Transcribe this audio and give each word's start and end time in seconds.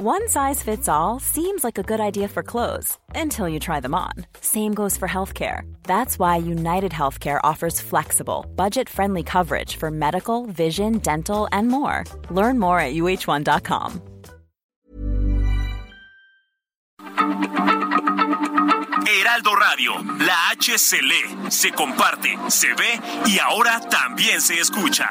One 0.00 0.28
size 0.28 0.62
fits 0.62 0.88
all 0.88 1.18
seems 1.18 1.64
like 1.64 1.76
a 1.76 1.82
good 1.82 1.98
idea 1.98 2.28
for 2.28 2.44
clothes 2.44 2.96
until 3.16 3.48
you 3.48 3.58
try 3.58 3.80
them 3.80 3.96
on. 3.96 4.12
Same 4.40 4.72
goes 4.72 4.96
for 4.96 5.08
healthcare. 5.08 5.62
That's 5.82 6.20
why 6.20 6.36
United 6.36 6.92
Healthcare 6.92 7.40
offers 7.42 7.80
flexible, 7.80 8.46
budget 8.54 8.88
friendly 8.88 9.24
coverage 9.24 9.74
for 9.74 9.90
medical, 9.90 10.46
vision, 10.46 10.98
dental, 10.98 11.48
and 11.50 11.66
more. 11.66 12.04
Learn 12.30 12.60
more 12.60 12.78
at 12.78 12.94
uh1.com. 12.94 14.00
Heraldo 19.04 19.54
Radio, 19.56 19.94
la 20.20 20.50
H 20.52 20.78
se 20.78 21.72
comparte, 21.72 22.36
se 22.50 22.68
ve 22.68 23.00
y 23.26 23.40
ahora 23.40 23.80
también 23.90 24.40
se 24.40 24.60
escucha. 24.60 25.10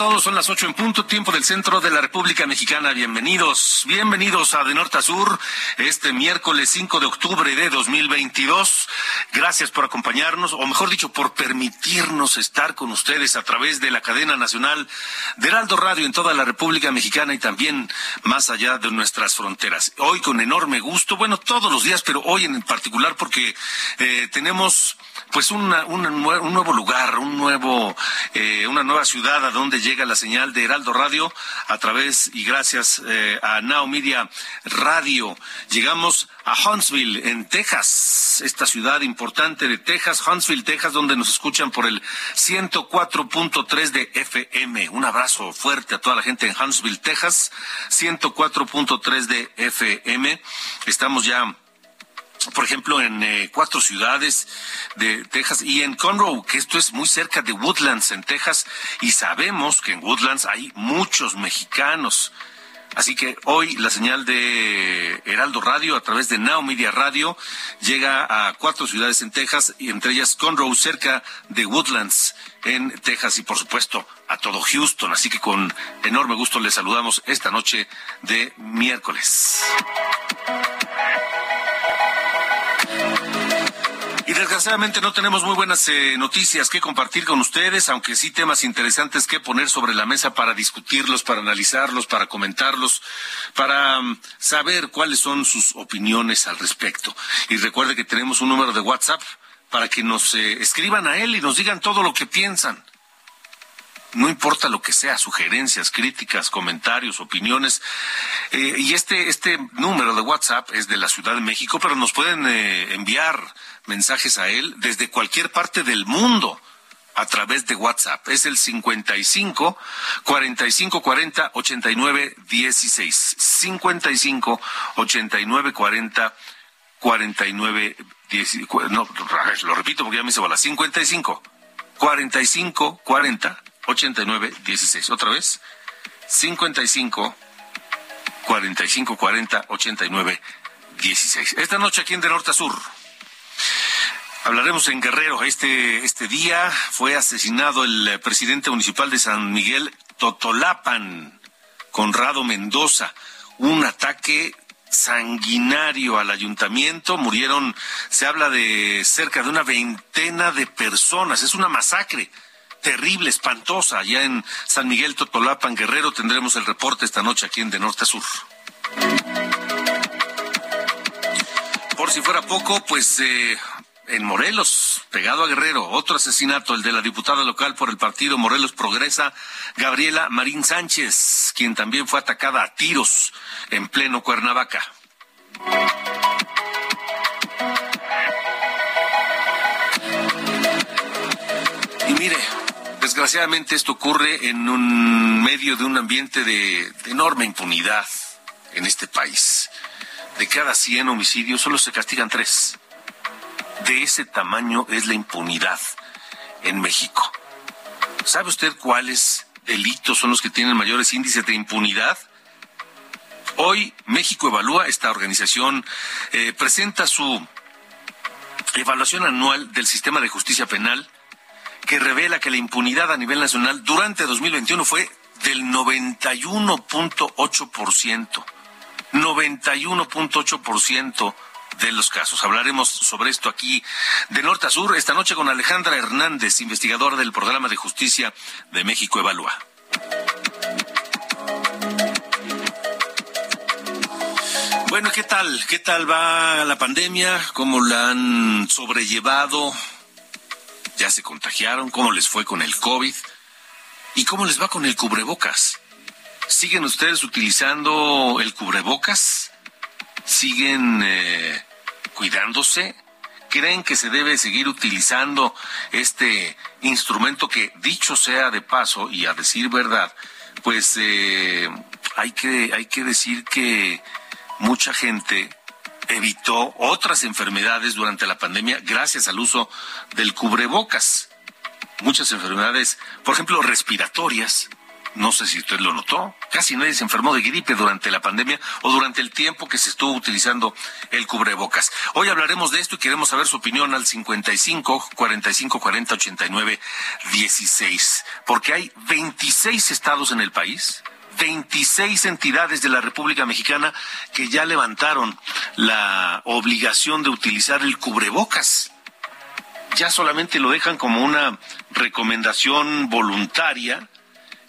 Todos. 0.00 0.22
Son 0.22 0.34
las 0.34 0.48
ocho 0.48 0.64
en 0.64 0.72
punto, 0.72 1.04
tiempo 1.04 1.30
del 1.30 1.44
centro 1.44 1.78
de 1.78 1.90
la 1.90 2.00
República 2.00 2.46
Mexicana. 2.46 2.94
Bienvenidos, 2.94 3.82
bienvenidos 3.86 4.54
a 4.54 4.64
De 4.64 4.72
Norte 4.72 4.96
a 4.96 5.02
Sur, 5.02 5.38
este 5.76 6.14
miércoles 6.14 6.70
5 6.70 7.00
de 7.00 7.04
octubre 7.04 7.54
de 7.54 7.68
2022. 7.68 8.88
Gracias 9.34 9.70
por 9.70 9.84
acompañarnos, 9.84 10.54
o 10.54 10.66
mejor 10.66 10.88
dicho, 10.88 11.12
por 11.12 11.34
permitirnos 11.34 12.38
estar 12.38 12.74
con 12.74 12.90
ustedes 12.92 13.36
a 13.36 13.42
través 13.42 13.82
de 13.82 13.90
la 13.90 14.00
cadena 14.00 14.38
nacional 14.38 14.88
de 15.36 15.48
Heraldo 15.48 15.76
Radio 15.76 16.06
en 16.06 16.12
toda 16.12 16.32
la 16.32 16.46
República 16.46 16.90
Mexicana 16.90 17.34
y 17.34 17.38
también 17.38 17.92
más 18.22 18.48
allá 18.48 18.78
de 18.78 18.90
nuestras 18.90 19.34
fronteras. 19.34 19.92
Hoy 19.98 20.20
con 20.20 20.40
enorme 20.40 20.80
gusto, 20.80 21.18
bueno, 21.18 21.36
todos 21.36 21.70
los 21.70 21.82
días, 21.82 22.00
pero 22.00 22.22
hoy 22.22 22.46
en 22.46 22.62
particular 22.62 23.16
porque 23.16 23.54
eh, 23.98 24.28
tenemos 24.32 24.96
pues 25.32 25.50
una, 25.50 25.84
un 25.86 26.02
nuevo 26.22 26.72
lugar, 26.72 27.18
un 27.18 27.36
nuevo, 27.36 27.96
eh, 28.34 28.66
una 28.66 28.82
nueva 28.82 29.04
ciudad 29.04 29.44
a 29.44 29.50
donde 29.50 29.80
llega 29.80 30.04
la 30.04 30.16
señal 30.16 30.52
de 30.52 30.64
Heraldo 30.64 30.92
Radio 30.92 31.32
a 31.68 31.78
través 31.78 32.30
y 32.34 32.44
gracias 32.44 33.00
eh, 33.06 33.38
a 33.42 33.60
Now 33.60 33.86
Media 33.86 34.28
Radio. 34.64 35.36
Llegamos 35.70 36.28
a 36.44 36.54
Huntsville, 36.68 37.28
en 37.28 37.48
Texas, 37.48 38.42
esta 38.44 38.66
ciudad 38.66 39.02
importante 39.02 39.68
de 39.68 39.78
Texas, 39.78 40.26
Huntsville, 40.26 40.64
Texas, 40.64 40.92
donde 40.92 41.16
nos 41.16 41.28
escuchan 41.28 41.70
por 41.70 41.86
el 41.86 42.02
104.3 42.34 43.90
de 43.90 44.10
FM. 44.14 44.88
Un 44.90 45.04
abrazo 45.04 45.52
fuerte 45.52 45.94
a 45.94 45.98
toda 45.98 46.16
la 46.16 46.22
gente 46.22 46.46
en 46.46 46.56
Huntsville, 46.60 46.98
Texas, 46.98 47.52
104.3 47.90 49.26
de 49.26 49.50
FM. 49.56 50.40
Estamos 50.86 51.24
ya 51.24 51.54
por 52.54 52.64
ejemplo, 52.64 53.00
en 53.00 53.22
eh, 53.22 53.50
cuatro 53.52 53.80
ciudades 53.80 54.48
de 54.96 55.24
Texas 55.24 55.62
y 55.62 55.82
en 55.82 55.94
Conroe, 55.94 56.42
que 56.46 56.58
esto 56.58 56.78
es 56.78 56.92
muy 56.92 57.06
cerca 57.06 57.42
de 57.42 57.52
Woodlands, 57.52 58.10
en 58.12 58.22
Texas, 58.22 58.66
y 59.00 59.12
sabemos 59.12 59.80
que 59.80 59.92
en 59.92 60.02
Woodlands 60.02 60.46
hay 60.46 60.72
muchos 60.74 61.36
mexicanos. 61.36 62.32
Así 62.96 63.14
que 63.14 63.36
hoy 63.44 63.76
la 63.76 63.88
señal 63.88 64.24
de 64.24 65.22
Heraldo 65.24 65.60
Radio 65.60 65.94
a 65.94 66.00
través 66.00 66.28
de 66.28 66.38
Now 66.38 66.60
Media 66.62 66.90
Radio 66.90 67.36
llega 67.80 68.48
a 68.48 68.54
cuatro 68.54 68.88
ciudades 68.88 69.22
en 69.22 69.30
Texas 69.30 69.74
y 69.78 69.90
entre 69.90 70.10
ellas 70.10 70.34
Conroe, 70.34 70.74
cerca 70.74 71.22
de 71.48 71.66
Woodlands 71.66 72.34
en 72.64 72.90
Texas 73.00 73.38
y 73.38 73.42
por 73.42 73.56
supuesto 73.56 74.04
a 74.26 74.38
todo 74.38 74.60
Houston. 74.60 75.12
Así 75.12 75.30
que 75.30 75.38
con 75.38 75.72
enorme 76.02 76.34
gusto 76.34 76.58
les 76.58 76.74
saludamos 76.74 77.22
esta 77.26 77.52
noche 77.52 77.86
de 78.22 78.52
miércoles. 78.56 79.62
Y 84.30 84.32
desgraciadamente 84.32 85.00
no 85.00 85.12
tenemos 85.12 85.42
muy 85.42 85.56
buenas 85.56 85.88
eh, 85.88 86.14
noticias 86.16 86.70
que 86.70 86.80
compartir 86.80 87.24
con 87.24 87.40
ustedes, 87.40 87.88
aunque 87.88 88.14
sí 88.14 88.30
temas 88.30 88.62
interesantes 88.62 89.26
que 89.26 89.40
poner 89.40 89.68
sobre 89.68 89.92
la 89.92 90.06
mesa 90.06 90.34
para 90.34 90.54
discutirlos, 90.54 91.24
para 91.24 91.40
analizarlos, 91.40 92.06
para 92.06 92.28
comentarlos, 92.28 93.02
para 93.56 93.98
um, 93.98 94.16
saber 94.38 94.90
cuáles 94.92 95.18
son 95.18 95.44
sus 95.44 95.74
opiniones 95.74 96.46
al 96.46 96.56
respecto. 96.60 97.12
Y 97.48 97.56
recuerde 97.56 97.96
que 97.96 98.04
tenemos 98.04 98.40
un 98.40 98.50
número 98.50 98.72
de 98.72 98.78
WhatsApp 98.78 99.20
para 99.68 99.88
que 99.88 100.04
nos 100.04 100.32
eh, 100.34 100.62
escriban 100.62 101.08
a 101.08 101.16
él 101.16 101.34
y 101.34 101.40
nos 101.40 101.56
digan 101.56 101.80
todo 101.80 102.04
lo 102.04 102.14
que 102.14 102.26
piensan 102.26 102.84
no 104.12 104.28
importa 104.28 104.68
lo 104.68 104.82
que 104.82 104.92
sea, 104.92 105.18
sugerencias, 105.18 105.92
críticas, 105.92 106.50
comentarios, 106.50 107.20
opiniones. 107.20 107.80
Eh, 108.50 108.74
y 108.78 108.94
este, 108.94 109.28
este 109.28 109.56
número 109.74 110.14
de 110.14 110.20
WhatsApp 110.20 110.68
es 110.72 110.88
de 110.88 110.96
la 110.96 111.08
Ciudad 111.08 111.34
de 111.34 111.40
México, 111.40 111.78
pero 111.78 111.94
nos 111.94 112.12
pueden 112.12 112.44
enviar 112.44 113.40
mensajes 113.90 114.38
a 114.38 114.48
él 114.48 114.72
desde 114.78 115.10
cualquier 115.10 115.50
parte 115.50 115.82
del 115.82 116.06
mundo 116.06 116.58
a 117.16 117.26
través 117.26 117.66
de 117.66 117.74
WhatsApp. 117.74 118.26
Es 118.28 118.46
el 118.46 118.56
55 118.56 119.76
45 120.24 121.02
40 121.02 121.50
89 121.54 122.36
16. 122.48 123.36
55 123.36 124.60
89 124.96 125.72
40 125.72 126.34
49 127.00 127.96
16. 128.30 128.68
No, 128.90 129.08
lo 129.62 129.74
repito 129.74 130.04
porque 130.04 130.18
ya 130.18 130.22
me 130.22 130.30
hice 130.30 130.40
bola. 130.40 130.56
55 130.56 131.42
45 131.98 133.00
40 133.04 133.62
89 133.86 134.54
16. 134.64 135.10
Otra 135.10 135.30
vez, 135.30 135.60
55 136.28 137.34
45 138.46 139.16
40 139.16 139.64
89 139.68 140.40
16. 141.02 141.54
Esta 141.58 141.78
noche 141.78 142.02
aquí 142.02 142.14
en 142.14 142.20
De 142.20 142.28
Norte 142.28 142.52
a 142.52 142.54
Sur. 142.54 142.72
Hablaremos 144.44 144.88
en 144.88 145.00
Guerrero. 145.00 145.42
Este, 145.42 146.04
este 146.04 146.26
día 146.26 146.70
fue 146.70 147.14
asesinado 147.14 147.84
el 147.84 148.18
presidente 148.20 148.70
municipal 148.70 149.10
de 149.10 149.18
San 149.18 149.52
Miguel 149.52 149.94
Totolapan, 150.16 151.38
Conrado 151.90 152.42
Mendoza. 152.42 153.12
Un 153.58 153.84
ataque 153.84 154.54
sanguinario 154.90 156.18
al 156.18 156.30
ayuntamiento. 156.30 157.18
Murieron, 157.18 157.76
se 158.08 158.26
habla 158.26 158.48
de 158.48 159.02
cerca 159.04 159.42
de 159.42 159.50
una 159.50 159.62
veintena 159.62 160.52
de 160.52 160.66
personas. 160.66 161.42
Es 161.42 161.54
una 161.54 161.68
masacre 161.68 162.30
terrible, 162.80 163.28
espantosa, 163.28 163.98
allá 163.98 164.22
en 164.24 164.42
San 164.66 164.88
Miguel 164.88 165.16
Totolapan, 165.16 165.74
Guerrero. 165.74 166.12
Tendremos 166.12 166.56
el 166.56 166.64
reporte 166.64 167.04
esta 167.04 167.22
noche 167.22 167.44
aquí 167.44 167.60
en 167.60 167.70
De 167.70 167.78
Norte 167.78 168.04
a 168.04 168.06
Sur. 168.06 168.22
Por 171.96 172.10
si 172.10 172.22
fuera 172.22 172.40
poco, 172.40 172.82
pues 172.86 173.20
eh, 173.20 173.58
en 174.10 174.24
Morelos, 174.24 175.02
pegado 175.10 175.44
a 175.44 175.46
Guerrero, 175.46 175.88
otro 175.88 176.16
asesinato, 176.16 176.74
el 176.74 176.82
de 176.82 176.92
la 176.92 177.02
diputada 177.02 177.44
local 177.44 177.74
por 177.74 177.90
el 177.90 177.96
partido 177.96 178.38
Morelos 178.38 178.72
Progresa, 178.72 179.32
Gabriela 179.76 180.28
Marín 180.30 180.64
Sánchez, 180.64 181.52
quien 181.54 181.74
también 181.74 182.08
fue 182.08 182.18
atacada 182.18 182.62
a 182.62 182.74
tiros 182.74 183.32
en 183.70 183.88
pleno 183.88 184.22
Cuernavaca. 184.22 184.82
Y 192.08 192.12
mire, 192.14 192.36
desgraciadamente 193.00 193.76
esto 193.76 193.92
ocurre 193.92 194.48
en 194.48 194.68
un 194.68 195.42
medio 195.42 195.76
de 195.76 195.84
un 195.84 195.96
ambiente 195.96 196.42
de, 196.42 196.92
enorme 197.06 197.44
impunidad 197.44 198.06
en 198.74 198.86
este 198.86 199.06
país. 199.06 199.70
De 200.38 200.48
cada 200.48 200.74
100 200.74 201.08
homicidios 201.08 201.60
solo 201.60 201.78
se 201.78 201.92
castigan 201.92 202.28
tres. 202.28 202.79
De 203.86 204.02
ese 204.02 204.24
tamaño 204.24 204.86
es 204.90 205.06
la 205.06 205.14
impunidad 205.14 205.80
en 206.62 206.80
México. 206.80 207.32
¿Sabe 208.24 208.48
usted 208.48 208.74
cuáles 208.76 209.46
delitos 209.66 210.18
son 210.18 210.30
los 210.30 210.42
que 210.42 210.50
tienen 210.50 210.76
mayores 210.76 211.12
índices 211.12 211.46
de 211.46 211.54
impunidad? 211.54 212.18
Hoy 213.56 213.94
México 214.06 214.48
Evalúa, 214.48 214.86
esta 214.86 215.10
organización, 215.10 215.84
eh, 216.32 216.52
presenta 216.52 217.06
su 217.06 217.46
evaluación 218.74 219.24
anual 219.24 219.72
del 219.72 219.86
sistema 219.86 220.20
de 220.20 220.28
justicia 220.28 220.66
penal 220.66 221.08
que 221.86 221.98
revela 221.98 222.38
que 222.38 222.50
la 222.50 222.56
impunidad 222.56 223.10
a 223.10 223.16
nivel 223.16 223.40
nacional 223.40 223.82
durante 223.84 224.24
2021 224.24 224.84
fue 224.84 225.10
del 225.44 225.62
91.8%. 225.64 228.44
91.8% 229.12 231.34
de 231.80 231.92
los 231.92 232.10
casos. 232.10 232.42
Hablaremos 232.44 232.88
sobre 232.88 233.30
esto 233.30 233.48
aquí 233.48 233.82
de 234.28 234.42
norte 234.42 234.66
a 234.66 234.70
sur 234.70 234.96
esta 234.96 235.14
noche 235.14 235.34
con 235.34 235.48
Alejandra 235.48 235.96
Hernández, 235.96 236.60
investigadora 236.60 237.16
del 237.16 237.32
programa 237.32 237.68
de 237.68 237.76
justicia 237.76 238.32
de 238.72 238.84
México 238.84 239.18
Evalúa. 239.18 239.58
Bueno, 244.88 245.10
¿qué 245.12 245.22
tal? 245.22 245.64
¿Qué 245.68 245.78
tal 245.78 246.10
va 246.10 246.64
la 246.64 246.76
pandemia? 246.76 247.40
¿Cómo 247.54 247.80
la 247.80 248.10
han 248.10 248.68
sobrellevado? 248.68 249.72
¿Ya 250.98 251.10
se 251.10 251.22
contagiaron? 251.22 251.90
¿Cómo 251.90 252.12
les 252.12 252.28
fue 252.28 252.44
con 252.44 252.60
el 252.60 252.74
COVID? 252.76 253.14
¿Y 254.16 254.24
cómo 254.24 254.44
les 254.44 254.60
va 254.60 254.68
con 254.68 254.84
el 254.84 254.96
cubrebocas? 254.96 255.78
¿Siguen 256.48 256.84
ustedes 256.84 257.22
utilizando 257.22 258.38
el 258.40 258.52
cubrebocas? 258.52 259.52
¿Siguen 260.24 261.00
eh, 261.04 261.64
cuidándose? 262.20 262.94
¿Creen 263.48 263.82
que 263.82 263.96
se 263.96 264.10
debe 264.10 264.36
seguir 264.36 264.68
utilizando 264.68 265.54
este 265.90 266.54
instrumento 266.82 267.48
que, 267.48 267.72
dicho 267.76 268.14
sea 268.14 268.50
de 268.50 268.60
paso 268.60 269.10
y 269.10 269.24
a 269.24 269.32
decir 269.32 269.70
verdad, 269.70 270.14
pues 270.62 270.98
eh, 270.98 271.66
hay, 272.16 272.32
que, 272.32 272.74
hay 272.74 272.84
que 272.84 273.04
decir 273.04 273.42
que 273.44 274.02
mucha 274.58 274.92
gente 274.92 275.48
evitó 276.08 276.74
otras 276.76 277.24
enfermedades 277.24 277.94
durante 277.94 278.26
la 278.26 278.36
pandemia 278.36 278.80
gracias 278.82 279.26
al 279.26 279.40
uso 279.40 279.70
del 280.14 280.34
cubrebocas. 280.34 281.30
Muchas 282.02 282.30
enfermedades, 282.32 282.98
por 283.24 283.32
ejemplo, 283.32 283.62
respiratorias, 283.62 284.68
no 285.14 285.32
sé 285.32 285.46
si 285.46 285.58
usted 285.58 285.80
lo 285.80 285.92
notó, 285.92 286.34
casi 286.50 286.76
nadie 286.76 286.94
se 286.94 287.04
enfermó 287.04 287.34
de 287.34 287.42
gripe 287.42 287.74
durante 287.74 288.10
la 288.10 288.20
pandemia 288.20 288.60
o 288.82 288.90
durante 288.90 289.20
el 289.20 289.30
tiempo 289.30 289.68
que 289.68 289.78
se 289.78 289.90
estuvo 289.90 290.12
utilizando 290.12 290.74
el 291.10 291.26
cubrebocas. 291.26 291.90
Hoy 292.14 292.28
hablaremos 292.28 292.70
de 292.70 292.80
esto 292.80 292.94
y 292.94 292.98
queremos 292.98 293.28
saber 293.28 293.46
su 293.46 293.56
opinión 293.56 293.94
al 293.94 294.06
55 294.06 295.10
45 295.14 295.80
40 295.80 296.14
89 296.14 296.80
16, 297.32 298.24
porque 298.46 298.72
hay 298.72 298.92
26 299.08 299.90
estados 299.90 300.32
en 300.32 300.40
el 300.40 300.52
país 300.52 301.02
26 301.38 302.26
entidades 302.26 302.82
de 302.82 302.90
la 302.90 303.00
República 303.00 303.46
Mexicana 303.46 303.94
que 304.34 304.48
ya 304.48 304.66
levantaron 304.66 305.38
la 305.76 306.42
obligación 306.44 307.22
de 307.22 307.30
utilizar 307.30 307.82
el 307.82 307.98
cubrebocas. 307.98 308.92
Ya 309.96 310.10
solamente 310.10 310.60
lo 310.60 310.70
dejan 310.70 310.98
como 310.98 311.24
una 311.24 311.58
recomendación 311.92 313.08
voluntaria 313.08 314.09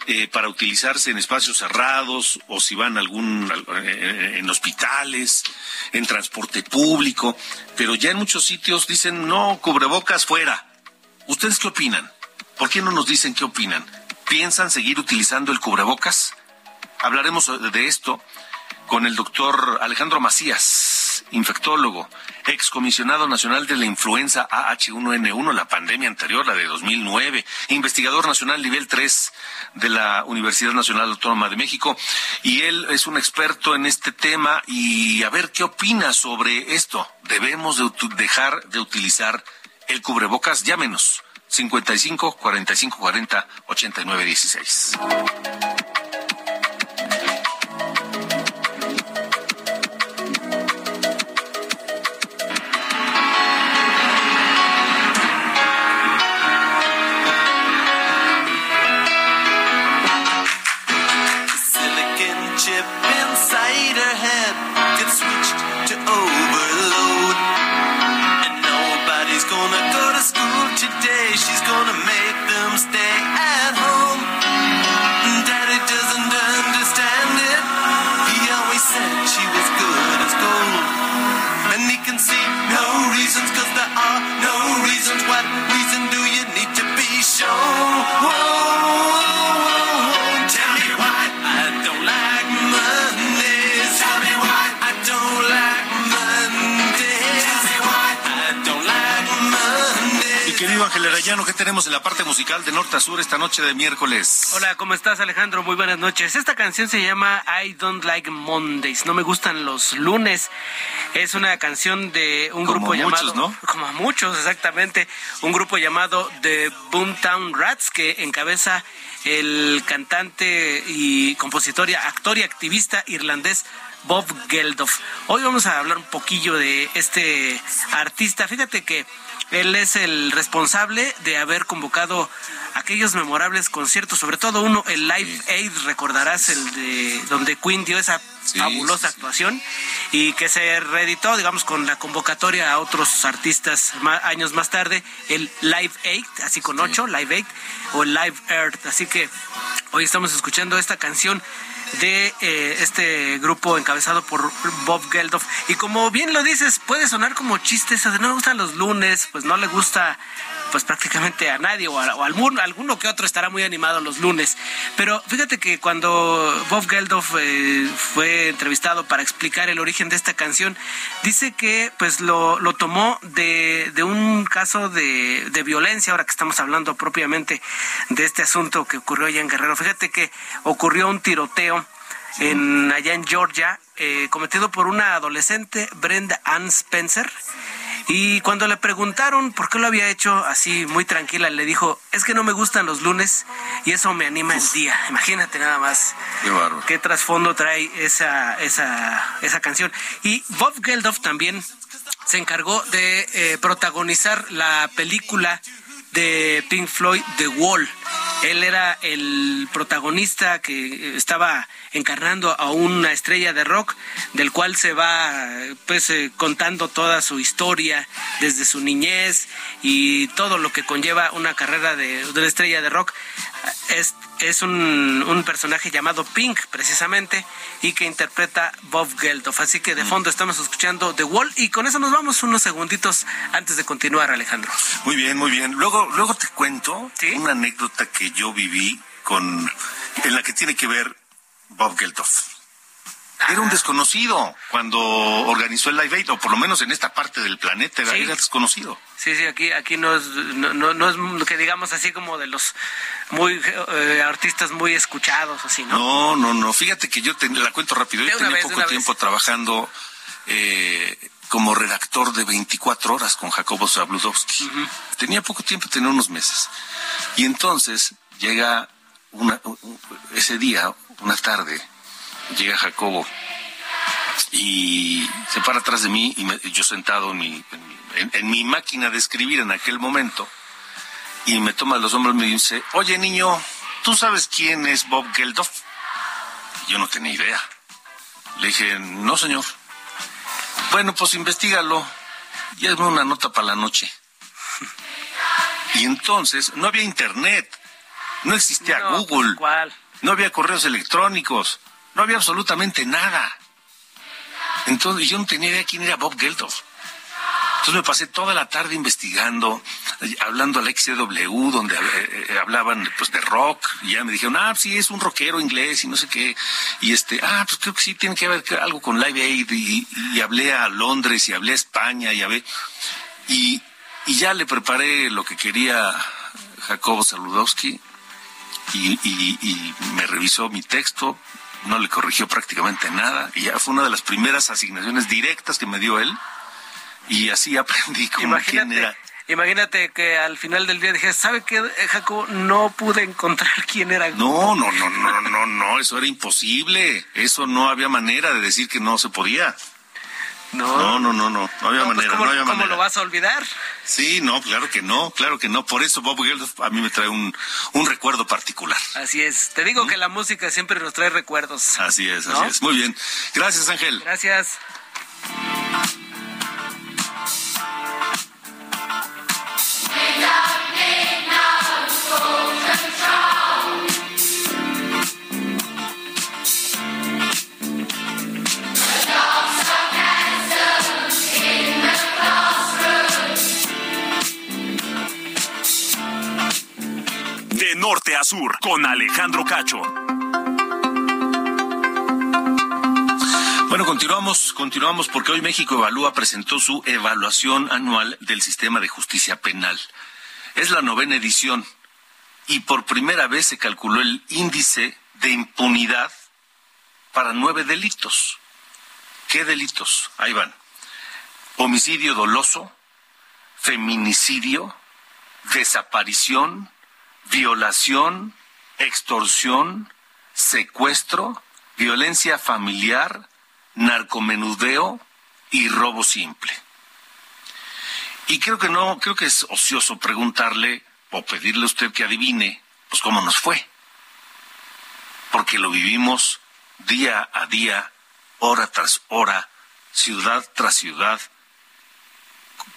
eh, 0.06 0.28
para 0.28 0.48
utilizarse 0.48 1.10
en 1.10 1.18
espacios 1.18 1.58
cerrados 1.58 2.40
o 2.48 2.60
si 2.60 2.74
van 2.74 2.98
algún 2.98 3.50
eh, 3.76 4.38
en 4.38 4.50
hospitales, 4.50 5.44
en 5.92 6.06
transporte 6.06 6.62
público, 6.62 7.36
pero 7.76 7.94
ya 7.94 8.10
en 8.10 8.16
muchos 8.16 8.44
sitios 8.44 8.86
dicen 8.86 9.28
no 9.28 9.58
cubrebocas 9.62 10.26
fuera. 10.26 10.66
¿Ustedes 11.26 11.58
qué 11.58 11.68
opinan? 11.68 12.10
¿Por 12.58 12.68
qué 12.68 12.82
no 12.82 12.90
nos 12.90 13.06
dicen 13.06 13.34
qué 13.34 13.44
opinan? 13.44 13.84
¿Piensan 14.28 14.70
seguir 14.70 14.98
utilizando 14.98 15.52
el 15.52 15.60
cubrebocas? 15.60 16.34
Hablaremos 17.00 17.50
de 17.72 17.86
esto 17.86 18.20
con 18.86 19.06
el 19.06 19.16
doctor 19.16 19.78
Alejandro 19.80 20.20
Macías, 20.20 20.91
infectólogo, 21.30 22.08
excomisionado 22.46 23.28
nacional 23.28 23.66
de 23.66 23.76
la 23.76 23.86
influenza 23.86 24.48
AH1N1, 24.48 25.52
la 25.52 25.68
pandemia 25.68 26.08
anterior, 26.08 26.46
la 26.46 26.54
de 26.54 26.64
2009, 26.64 27.44
investigador 27.68 28.26
nacional 28.26 28.62
nivel 28.62 28.86
3 28.86 29.32
de 29.74 29.88
la 29.88 30.24
Universidad 30.24 30.72
Nacional 30.72 31.10
Autónoma 31.10 31.48
de 31.48 31.56
México, 31.56 31.96
y 32.42 32.62
él 32.62 32.86
es 32.90 33.06
un 33.06 33.16
experto 33.16 33.74
en 33.74 33.86
este 33.86 34.12
tema 34.12 34.62
y 34.66 35.22
a 35.22 35.30
ver 35.30 35.52
qué 35.52 35.64
opina 35.64 36.12
sobre 36.12 36.74
esto. 36.74 37.06
Debemos 37.24 37.78
de 37.78 37.90
dejar 38.16 38.64
de 38.68 38.78
utilizar 38.78 39.42
el 39.88 40.02
cubrebocas, 40.02 40.64
llámenos 40.64 41.22
55 41.48 42.36
45 42.36 42.96
40 42.98 43.48
89 43.66 44.24
16. 44.24 44.98
¿Qué 101.44 101.52
tenemos 101.54 101.86
en 101.86 101.92
la 101.92 102.02
parte 102.02 102.22
musical 102.24 102.64
de 102.64 102.70
norte 102.70 102.96
a 102.96 103.00
sur 103.00 103.18
esta 103.18 103.36
noche 103.36 103.62
de 103.62 103.74
miércoles? 103.74 104.50
Hola, 104.54 104.76
¿cómo 104.76 104.94
estás 104.94 105.18
Alejandro? 105.18 105.62
Muy 105.62 105.74
buenas 105.74 105.98
noches. 105.98 106.36
Esta 106.36 106.54
canción 106.54 106.88
se 106.88 107.02
llama 107.02 107.42
I 107.64 107.72
Don't 107.72 108.04
Like 108.04 108.30
Mondays, 108.30 109.06
no 109.06 109.14
me 109.14 109.22
gustan 109.22 109.64
los 109.64 109.92
lunes. 109.94 110.50
Es 111.14 111.34
una 111.34 111.56
canción 111.58 112.12
de 112.12 112.50
un 112.52 112.64
grupo 112.64 112.94
muchos, 112.94 112.98
llamado... 112.98 113.34
¿no? 113.34 113.56
Como 113.66 113.92
muchos, 113.94 114.38
exactamente. 114.38 115.08
Un 115.40 115.52
grupo 115.52 115.78
llamado 115.78 116.30
The 116.42 116.70
Boomtown 116.92 117.54
Rats 117.54 117.90
que 117.90 118.16
encabeza 118.18 118.84
el 119.24 119.82
cantante 119.86 120.84
y 120.86 121.34
compositor, 121.36 121.88
actor 121.94 122.38
y 122.38 122.42
activista 122.42 123.02
irlandés 123.06 123.64
Bob 124.04 124.26
Geldof. 124.48 124.98
Hoy 125.28 125.42
vamos 125.42 125.66
a 125.66 125.78
hablar 125.78 125.98
un 125.98 126.04
poquillo 126.04 126.54
de 126.54 126.90
este 126.94 127.60
artista. 127.92 128.48
Fíjate 128.48 128.82
que 128.82 129.06
él 129.50 129.74
es 129.76 129.96
el 129.96 130.32
responsable 130.32 131.14
de 131.24 131.38
haber 131.38 131.66
convocado 131.66 132.28
aquellos 132.74 133.14
memorables 133.14 133.68
conciertos, 133.68 134.18
sobre 134.18 134.38
todo 134.38 134.62
uno, 134.62 134.82
el 134.88 135.06
Live 135.06 135.40
Aid, 135.50 135.72
recordarás 135.84 136.48
el 136.48 136.74
de 136.74 137.22
donde 137.28 137.56
Queen 137.56 137.84
dio 137.84 137.98
esa 137.98 138.20
fabulosa 138.56 139.08
actuación 139.08 139.60
y 140.10 140.32
que 140.32 140.48
se 140.48 140.80
reeditó, 140.80 141.36
digamos, 141.36 141.64
con 141.64 141.86
la 141.86 141.96
convocatoria 141.96 142.72
a 142.72 142.78
otros 142.78 143.24
artistas 143.24 143.92
años 144.22 144.52
más 144.52 144.70
tarde, 144.70 145.02
el 145.28 145.50
Live 145.60 145.92
Aid, 146.04 146.24
así 146.44 146.60
con 146.60 146.80
ocho, 146.80 147.06
Live 147.06 147.36
Aid 147.36 147.46
o 147.92 148.04
Live 148.04 148.34
Earth. 148.48 148.86
Así 148.86 149.06
que 149.06 149.28
hoy 149.92 150.04
estamos 150.04 150.34
escuchando 150.34 150.78
esta 150.78 150.96
canción 150.96 151.42
de 152.00 152.34
eh, 152.40 152.76
este 152.80 153.38
grupo 153.38 153.78
encabezado 153.78 154.22
por 154.22 154.50
Bob 154.84 155.02
Geldof. 155.10 155.44
Y 155.68 155.74
como 155.74 156.10
bien 156.10 156.32
lo 156.32 156.42
dices, 156.42 156.80
puede 156.84 157.08
sonar 157.08 157.34
como 157.34 157.58
chiste 157.58 157.94
eso 157.94 158.10
de 158.10 158.18
no 158.18 158.28
me 158.28 158.34
gustan 158.34 158.56
los 158.56 158.74
lunes, 158.74 159.28
pues 159.30 159.44
no 159.44 159.56
le 159.56 159.66
gusta 159.66 160.18
pues 160.72 160.84
prácticamente 160.84 161.50
a 161.50 161.58
nadie 161.58 161.86
o, 161.86 162.00
a, 162.00 162.24
alguno, 162.24 162.98
que 162.98 163.06
otro 163.06 163.26
estará 163.26 163.50
muy 163.50 163.62
animado 163.62 164.00
los 164.00 164.18
lunes. 164.18 164.56
Pero 164.96 165.22
fíjate 165.28 165.58
que 165.58 165.78
cuando 165.78 166.10
Bob 166.70 166.88
Geldof 166.88 167.34
eh, 167.38 167.88
fue 167.96 168.48
entrevistado 168.48 169.04
para 169.04 169.22
explicar 169.22 169.68
el 169.68 169.78
origen 169.78 170.08
de 170.08 170.16
esta 170.16 170.34
canción, 170.34 170.76
dice 171.22 171.52
que 171.52 171.92
pues 171.98 172.20
lo, 172.20 172.58
lo 172.58 172.72
tomó 172.72 173.18
de, 173.22 173.92
de 173.94 174.02
un 174.02 174.44
caso 174.46 174.88
de, 174.88 175.48
de 175.50 175.62
violencia, 175.62 176.12
ahora 176.12 176.24
que 176.24 176.30
estamos 176.30 176.58
hablando 176.58 176.96
propiamente 176.96 177.62
de 178.08 178.24
este 178.24 178.42
asunto 178.42 178.86
que 178.86 178.96
ocurrió 178.96 179.26
allá 179.26 179.40
en 179.40 179.48
Guerrero. 179.48 179.76
Fíjate 179.76 180.10
que 180.10 180.32
ocurrió 180.64 181.08
un 181.08 181.20
tiroteo 181.20 181.86
en 182.38 182.90
allá 182.92 183.12
en 183.12 183.26
Georgia, 183.26 183.78
eh, 183.96 184.28
cometido 184.30 184.70
por 184.70 184.86
una 184.86 185.14
adolescente, 185.14 185.88
Brenda 185.96 186.40
Ann 186.44 186.68
Spencer. 186.68 187.30
Y 188.08 188.40
cuando 188.40 188.68
le 188.68 188.76
preguntaron 188.76 189.52
por 189.52 189.68
qué 189.68 189.78
lo 189.78 189.86
había 189.86 190.08
hecho 190.08 190.34
así 190.44 190.86
muy 190.86 191.04
tranquila, 191.04 191.50
le 191.50 191.64
dijo, 191.64 192.00
es 192.12 192.24
que 192.24 192.34
no 192.34 192.44
me 192.44 192.52
gustan 192.52 192.86
los 192.86 193.02
lunes 193.02 193.46
y 193.84 193.92
eso 193.92 194.12
me 194.14 194.26
anima 194.26 194.54
el 194.54 194.72
día. 194.72 194.98
Imagínate 195.08 195.58
nada 195.58 195.78
más 195.78 196.14
qué, 196.86 196.98
trasfondo 196.98 197.54
trae 197.54 197.90
esa, 197.98 198.60
esa, 198.62 199.38
esa 199.42 199.60
canción. 199.60 199.92
Y 200.22 200.44
Bob 200.48 200.74
Geldof 200.82 201.20
también 201.20 201.62
se 202.26 202.38
encargó 202.38 202.82
de 202.90 203.28
eh, 203.34 203.58
protagonizar 203.58 204.50
la 204.50 204.90
película 204.96 205.60
de 206.12 206.64
Pink 206.68 206.88
Floyd, 206.88 207.22
The 207.38 207.48
Wall 207.48 207.88
Él 208.42 208.64
era 208.64 208.98
el 209.02 209.68
protagonista 209.72 210.60
que 210.60 211.16
estaba 211.16 211.68
encarnando 211.92 212.58
a 212.58 212.70
una 212.70 213.12
estrella 213.12 213.52
de 213.52 213.64
rock, 213.64 213.94
del 214.32 214.50
cual 214.50 214.76
se 214.76 214.92
va 214.92 215.32
pues 215.86 216.10
eh, 216.10 216.30
contando 216.36 216.88
toda 216.88 217.22
su 217.22 217.38
historia 217.38 218.08
desde 218.40 218.64
su 218.64 218.80
niñez 218.80 219.48
y 219.82 220.28
todo 220.28 220.58
lo 220.58 220.72
que 220.72 220.84
conlleva 220.84 221.30
una 221.32 221.54
carrera 221.54 221.96
de, 221.96 222.24
de 222.32 222.46
estrella 222.46 222.82
de 222.82 222.90
rock. 222.90 223.12
Es, 223.90 224.14
es 224.48 224.62
un, 224.62 225.24
un, 225.26 225.44
personaje 225.44 225.90
llamado 225.90 226.24
Pink, 226.24 226.58
precisamente, 226.70 227.44
y 227.82 227.92
que 227.92 228.04
interpreta 228.04 228.72
Bob 228.84 229.08
Geldof. 229.18 229.60
Así 229.60 229.80
que 229.80 229.94
de 229.94 230.04
fondo 230.04 230.30
estamos 230.30 230.58
escuchando 230.58 231.14
The 231.14 231.24
Wall 231.24 231.50
y 231.56 231.70
con 231.70 231.86
eso 231.86 231.98
nos 231.98 232.12
vamos 232.12 232.42
unos 232.42 232.62
segunditos 232.62 233.26
antes 233.52 233.76
de 233.76 233.84
continuar, 233.84 234.30
Alejandro. 234.30 234.70
Muy 235.04 235.16
bien, 235.16 235.36
muy 235.36 235.50
bien. 235.50 235.72
Luego, 235.72 236.08
luego 236.16 236.34
te 236.34 236.48
cuento 236.48 237.10
una 237.34 237.52
anécdota 237.52 238.06
que 238.06 238.30
yo 238.30 238.52
viví 238.52 239.00
con 239.22 239.70
en 240.24 240.34
la 240.34 240.42
que 240.42 240.52
tiene 240.52 240.74
que 240.74 240.86
ver 240.86 241.16
Bob 241.70 241.96
Geldof. 241.98 242.51
Era 243.48 243.60
un 243.60 243.70
desconocido 243.70 244.54
cuando 244.70 244.98
organizó 244.98 245.90
el 245.90 245.96
Live 245.96 246.16
Aid, 246.16 246.30
o 246.30 246.38
por 246.38 246.50
lo 246.50 246.56
menos 246.56 246.80
en 246.82 246.92
esta 246.92 247.12
parte 247.12 247.40
del 247.40 247.58
planeta 247.58 248.02
era, 248.02 248.12
desconocido. 248.12 248.98
Sí, 249.16 249.34
sí, 249.36 249.46
aquí, 249.46 249.72
aquí 249.72 249.96
no, 249.96 250.14
es, 250.16 250.24
no, 250.26 251.40
es 251.40 251.46
que 251.46 251.56
digamos 251.56 251.92
así 251.92 252.12
como 252.12 252.38
de 252.38 252.46
los 252.46 252.74
muy 253.30 253.60
eh, 253.88 254.22
artistas 254.24 254.70
muy 254.70 254.94
escuchados, 254.94 255.64
así, 255.64 255.84
¿no? 255.84 255.98
No, 255.98 256.36
no, 256.36 256.54
no. 256.54 256.72
Fíjate 256.72 257.08
que 257.08 257.22
yo 257.22 257.36
te, 257.36 257.48
la 257.48 257.72
cuento 257.72 257.94
rápido. 257.94 258.24
Yo 258.24 258.36
tenía 258.38 258.62
poco 258.62 258.84
tiempo 258.84 259.14
trabajando 259.14 259.88
eh, 260.46 261.30
como 261.48 261.74
redactor 261.74 262.32
de 262.32 262.44
24 262.44 263.14
horas 263.14 263.36
con 263.36 263.50
Jacobo 263.50 263.86
Zabludowski. 263.86 264.70
Tenía 265.18 265.42
poco 265.42 265.62
tiempo, 265.62 265.88
tenía 265.88 266.08
unos 266.08 266.30
meses. 266.30 266.68
Y 267.36 267.44
entonces 267.44 268.14
llega 268.38 268.88
una, 269.32 269.60
ese 270.34 270.58
día, 270.58 270.94
una 271.20 271.36
tarde, 271.36 271.80
llega 272.56 272.76
Jacobo 272.76 273.26
y 274.52 275.28
se 275.50 275.60
para 275.62 275.78
atrás 275.78 276.02
de 276.02 276.08
mí 276.08 276.34
y 276.36 276.70
yo 276.70 276.84
sentado 276.84 277.32
en 277.32 277.38
mi, 277.38 277.64
en, 278.32 278.50
mi, 278.50 278.64
máquina 278.64 279.10
de 279.10 279.18
escribir 279.18 279.60
en 279.60 279.70
aquel 279.70 279.98
momento 279.98 280.48
y 281.46 281.58
me 281.60 281.72
toma 281.72 281.98
los 281.98 282.14
hombros 282.14 282.34
y 282.34 282.38
me 282.38 282.46
dice, 282.46 282.82
oye 282.92 283.18
niño, 283.18 283.60
¿tú 284.02 284.14
sabes 284.14 284.48
quién 284.48 284.86
es 284.86 285.08
Bob 285.08 285.26
Geldof? 285.34 285.70
Yo 286.88 286.98
no 286.98 287.08
tenía 287.08 287.32
idea. 287.32 287.60
Le 288.60 288.68
dije, 288.68 288.98
no 288.98 289.36
señor. 289.36 289.64
Bueno, 290.90 291.14
pues 291.14 291.34
investigalo 291.34 292.06
y 292.78 292.86
hazme 292.86 293.06
una 293.06 293.24
nota 293.24 293.50
para 293.50 293.68
la 293.68 293.76
noche. 293.76 294.12
y 295.94 296.04
entonces 296.04 296.74
no 296.76 296.86
había 296.86 297.02
internet, 297.02 297.68
no 298.44 298.54
existía 298.54 299.00
Google, 299.08 299.56
no 300.20 300.32
había 300.32 300.50
correos 300.50 300.84
electrónicos. 300.84 301.80
No 302.14 302.22
había 302.22 302.36
absolutamente 302.36 303.06
nada. 303.06 303.56
Entonces 304.86 305.28
yo 305.28 305.38
no 305.38 305.46
tenía 305.46 305.70
idea 305.70 305.84
quién 305.84 306.02
era 306.02 306.16
Bob 306.16 306.38
Geldof. 306.38 306.82
Entonces 307.82 307.94
me 308.00 308.06
pasé 308.06 308.26
toda 308.28 308.54
la 308.54 308.68
tarde 308.68 308.94
investigando, 308.94 309.82
hablando 310.46 310.78
al 310.78 310.86
XCW, 310.86 311.70
donde 311.72 311.96
eh, 311.96 312.46
eh, 312.48 312.58
hablaban 312.60 313.10
pues 313.18 313.32
de 313.32 313.40
rock, 313.40 313.84
y 314.02 314.12
ya 314.12 314.22
me 314.22 314.30
dijeron, 314.30 314.56
ah, 314.56 314.72
sí, 314.76 314.96
es 314.96 315.10
un 315.10 315.18
rockero 315.18 315.58
inglés 315.58 316.04
y 316.04 316.06
no 316.06 316.16
sé 316.16 316.28
qué. 316.28 316.54
Y 317.00 317.12
este, 317.12 317.40
ah, 317.42 317.64
pues 317.66 317.80
creo 317.80 317.92
que 317.92 318.02
sí 318.02 318.14
tiene 318.14 318.36
que 318.36 318.46
ver 318.46 318.62
algo 318.80 319.00
con 319.00 319.18
Live 319.18 319.42
Aid, 319.42 319.72
y, 319.72 320.40
hablé 320.40 320.72
a 320.72 320.88
Londres, 320.88 321.48
y 321.48 321.54
hablé 321.54 321.72
a 321.72 321.74
España, 321.74 322.32
y 322.32 322.42
hablé, 322.42 322.62
y, 323.48 323.82
y 324.26 324.36
ya 324.36 324.54
le 324.54 324.64
preparé 324.64 325.28
lo 325.28 325.44
que 325.44 325.56
quería 325.56 326.14
Jacobo 326.86 327.24
Saludowski, 327.24 328.00
y 328.94 329.94
me 330.14 330.24
revisó 330.28 330.68
mi 330.68 330.82
texto, 330.82 331.36
no 331.86 331.98
le 331.98 332.08
corrigió 332.08 332.46
prácticamente 332.46 333.10
nada 333.10 333.50
y 333.54 333.62
ya 333.62 333.78
fue 333.78 333.94
una 333.94 334.04
de 334.04 334.10
las 334.10 334.22
primeras 334.22 334.70
asignaciones 334.70 335.28
directas 335.28 335.78
que 335.78 335.86
me 335.86 335.98
dio 335.98 336.18
él 336.18 336.32
y 337.28 337.50
así 337.50 337.76
aprendí 337.76 338.28
como 338.28 338.56
quién 338.58 338.92
era. 338.92 339.16
Imagínate 339.48 340.10
que 340.10 340.38
al 340.38 340.56
final 340.56 340.86
del 340.86 341.00
día 341.00 341.12
dije, 341.12 341.32
¿sabe 341.32 341.62
qué, 341.62 341.82
Jacob? 342.08 342.48
No 342.48 342.90
pude 342.96 343.22
encontrar 343.22 343.72
quién 343.86 344.12
era. 344.12 344.30
No, 344.30 344.74
no, 344.74 344.90
no, 344.92 345.10
no, 345.10 345.40
no, 345.42 345.66
no, 345.66 345.98
eso 345.98 346.18
era 346.18 346.26
imposible. 346.26 347.24
Eso 347.34 347.66
no 347.66 347.88
había 347.90 348.08
manera 348.08 348.52
de 348.54 348.60
decir 348.60 348.88
que 348.88 349.00
no 349.00 349.18
se 349.18 349.28
podía. 349.28 349.74
No, 350.72 351.18
no, 351.18 351.18
no, 351.18 351.32
no, 351.34 351.50
no, 351.50 351.70
había 351.82 352.04
pues, 352.04 352.16
manera, 352.16 352.30
¿cómo, 352.30 352.46
no 352.46 352.50
había 352.50 352.64
¿cómo 352.64 352.86
lo 352.86 352.96
vas 352.96 353.18
a 353.18 353.20
olvidar? 353.20 353.62
Sí, 354.04 354.40
no, 354.40 354.60
claro 354.62 354.90
que 354.90 355.02
no, 355.02 355.30
claro 355.30 355.58
que 355.58 355.68
no. 355.68 355.86
Por 355.86 356.02
eso 356.02 356.22
Bob 356.22 356.42
Geldof 356.42 356.80
a 356.80 356.90
mí 356.90 357.00
me 357.00 357.10
trae 357.10 357.28
un, 357.28 357.54
un 357.92 358.06
recuerdo 358.06 358.46
particular. 358.46 358.98
Así 359.14 359.42
es. 359.42 359.70
Te 359.70 359.84
digo 359.84 360.06
que 360.06 360.16
la 360.16 360.28
música 360.28 360.70
siempre 360.70 360.98
nos 361.00 361.12
trae 361.12 361.30
recuerdos. 361.30 361.98
Así 362.00 362.28
es, 362.28 362.46
así 362.46 362.68
es. 362.68 362.82
Muy 362.82 362.96
bien. 362.96 363.16
Gracias, 363.54 363.88
Ángel. 363.88 364.20
Gracias. 364.20 364.78
Norte 388.02 388.34
a 388.34 388.42
sur 388.42 388.80
con 388.80 389.06
Alejandro 389.06 389.64
Cacho. 389.64 390.02
Bueno, 393.88 394.04
continuamos, 394.04 394.72
continuamos 394.72 395.28
porque 395.28 395.52
hoy 395.52 395.62
México 395.62 395.94
Evalúa 395.94 396.32
presentó 396.32 396.80
su 396.80 397.04
evaluación 397.06 397.92
anual 397.92 398.36
del 398.40 398.60
sistema 398.60 398.98
de 398.98 399.06
justicia 399.06 399.60
penal. 399.60 400.00
Es 400.74 400.90
la 400.90 401.00
novena 401.00 401.36
edición 401.36 401.86
y 402.66 402.80
por 402.80 403.04
primera 403.04 403.46
vez 403.46 403.68
se 403.68 403.78
calculó 403.78 404.20
el 404.20 404.42
índice 404.48 405.16
de 405.34 405.50
impunidad 405.50 406.32
para 407.32 407.52
nueve 407.52 407.84
delitos. 407.84 408.58
¿Qué 409.46 409.64
delitos? 409.64 410.32
Ahí 410.38 410.52
van. 410.52 410.74
Homicidio 411.76 412.34
doloso, 412.34 412.90
feminicidio, 413.76 414.92
desaparición, 415.72 416.90
violación, 417.44 418.54
extorsión, 418.98 420.12
secuestro, 420.54 421.62
violencia 421.96 422.58
familiar, 422.58 423.48
narcomenudeo 423.94 425.20
y 425.70 425.88
robo 425.88 426.22
simple. 426.24 426.72
Y 428.48 428.58
creo 428.58 428.78
que 428.78 428.88
no, 428.88 429.18
creo 429.18 429.34
que 429.34 429.46
es 429.46 429.66
ocioso 429.70 430.18
preguntarle 430.18 431.04
o 431.30 431.44
pedirle 431.44 431.84
a 431.84 431.86
usted 431.86 432.12
que 432.12 432.24
adivine, 432.24 432.82
pues 433.08 433.22
cómo 433.22 433.40
nos 433.40 433.56
fue. 433.56 433.88
Porque 435.50 435.78
lo 435.78 435.90
vivimos 435.90 436.60
día 436.98 437.48
a 437.52 437.66
día, 437.66 438.12
hora 438.58 438.86
tras 438.88 439.22
hora, 439.28 439.68
ciudad 440.12 440.64
tras 440.74 440.96
ciudad, 440.96 441.40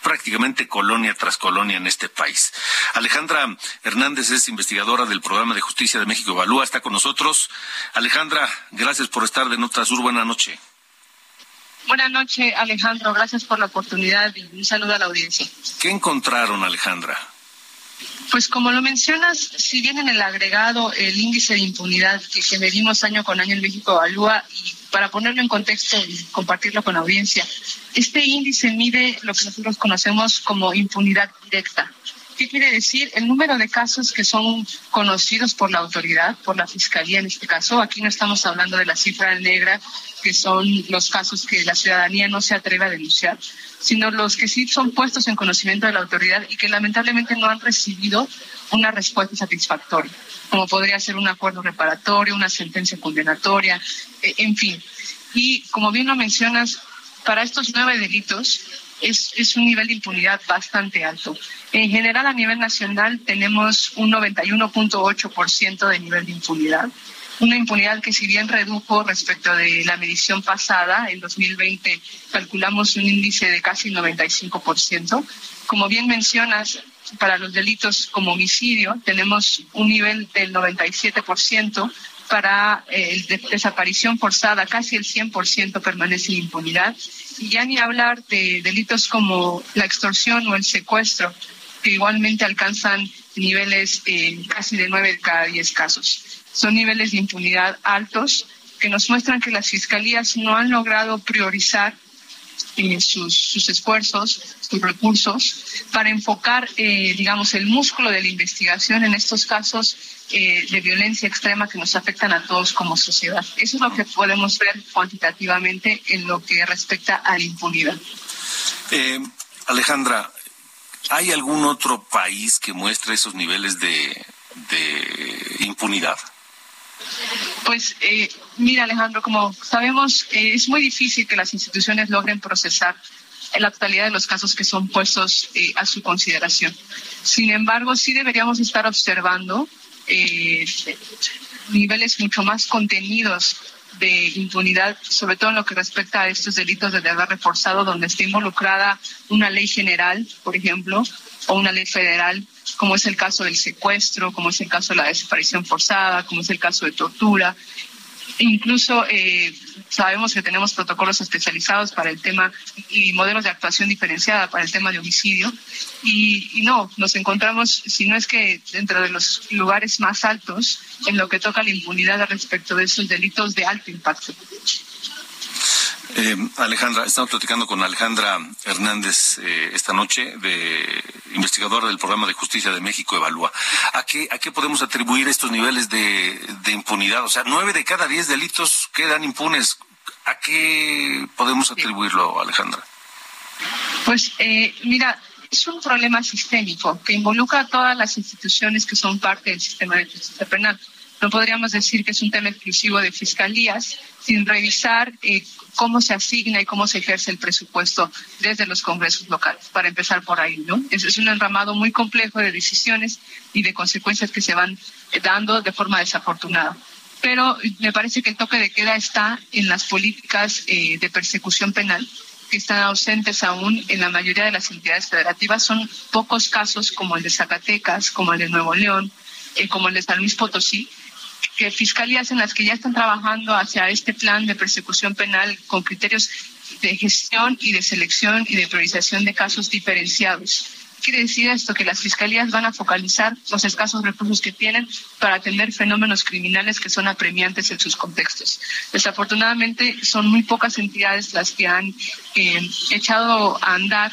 prácticamente 0.01 0.67
colonia 0.67 1.13
tras 1.13 1.37
colonia 1.37 1.77
en 1.77 1.87
este 1.87 2.09
país. 2.09 2.53
Alejandra 2.93 3.55
Hernández 3.83 4.31
es 4.31 4.47
investigadora 4.47 5.05
del 5.05 5.21
Programa 5.21 5.55
de 5.55 5.61
Justicia 5.61 5.99
de 5.99 6.05
México 6.05 6.31
Evalúa, 6.31 6.63
está 6.63 6.81
con 6.81 6.93
nosotros. 6.93 7.49
Alejandra, 7.93 8.49
gracias 8.71 9.07
por 9.07 9.23
estar 9.23 9.49
de 9.49 9.57
Nota 9.57 9.85
Sur. 9.85 10.01
Buenas 10.01 10.25
noches. 10.25 10.59
Buenas 11.87 12.09
noches, 12.09 12.53
Alejandro. 12.55 13.13
Gracias 13.13 13.43
por 13.43 13.59
la 13.59 13.67
oportunidad 13.67 14.35
y 14.35 14.43
un 14.57 14.65
saludo 14.65 14.95
a 14.95 14.99
la 14.99 15.05
audiencia. 15.05 15.47
¿Qué 15.79 15.89
encontraron, 15.89 16.63
Alejandra? 16.63 17.17
Pues 18.31 18.47
como 18.47 18.71
lo 18.71 18.81
mencionas, 18.81 19.37
si 19.37 19.81
bien 19.81 19.97
en 19.97 20.09
el 20.09 20.21
agregado 20.21 20.91
el 20.93 21.17
índice 21.17 21.53
de 21.53 21.59
impunidad 21.59 22.21
que, 22.21 22.59
medimos 22.59 23.03
año 23.03 23.23
con 23.23 23.39
año 23.39 23.55
en 23.55 23.61
México 23.61 23.93
evalúa, 23.93 24.43
y 24.51 24.73
para 24.91 25.09
ponerlo 25.09 25.41
en 25.41 25.47
contexto 25.47 25.97
y 26.05 26.23
compartirlo 26.31 26.83
con 26.83 26.95
la 26.95 27.01
audiencia, 27.01 27.45
este 27.93 28.25
índice 28.25 28.71
mide 28.71 29.17
lo 29.21 29.33
que 29.33 29.45
nosotros 29.45 29.77
conocemos 29.77 30.39
como 30.41 30.73
impunidad 30.73 31.29
directa. 31.43 31.91
¿Qué 32.37 32.49
quiere 32.49 32.69
decir? 32.69 33.09
El 33.15 33.27
número 33.27 33.57
de 33.57 33.69
casos 33.69 34.11
que 34.11 34.25
son 34.25 34.67
conocidos 34.91 35.53
por 35.53 35.71
la 35.71 35.79
autoridad, 35.79 36.35
por 36.43 36.57
la 36.57 36.67
fiscalía 36.67 37.19
en 37.19 37.27
este 37.27 37.47
caso. 37.47 37.81
Aquí 37.81 38.01
no 38.01 38.09
estamos 38.09 38.45
hablando 38.45 38.75
de 38.75 38.85
la 38.85 38.97
cifra 38.97 39.39
negra, 39.39 39.79
que 40.21 40.33
son 40.33 40.67
los 40.89 41.09
casos 41.09 41.45
que 41.45 41.63
la 41.63 41.75
ciudadanía 41.75 42.27
no 42.27 42.41
se 42.41 42.53
atreve 42.53 42.85
a 42.85 42.89
denunciar, 42.89 43.37
sino 43.79 44.11
los 44.11 44.35
que 44.35 44.49
sí 44.49 44.67
son 44.67 44.91
puestos 44.91 45.29
en 45.29 45.37
conocimiento 45.37 45.87
de 45.87 45.93
la 45.93 46.01
autoridad 46.01 46.45
y 46.49 46.57
que 46.57 46.67
lamentablemente 46.67 47.37
no 47.37 47.47
han 47.47 47.61
recibido 47.61 48.27
una 48.71 48.91
respuesta 48.91 49.37
satisfactoria, 49.37 50.11
como 50.49 50.67
podría 50.67 50.99
ser 50.99 51.15
un 51.15 51.29
acuerdo 51.29 51.61
reparatorio, 51.61 52.35
una 52.35 52.49
sentencia 52.49 52.99
condenatoria, 52.99 53.81
e, 54.21 54.33
en 54.39 54.57
fin. 54.57 54.83
Y 55.33 55.61
como 55.69 55.91
bien 55.91 56.07
lo 56.07 56.15
mencionas, 56.17 56.79
para 57.25 57.43
estos 57.43 57.71
nueve 57.73 57.97
delitos, 57.97 58.61
es, 59.01 59.33
es 59.35 59.55
un 59.55 59.65
nivel 59.65 59.87
de 59.87 59.93
impunidad 59.93 60.41
bastante 60.47 61.03
alto. 61.03 61.37
En 61.71 61.89
general, 61.89 62.27
a 62.27 62.33
nivel 62.33 62.59
nacional, 62.59 63.19
tenemos 63.25 63.93
un 63.95 64.11
91.8% 64.11 65.89
de 65.89 65.99
nivel 65.99 66.25
de 66.25 66.31
impunidad 66.31 66.89
una 67.39 67.57
impunidad 67.57 68.01
que 68.01 68.13
si 68.13 68.27
bien 68.27 68.47
redujo 68.47 69.03
respecto 69.03 69.53
de 69.55 69.83
la 69.85 69.97
medición 69.97 70.41
pasada, 70.41 71.07
en 71.09 71.19
2020 71.19 71.99
calculamos 72.31 72.95
un 72.95 73.03
índice 73.03 73.49
de 73.49 73.61
casi 73.61 73.91
95%. 73.91 75.25
Como 75.67 75.87
bien 75.87 76.07
mencionas, 76.07 76.81
para 77.19 77.37
los 77.37 77.53
delitos 77.53 78.07
como 78.07 78.33
homicidio 78.33 78.95
tenemos 79.03 79.63
un 79.73 79.89
nivel 79.89 80.29
del 80.33 80.53
97%, 80.53 81.91
para 82.29 82.83
eh, 82.89 83.25
desaparición 83.51 84.17
forzada 84.17 84.65
casi 84.65 84.95
el 84.95 85.03
100% 85.03 85.81
permanece 85.81 86.33
en 86.33 86.39
impunidad. 86.39 86.95
Y 87.37 87.49
ya 87.49 87.65
ni 87.65 87.77
hablar 87.77 88.23
de 88.25 88.61
delitos 88.63 89.07
como 89.07 89.63
la 89.73 89.85
extorsión 89.85 90.47
o 90.47 90.55
el 90.55 90.63
secuestro, 90.63 91.33
que 91.81 91.91
igualmente 91.91 92.45
alcanzan 92.45 93.07
niveles 93.35 94.01
eh, 94.05 94.43
casi 94.47 94.77
de 94.77 94.89
9 94.89 95.13
de 95.13 95.19
cada 95.19 95.45
10 95.45 95.71
casos. 95.71 96.23
Son 96.51 96.73
niveles 96.73 97.11
de 97.11 97.17
impunidad 97.17 97.77
altos 97.83 98.47
que 98.79 98.89
nos 98.89 99.09
muestran 99.09 99.41
que 99.41 99.51
las 99.51 99.69
fiscalías 99.69 100.37
no 100.37 100.55
han 100.55 100.69
logrado 100.69 101.19
priorizar 101.19 101.95
eh, 102.77 102.99
sus, 102.99 103.69
esfuerzos, 103.69 104.41
sus 104.59 104.81
recursos, 104.81 105.65
para 105.91 106.09
enfocar, 106.09 106.69
eh, 106.75 107.13
digamos, 107.17 107.53
el 107.53 107.65
músculo 107.65 108.11
de 108.11 108.21
la 108.21 108.27
investigación 108.27 109.03
en 109.03 109.13
estos 109.13 109.45
casos 109.45 109.97
eh, 110.31 110.65
de 110.69 110.81
violencia 110.81 111.27
extrema 111.27 111.67
que 111.67 111.77
nos 111.77 111.95
afectan 111.95 112.33
a 112.33 112.45
todos 112.45 112.73
como 112.73 112.97
sociedad. 112.97 113.45
Eso 113.57 113.77
es 113.77 113.81
lo 113.81 113.93
que 113.93 114.05
podemos 114.05 114.59
ver 114.59 114.83
cuantitativamente 114.91 116.01
en 116.07 116.27
lo 116.27 116.43
que 116.43 116.65
respecta 116.65 117.15
a 117.15 117.37
la 117.37 117.43
impunidad. 117.43 117.97
Alejandra, 119.67 120.31
¿hay 121.09 121.31
algún 121.31 121.63
otro 121.63 122.03
país 122.03 122.59
que 122.59 122.73
muestre 122.73 123.13
esos 123.13 123.35
niveles 123.35 123.79
de 123.79 124.25
impunidad? 125.59 126.17
Pues 127.65 127.95
eh, 128.01 128.29
mira 128.57 128.83
Alejandro, 128.83 129.21
como 129.21 129.53
sabemos, 129.53 130.27
eh, 130.31 130.53
es 130.53 130.69
muy 130.69 130.81
difícil 130.81 131.27
que 131.27 131.35
las 131.35 131.53
instituciones 131.53 132.09
logren 132.09 132.39
procesar 132.39 132.95
la 133.57 133.71
totalidad 133.71 134.05
de 134.05 134.11
los 134.11 134.27
casos 134.27 134.53
que 134.53 134.63
son 134.63 134.87
puestos 134.87 135.49
eh, 135.53 135.73
a 135.75 135.85
su 135.85 136.01
consideración. 136.01 136.75
Sin 137.23 137.51
embargo, 137.51 137.95
sí 137.95 138.13
deberíamos 138.13 138.59
estar 138.59 138.85
observando 138.85 139.67
niveles 141.69 142.19
mucho 142.19 142.43
más 142.43 142.67
contenidos 142.67 143.57
de 143.99 144.27
impunidad, 144.35 144.97
sobre 145.01 145.35
todo 145.35 145.49
en 145.49 145.55
lo 145.55 145.65
que 145.65 145.75
respecta 145.75 146.21
a 146.21 146.27
estos 146.27 146.55
delitos 146.55 146.91
de 146.91 147.01
deber 147.01 147.29
reforzado, 147.29 147.83
donde 147.83 148.07
está 148.07 148.23
involucrada 148.23 148.99
una 149.29 149.49
ley 149.49 149.67
general, 149.67 150.27
por 150.43 150.55
ejemplo, 150.55 151.03
o 151.47 151.55
una 151.55 151.71
ley 151.71 151.85
federal, 151.85 152.45
como 152.77 152.95
es 152.95 153.05
el 153.05 153.15
caso 153.15 153.43
del 153.43 153.55
secuestro, 153.55 154.31
como 154.31 154.49
es 154.49 154.61
el 154.61 154.69
caso 154.69 154.93
de 154.93 154.97
la 154.97 155.07
desaparición 155.07 155.65
forzada, 155.65 156.25
como 156.25 156.41
es 156.41 156.49
el 156.49 156.59
caso 156.59 156.85
de 156.85 156.91
tortura. 156.91 157.55
Incluso 158.39 159.05
eh, 159.09 159.53
sabemos 159.87 160.33
que 160.33 160.41
tenemos 160.41 160.73
protocolos 160.73 161.21
especializados 161.21 161.91
para 161.91 162.09
el 162.09 162.21
tema 162.21 162.51
y 162.89 163.13
modelos 163.13 163.43
de 163.43 163.49
actuación 163.49 163.87
diferenciada 163.87 164.49
para 164.49 164.63
el 164.63 164.71
tema 164.71 164.91
de 164.91 164.99
homicidio. 164.99 165.53
Y, 166.03 166.59
y, 166.59 166.61
no, 166.63 166.91
nos 166.97 167.15
encontramos, 167.15 167.83
si 167.85 168.07
no 168.07 168.15
es 168.15 168.27
que 168.27 168.61
dentro 168.71 169.01
de 169.01 169.09
los 169.09 169.51
lugares 169.51 169.99
más 169.99 170.25
altos 170.25 170.79
en 171.07 171.17
lo 171.17 171.29
que 171.29 171.39
toca 171.39 171.63
la 171.63 171.69
impunidad 171.69 172.27
respecto 172.27 172.75
de 172.75 172.85
esos 172.85 173.07
delitos 173.07 173.55
de 173.55 173.65
alto 173.65 173.91
impacto. 173.91 174.33
Eh, 176.17 176.37
Alejandra, 176.55 177.03
estamos 177.03 177.29
platicando 177.29 177.67
con 177.67 177.83
Alejandra 177.83 178.39
Hernández 178.63 179.37
eh, 179.39 179.71
esta 179.73 179.91
noche, 179.91 180.37
de 180.37 181.03
investigadora 181.33 181.87
del 181.87 181.97
programa 181.97 182.25
de 182.25 182.31
justicia 182.31 182.71
de 182.71 182.79
México 182.79 183.17
Evalúa. 183.17 183.51
¿A 183.91 184.03
qué, 184.03 184.29
¿A 184.31 184.37
qué 184.37 184.49
podemos 184.53 184.81
atribuir 184.81 185.27
estos 185.27 185.51
niveles 185.51 185.89
de, 185.89 186.39
impunidad? 186.71 187.25
O 187.25 187.27
sea, 187.27 187.43
nueve 187.45 187.73
de 187.73 187.83
cada 187.83 188.07
diez 188.07 188.29
delitos 188.29 188.89
quedan 188.93 189.25
impunes. 189.25 189.77
¿A 190.23 190.39
qué 190.39 191.27
podemos 191.35 191.69
atribuirlo, 191.69 192.39
Alejandra? 192.39 192.81
Pues 194.05 194.31
eh, 194.39 194.73
mira, 194.85 195.21
es 195.51 195.67
un 195.67 195.81
problema 195.81 196.23
sistémico 196.23 196.97
que 197.03 197.11
involucra 197.11 197.61
a 197.61 197.67
todas 197.67 197.97
las 197.97 198.17
instituciones 198.17 198.85
que 198.85 198.95
son 198.95 199.19
parte 199.19 199.49
del 199.49 199.59
sistema 199.59 199.97
de 199.97 200.05
justicia 200.05 200.45
penal. 200.45 200.79
No 201.21 201.29
podríamos 201.29 201.73
decir 201.73 202.05
que 202.05 202.11
es 202.11 202.21
un 202.21 202.31
tema 202.31 202.49
exclusivo 202.49 202.99
de 202.99 203.11
fiscalías 203.11 203.97
sin 204.25 204.45
revisar 204.45 205.13
eh, 205.21 205.43
cómo 205.75 206.01
se 206.01 206.13
asigna 206.15 206.59
y 206.59 206.65
cómo 206.65 206.87
se 206.87 206.97
ejerce 206.97 207.29
el 207.29 207.37
presupuesto 207.37 208.11
desde 208.39 208.65
los 208.65 208.81
congresos 208.81 209.29
locales, 209.29 209.65
para 209.71 209.87
empezar 209.87 210.23
por 210.23 210.39
ahí, 210.39 210.57
¿no? 210.65 210.81
Es, 210.89 211.17
un 211.17 211.27
enramado 211.27 211.75
muy 211.75 211.91
complejo 211.91 212.39
de 212.39 212.51
decisiones 212.51 213.19
y 213.53 213.61
de 213.61 213.73
consecuencias 213.73 214.31
que 214.31 214.41
se 214.41 214.55
van 214.55 214.77
eh, 215.11 215.19
dando 215.21 215.61
de 215.61 215.71
forma 215.71 215.99
desafortunada. 215.99 216.75
Pero 217.21 217.57
me 217.79 217.93
parece 217.93 218.23
que 218.23 218.31
el 218.31 218.35
toque 218.35 218.57
de 218.57 218.71
queda 218.71 218.95
está 218.95 219.39
en 219.51 219.67
las 219.67 219.83
políticas 219.83 220.63
eh, 220.67 220.97
de 220.97 221.09
persecución 221.09 221.71
penal 221.71 222.07
que 222.49 222.57
están 222.57 222.81
ausentes 222.81 223.43
aún 223.43 223.83
en 223.87 223.99
la 223.99 224.09
mayoría 224.09 224.45
de 224.45 224.51
las 224.51 224.71
entidades 224.71 225.07
federativas. 225.07 225.63
Son 225.63 225.87
pocos 226.11 226.49
casos 226.49 226.91
como 226.91 227.15
el 227.15 227.23
de 227.23 227.29
Zacatecas, 227.29 228.11
como 228.11 228.33
el 228.33 228.39
de 228.39 228.49
Nuevo 228.49 228.73
León, 228.73 229.11
eh, 229.55 229.67
como 229.67 229.87
el 229.87 229.93
de 229.93 230.01
San 230.01 230.17
Luis 230.17 230.35
Potosí, 230.35 230.89
que 231.57 231.71
fiscalías 231.71 232.31
en 232.31 232.37
las 232.37 232.53
que 232.53 232.65
ya 232.65 232.73
están 232.73 232.93
trabajando 232.93 233.55
hacia 233.55 233.89
este 233.89 234.13
plan 234.13 234.45
de 234.45 234.55
persecución 234.55 235.15
penal 235.15 235.57
con 235.67 235.83
criterios 235.83 236.29
de 236.81 236.95
gestión 236.97 237.57
y 237.61 237.71
de 237.71 237.81
selección 237.81 238.45
y 238.47 238.55
de 238.55 238.67
priorización 238.67 239.25
de 239.25 239.33
casos 239.33 239.69
diferenciados. 239.69 240.67
Quiere 241.01 241.19
decir 241.19 241.49
esto 241.49 241.73
que 241.73 241.85
las 241.85 241.99
fiscalías 241.99 242.49
van 242.49 242.65
a 242.65 242.73
focalizar 242.73 243.37
los 243.51 243.63
escasos 243.63 244.01
recursos 244.03 244.41
que 244.41 244.51
tienen 244.51 244.87
para 245.19 245.35
atender 245.35 245.71
fenómenos 245.71 246.23
criminales 246.23 246.79
que 246.79 246.89
son 246.89 247.07
apremiantes 247.07 247.69
en 247.69 247.79
sus 247.79 247.95
contextos. 247.95 248.59
Desafortunadamente 248.91 249.97
son 250.03 250.27
muy 250.27 250.41
pocas 250.41 250.79
entidades 250.79 251.33
las 251.33 251.51
que 251.51 251.67
han 251.67 251.93
eh, 252.33 252.69
echado 252.91 253.63
a 253.63 253.75
andar 253.75 254.11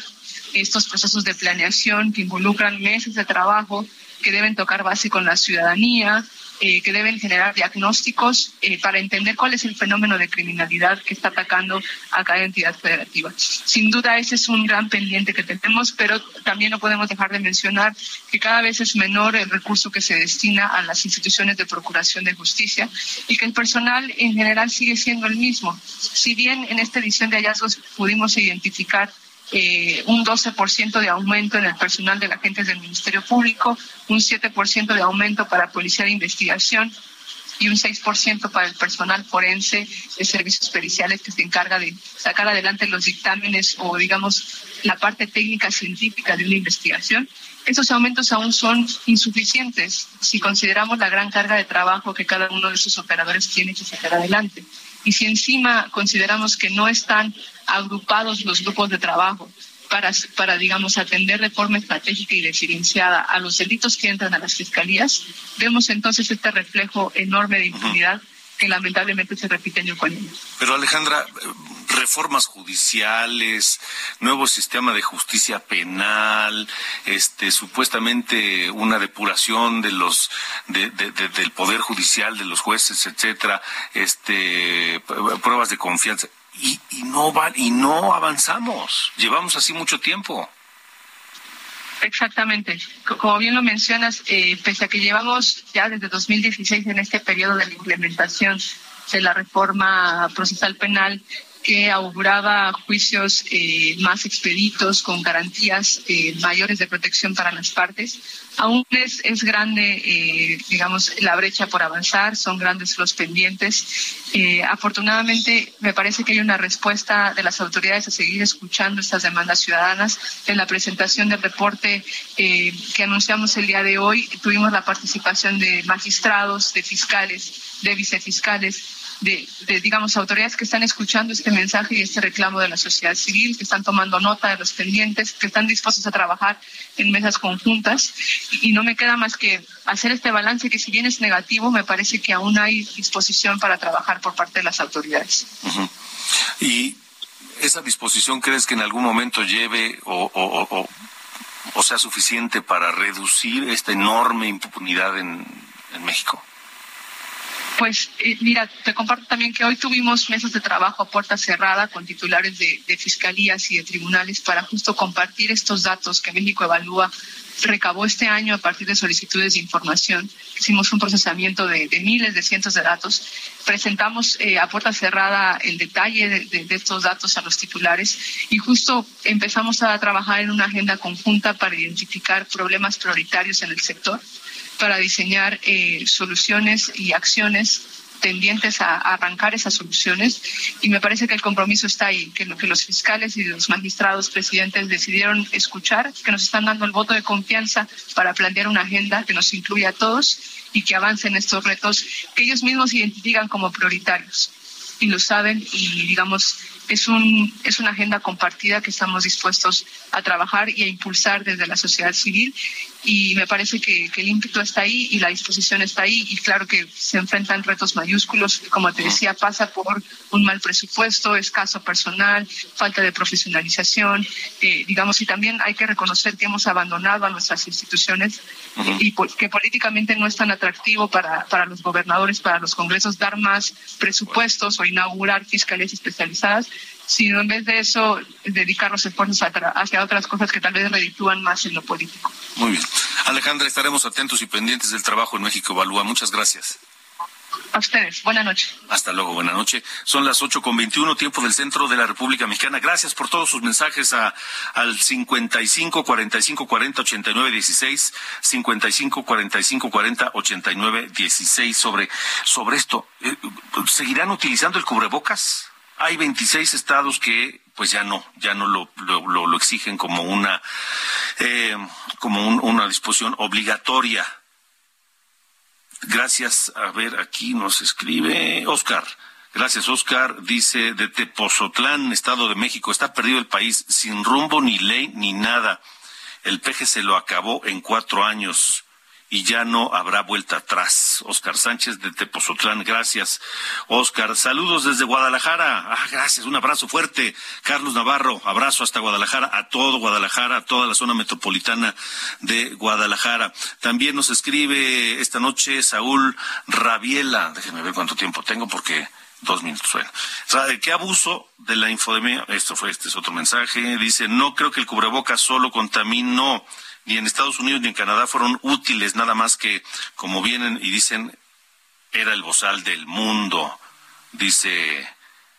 estos 0.53 0.87
procesos 0.87 1.23
de 1.23 1.33
planeación 1.33 2.13
que 2.13 2.21
involucran 2.21 2.79
meses 2.79 3.15
de 3.15 3.25
trabajo 3.25 3.85
que 4.21 4.31
deben 4.31 4.55
tocar 4.55 4.83
base 4.83 5.09
con 5.09 5.25
la 5.25 5.35
ciudadanía, 5.35 6.23
eh, 6.59 6.81
que 6.81 6.93
deben 6.93 7.19
generar 7.19 7.53
diagnósticos 7.53 8.53
eh, 8.61 8.79
para 8.79 8.99
entender 8.99 9.35
cuál 9.35 9.53
es 9.53 9.65
el 9.65 9.75
fenómeno 9.75 10.17
de 10.17 10.29
criminalidad 10.29 11.01
que 11.01 11.13
está 11.13 11.29
atacando 11.29 11.81
a 12.11 12.23
cada 12.23 12.43
entidad 12.43 12.75
federativa. 12.75 13.31
Sin 13.35 13.89
duda 13.89 14.17
ese 14.17 14.35
es 14.35 14.47
un 14.49 14.65
gran 14.65 14.89
pendiente 14.89 15.33
que 15.33 15.43
tenemos, 15.43 15.91
pero 15.91 16.21
también 16.43 16.71
no 16.71 16.79
podemos 16.79 17.09
dejar 17.09 17.31
de 17.31 17.39
mencionar 17.39 17.95
que 18.31 18.39
cada 18.39 18.61
vez 18.61 18.79
es 18.81 18.95
menor 18.95 19.35
el 19.35 19.49
recurso 19.49 19.91
que 19.91 20.01
se 20.01 20.15
destina 20.15 20.67
a 20.67 20.81
las 20.83 21.05
instituciones 21.05 21.57
de 21.57 21.65
procuración 21.65 22.23
de 22.23 22.33
justicia 22.33 22.89
y 23.27 23.37
que 23.37 23.45
el 23.45 23.53
personal 23.53 24.13
en 24.17 24.33
general 24.33 24.69
sigue 24.69 24.95
siendo 24.95 25.27
el 25.27 25.35
mismo. 25.35 25.79
Si 25.97 26.35
bien 26.35 26.65
en 26.69 26.79
esta 26.79 26.99
edición 26.99 27.29
de 27.29 27.37
hallazgos 27.37 27.79
pudimos 27.95 28.37
identificar 28.37 29.11
eh, 29.53 30.03
un 30.07 30.25
12% 30.25 30.99
de 30.99 31.09
aumento 31.09 31.59
en 31.59 31.65
el 31.65 31.75
personal 31.75 32.19
de 32.19 32.27
la 32.27 32.35
agentes 32.35 32.65
del 32.67 32.79
Ministerio 32.79 33.21
Público, 33.21 33.77
un 34.07 34.19
7% 34.19 34.93
de 34.93 35.01
aumento 35.01 35.47
para 35.47 35.71
Policía 35.71 36.05
de 36.05 36.11
Investigación 36.11 36.91
y 37.59 37.69
un 37.69 37.75
6% 37.75 38.49
para 38.49 38.67
el 38.67 38.73
personal 38.73 39.23
forense 39.23 39.87
de 40.17 40.25
servicios 40.25 40.69
periciales 40.71 41.21
que 41.21 41.31
se 41.31 41.43
encarga 41.43 41.77
de 41.77 41.93
sacar 42.17 42.47
adelante 42.47 42.87
los 42.87 43.05
dictámenes 43.05 43.75
o, 43.77 43.95
digamos, 43.97 44.63
la 44.83 44.97
parte 44.97 45.27
técnica 45.27 45.71
científica 45.71 46.35
de 46.35 46.45
una 46.45 46.55
investigación. 46.55 47.29
Esos 47.65 47.91
aumentos 47.91 48.31
aún 48.31 48.51
son 48.51 48.85
insuficientes 49.05 50.07
si 50.19 50.39
consideramos 50.39 50.97
la 50.97 51.09
gran 51.09 51.29
carga 51.29 51.55
de 51.55 51.63
trabajo 51.63 52.13
que 52.13 52.25
cada 52.25 52.49
uno 52.49 52.69
de 52.69 52.75
esos 52.75 52.97
operadores 52.97 53.47
tiene 53.49 53.73
que 53.73 53.85
sacar 53.85 54.15
adelante. 54.15 54.65
Y 55.03 55.11
si 55.11 55.25
encima 55.25 55.89
consideramos 55.91 56.57
que 56.57 56.69
no 56.69 56.87
están 56.87 57.33
agrupados 57.65 58.45
los 58.45 58.61
grupos 58.61 58.89
de 58.89 58.97
trabajo 58.97 59.49
para, 59.89 60.11
para, 60.35 60.57
digamos, 60.57 60.97
atender 60.97 61.39
de 61.39 61.49
forma 61.49 61.77
estratégica 61.77 62.35
y 62.35 62.41
diferenciada 62.41 63.21
a 63.21 63.39
los 63.39 63.57
delitos 63.57 63.97
que 63.97 64.09
entran 64.09 64.33
a 64.33 64.39
las 64.39 64.55
fiscalías, 64.55 65.23
vemos 65.57 65.89
entonces 65.89 66.31
este 66.31 66.51
reflejo 66.51 67.11
enorme 67.15 67.59
de 67.59 67.67
impunidad 67.67 68.21
que 68.63 68.69
lamentablemente 68.69 69.35
se 69.35 69.49
repite 69.49 69.81
año 69.81 69.97
con 69.97 70.09
año. 70.09 70.31
Pero 70.57 70.75
Alejandra, 70.75 71.25
reformas 71.89 72.45
judiciales, 72.45 73.81
nuevo 74.21 74.47
sistema 74.47 74.93
de 74.93 75.01
justicia 75.01 75.59
penal, 75.59 76.65
este, 77.05 77.51
supuestamente 77.51 78.71
una 78.71 78.99
depuración 78.99 79.81
de 79.81 79.91
los 79.91 80.31
del 80.67 81.51
poder 81.51 81.81
judicial, 81.81 82.37
de 82.37 82.45
los 82.45 82.61
jueces, 82.61 83.05
etcétera, 83.05 83.61
este, 83.93 85.01
pruebas 85.41 85.69
de 85.69 85.77
confianza 85.77 86.27
y, 86.53 86.79
y 86.91 87.03
no 87.03 87.33
va, 87.33 87.51
y 87.55 87.69
no 87.69 88.13
avanzamos. 88.13 89.11
Llevamos 89.17 89.57
así 89.57 89.73
mucho 89.73 89.99
tiempo. 89.99 90.49
Exactamente. 92.01 92.77
Como 93.05 93.37
bien 93.37 93.55
lo 93.55 93.61
mencionas, 93.61 94.23
eh, 94.27 94.57
pese 94.63 94.85
a 94.85 94.87
que 94.87 94.99
llevamos 94.99 95.63
ya 95.73 95.89
desde 95.89 96.09
2016 96.09 96.87
en 96.87 96.99
este 96.99 97.19
periodo 97.19 97.55
de 97.55 97.67
la 97.67 97.73
implementación 97.73 98.59
de 99.11 99.21
la 99.21 99.33
reforma 99.33 100.29
procesal 100.35 100.75
penal, 100.75 101.21
que 101.63 101.89
auguraba 101.89 102.73
juicios 102.73 103.45
eh, 103.49 103.95
más 103.99 104.25
expeditos 104.25 105.01
con 105.01 105.21
garantías 105.21 106.01
eh, 106.07 106.35
mayores 106.41 106.77
de 106.77 106.87
protección 106.87 107.33
para 107.33 107.51
las 107.51 107.69
partes. 107.71 108.19
Aún 108.57 108.85
es, 108.91 109.21
es 109.23 109.43
grande, 109.43 110.01
eh, 110.05 110.57
digamos, 110.69 111.13
la 111.21 111.35
brecha 111.35 111.67
por 111.67 111.81
avanzar, 111.81 112.35
son 112.35 112.59
grandes 112.59 112.97
los 112.97 113.13
pendientes. 113.13 113.85
afortunadamente, 114.69 115.73
me 115.79 115.93
parece 115.93 116.23
que 116.23 116.33
hay 116.33 116.39
una 116.39 116.57
respuesta 116.57 117.33
de 117.33 117.43
las 117.43 117.61
autoridades 117.61 118.07
a 118.07 118.11
seguir 118.11 118.41
escuchando 118.41 119.01
estas 119.01 119.23
demandas 119.23 119.59
ciudadanas. 119.59 120.19
En 120.45 120.57
la 120.57 120.67
presentación 120.67 121.29
del 121.29 121.41
reporte 121.41 122.03
que 122.35 123.03
anunciamos 123.03 123.57
el 123.57 123.67
día 123.67 123.81
de 123.81 123.97
hoy, 123.97 124.27
tuvimos 124.41 124.71
la 124.71 124.85
participación 124.85 125.57
de 125.57 125.83
magistrados, 125.83 126.73
de 126.73 126.83
fiscales, 126.83 127.79
de 127.81 127.95
vicefiscales 127.95 128.92
de, 129.23 129.79
digamos, 129.81 130.17
autoridades 130.17 130.57
que 130.57 130.65
están 130.65 130.83
escuchando 130.83 131.33
este 131.33 131.49
mensaje 131.51 131.95
y 131.95 132.01
este 132.01 132.21
reclamo 132.21 132.59
de 132.59 132.67
la 132.67 132.77
sociedad 132.77 133.15
civil, 133.15 133.57
que 133.57 133.63
están 133.63 133.83
tomando 133.83 134.19
nota 134.19 134.49
de 134.49 134.57
los 134.57 134.73
pendientes, 134.73 135.31
que 135.31 135.47
están 135.47 135.65
dispuestos 135.65 136.05
a 136.05 136.11
trabajar 136.11 136.59
en 136.97 137.11
mesas 137.11 137.37
conjuntas. 137.39 138.13
Y, 138.61 138.73
no 138.73 138.83
me 138.83 138.95
queda 138.95 139.17
más 139.17 139.37
que 139.37 139.65
hacer 139.85 140.11
este 140.11 140.31
balance 140.31 140.69
que 140.69 140.79
si 140.79 140.91
bien 140.91 141.05
es 141.05 141.21
negativo, 141.21 141.71
me 141.71 141.83
parece 141.83 142.21
que 142.21 142.33
aún 142.33 142.57
hay 142.57 142.83
disposición 142.83 143.59
para 143.59 143.77
trabajar 143.77 144.19
por 144.19 144.35
parte 144.35 144.59
de 144.59 144.63
las 144.63 144.79
autoridades. 144.79 145.47
Y 146.59 146.97
esa 147.61 147.81
disposición 147.81 148.41
crees 148.41 148.65
que 148.65 148.73
en 148.73 148.81
algún 148.81 149.03
momento 149.03 149.43
lleve 149.43 149.99
o, 150.05 150.87
o, 151.75 151.83
sea 151.83 151.97
suficiente 151.97 152.61
para 152.61 152.91
reducir 152.91 153.69
esta 153.69 153.91
enorme 153.91 154.47
impunidad 154.47 155.17
en 155.19 155.45
México? 156.03 156.43
Pues 157.77 158.09
eh, 158.19 158.37
mira, 158.41 158.69
te 158.83 158.93
comparto 158.93 159.25
también 159.25 159.53
que 159.53 159.63
hoy 159.63 159.75
tuvimos 159.75 160.29
mesas 160.29 160.51
de 160.51 160.59
trabajo 160.59 161.01
a 161.01 161.09
puerta 161.09 161.37
cerrada 161.37 161.87
con 161.87 162.05
titulares 162.05 162.57
de, 162.57 162.97
fiscalías 162.97 163.71
y 163.71 163.77
de 163.77 163.83
tribunales 163.83 164.41
para 164.41 164.63
justo 164.63 164.95
compartir 164.95 165.51
estos 165.51 165.83
datos 165.83 166.21
que 166.21 166.31
México 166.31 166.63
evalúa 166.63 167.11
recabó 167.63 168.05
este 168.05 168.27
año 168.27 168.55
a 168.55 168.57
partir 168.57 168.87
de 168.87 168.95
solicitudes 168.95 169.53
de 169.53 169.59
información. 169.59 170.29
Hicimos 170.59 170.91
un 170.91 170.99
procesamiento 170.99 171.65
de, 171.67 171.87
miles, 172.03 172.33
de 172.33 172.41
cientos 172.41 172.73
de 172.73 172.81
datos. 172.81 173.23
Presentamos 173.65 174.37
eh, 174.39 174.59
a 174.59 174.67
puerta 174.67 174.91
cerrada 174.91 175.57
el 175.63 175.77
detalle 175.77 176.29
de, 176.29 176.65
de, 176.65 176.75
estos 176.75 177.03
datos 177.03 177.37
a 177.37 177.41
los 177.41 177.57
titulares 177.57 178.17
y 178.49 178.57
justo 178.57 179.05
empezamos 179.23 179.81
a 179.81 179.97
trabajar 179.99 180.41
en 180.41 180.51
una 180.51 180.65
agenda 180.65 180.97
conjunta 180.97 181.53
para 181.53 181.75
identificar 181.75 182.45
problemas 182.47 182.97
prioritarios 182.97 183.61
en 183.61 183.71
el 183.71 183.79
sector 183.79 184.19
para 184.79 184.97
diseñar 184.97 185.59
eh, 185.63 186.03
soluciones 186.05 186.91
y 186.95 187.13
acciones 187.13 187.81
tendientes 188.23 188.79
a, 188.79 188.95
arrancar 188.97 189.53
esas 189.53 189.73
soluciones. 189.73 190.41
Y 190.81 190.89
me 190.89 191.01
parece 191.01 191.27
que 191.27 191.33
el 191.33 191.41
compromiso 191.41 191.85
está 191.87 192.07
ahí, 192.07 192.31
que 192.31 192.45
lo 192.45 192.57
que 192.57 192.67
los 192.67 192.85
fiscales 192.85 193.35
y 193.35 193.43
los 193.43 193.69
magistrados 193.69 194.29
presidentes 194.29 194.87
decidieron 194.87 195.45
escuchar, 195.51 196.13
que 196.23 196.31
nos 196.31 196.43
están 196.43 196.65
dando 196.65 196.85
el 196.85 196.91
voto 196.91 197.13
de 197.13 197.21
confianza 197.21 197.87
para 198.15 198.33
plantear 198.33 198.67
una 198.69 198.81
agenda 198.81 199.25
que 199.25 199.33
nos 199.33 199.53
incluya 199.53 199.89
a 199.89 199.93
todos 199.93 200.39
y 200.71 200.83
que 200.83 200.95
avancen 200.95 201.35
estos 201.35 201.63
retos 201.65 202.05
que 202.33 202.43
ellos 202.43 202.63
mismos 202.63 202.93
identifican 202.93 203.47
como 203.49 203.71
prioritarios 203.71 204.51
y 204.99 205.07
lo 205.07 205.19
saben 205.19 205.65
y 205.71 206.07
digamos 206.07 206.57
es 206.87 207.07
un 207.07 207.53
es 207.63 207.79
una 207.79 207.91
agenda 207.91 208.19
compartida 208.19 208.81
que 208.81 208.89
estamos 208.89 209.23
dispuestos 209.23 209.85
a 210.11 210.21
trabajar 210.21 210.69
y 210.69 210.83
a 210.83 210.87
impulsar 210.87 211.43
desde 211.43 211.67
la 211.67 211.75
sociedad 211.77 212.13
civil. 212.13 212.53
Y 213.05 213.35
me 213.35 213.47
parece 213.47 213.81
que, 213.81 214.09
el 214.15 214.29
ímpetu 214.29 214.61
está 214.61 214.81
ahí 214.81 215.09
y 215.11 215.19
la 215.19 215.27
disposición 215.27 215.81
está 215.81 216.03
ahí. 216.03 216.25
Y 216.29 216.37
claro 216.37 216.65
que 216.65 216.87
se 216.87 217.17
enfrentan 217.17 217.63
retos 217.63 217.97
mayúsculos, 217.97 218.61
como 218.69 218.93
te 218.93 219.03
decía, 219.03 219.33
pasa 219.33 219.73
por 219.73 220.01
un 220.31 220.45
mal 220.45 220.61
presupuesto, 220.61 221.35
escaso 221.35 221.83
personal, 221.83 222.47
falta 222.75 223.01
de 223.01 223.11
profesionalización, 223.11 224.25
eh, 224.61 224.85
digamos, 224.87 225.19
y 225.19 225.25
también 225.25 225.59
hay 225.65 225.73
que 225.73 225.85
reconocer 225.85 226.37
que 226.37 226.45
hemos 226.45 226.65
abandonado 226.65 227.25
a 227.25 227.29
nuestras 227.29 227.67
instituciones 227.67 228.39
y 228.99 229.13
que 229.37 229.49
políticamente 229.49 230.15
no 230.15 230.25
es 230.25 230.37
tan 230.37 230.51
atractivo 230.51 231.09
para, 231.09 231.45
para 231.45 231.65
los 231.65 231.83
gobernadores, 231.83 232.39
para 232.39 232.59
los 232.59 232.73
congresos 232.73 233.17
dar 233.17 233.37
más 233.37 233.73
presupuestos 233.99 234.79
inaugurar 234.85 235.45
fiscalías 235.45 235.93
especializadas 235.93 236.69
sino 237.05 237.41
en 237.41 237.47
vez 237.47 237.65
de 237.65 237.79
eso 237.79 238.19
dedicar 238.45 238.91
los 238.91 239.05
esfuerzos 239.05 239.41
hacia 239.75 240.03
otras 240.03 240.27
cosas 240.27 240.51
que 240.51 240.61
tal 240.61 240.73
vez 240.73 240.89
reditúan 240.91 241.41
más 241.41 241.65
en 241.65 241.73
lo 241.73 241.81
político. 241.81 242.31
Muy 242.55 242.71
bien. 242.71 242.83
Alejandra, 243.25 243.67
estaremos 243.67 244.05
atentos 244.05 244.41
y 244.41 244.47
pendientes 244.47 244.91
del 244.91 245.03
trabajo 245.03 245.37
en 245.37 245.43
México 245.43 245.73
Evalúa. 245.73 246.03
Muchas 246.03 246.31
gracias. 246.31 246.79
A 247.71 247.79
ustedes. 247.79 248.23
Buenas 248.23 248.45
noches. 248.45 248.75
Hasta 248.89 249.13
luego. 249.13 249.33
Buenas 249.33 249.55
noches. 249.55 249.83
Son 250.03 250.25
las 250.25 250.41
ocho 250.41 250.61
con 250.61 250.77
veintiuno, 250.77 251.15
tiempo 251.15 251.41
del 251.41 251.53
centro 251.53 251.87
de 251.87 251.97
la 251.97 252.05
República 252.05 252.45
Mexicana. 252.45 252.79
Gracias 252.79 253.15
por 253.15 253.29
todos 253.29 253.49
sus 253.49 253.61
mensajes 253.61 254.13
a, 254.13 254.33
al 254.73 254.97
55 254.97 256.03
45 256.03 256.67
40 256.67 257.01
89 257.01 257.51
16, 257.51 258.13
55 258.41 259.25
45 259.25 259.89
40 259.89 260.31
89 260.33 261.09
16 261.15 261.77
sobre, 261.77 262.09
sobre 262.43 262.77
esto. 262.77 263.07
Eh, 263.21 263.35
¿Seguirán 263.87 264.31
utilizando 264.31 264.77
el 264.77 264.85
cubrebocas? 264.85 265.67
Hay 265.97 266.17
26 266.17 266.73
estados 266.73 267.19
que 267.19 267.63
pues 267.75 267.91
ya 267.91 268.03
no, 268.03 268.23
ya 268.35 268.53
no 268.53 268.67
lo, 268.67 268.89
lo, 268.97 269.47
lo 269.47 269.57
exigen 269.57 269.97
como 269.97 270.21
una, 270.23 270.61
eh, 271.39 271.75
como 272.19 272.47
una 272.47 272.87
disposición 272.87 273.35
obligatoria. 273.37 274.25
Gracias. 276.07 276.71
A 276.75 276.91
ver, 276.91 277.19
aquí 277.19 277.53
nos 277.53 277.81
escribe 277.81 278.65
Oscar. 278.67 279.05
Gracias, 279.53 279.87
Oscar. 279.87 280.41
Dice 280.43 280.93
de 280.93 281.07
Tepozotlán, 281.07 282.11
Estado 282.11 282.49
de 282.49 282.55
México. 282.55 282.91
Está 282.91 283.13
perdido 283.13 283.39
el 283.39 283.47
país, 283.47 283.85
sin 283.87 284.23
rumbo, 284.23 284.61
ni 284.61 284.79
ley, 284.79 285.11
ni 285.13 285.33
nada. 285.33 285.81
El 286.43 286.59
peje 286.59 286.85
se 286.85 287.03
lo 287.03 287.15
acabó 287.15 287.61
en 287.65 287.81
cuatro 287.81 288.23
años 288.23 288.83
y 289.33 289.43
ya 289.43 289.65
no 289.65 289.89
habrá 289.95 290.21
vuelta 290.21 290.57
atrás. 290.57 291.23
Oscar 291.25 291.57
Sánchez 291.57 291.99
de 291.99 292.11
Tepozotlán, 292.11 292.83
gracias. 292.83 293.41
Oscar, 293.87 294.35
saludos 294.35 294.83
desde 294.83 295.05
Guadalajara. 295.05 295.91
Ah, 295.91 296.07
gracias, 296.11 296.45
un 296.45 296.55
abrazo 296.55 296.87
fuerte. 296.87 297.33
Carlos 297.63 297.95
Navarro, 297.95 298.39
abrazo 298.45 298.83
hasta 298.83 298.99
Guadalajara, 298.99 299.49
a 299.51 299.69
todo 299.69 299.97
Guadalajara, 299.97 300.57
a 300.57 300.65
toda 300.65 300.85
la 300.85 300.93
zona 300.93 301.15
metropolitana 301.15 301.95
de 302.41 302.75
Guadalajara. 302.75 303.51
También 303.79 304.15
nos 304.15 304.29
escribe 304.29 305.19
esta 305.19 305.39
noche 305.39 305.81
Saúl 305.81 306.37
Rabiela. 306.67 307.53
Déjenme 307.55 307.81
ver 307.81 307.95
cuánto 307.95 308.15
tiempo 308.15 308.43
tengo 308.43 308.67
porque 308.67 309.07
dos 309.43 309.63
minutos. 309.63 309.91
Bueno, 309.93 310.09
qué 310.81 310.91
abuso 310.91 311.49
de 311.59 311.75
la 311.75 311.89
infodemia. 311.89 312.45
Esto 312.49 312.75
fue, 312.75 312.89
este 312.89 313.09
es 313.09 313.15
otro 313.15 313.33
mensaje. 313.33 313.97
Dice, 313.97 314.27
no 314.27 314.55
creo 314.55 314.71
que 314.71 314.79
el 314.79 314.85
cubrebocas 314.85 315.41
solo 315.41 315.71
contaminó 315.71 316.65
ni 317.05 317.17
en 317.17 317.25
Estados 317.25 317.59
Unidos 317.59 317.81
ni 317.81 317.89
en 317.89 317.93
Canadá 317.93 318.27
fueron 318.27 318.59
útiles, 318.61 319.15
nada 319.15 319.35
más 319.35 319.57
que, 319.57 319.83
como 320.15 320.41
vienen 320.41 320.79
y 320.81 320.89
dicen, 320.89 321.37
era 322.11 322.33
el 322.33 322.43
bozal 322.43 322.83
del 322.83 323.05
mundo, 323.07 323.77
dice, 324.31 325.09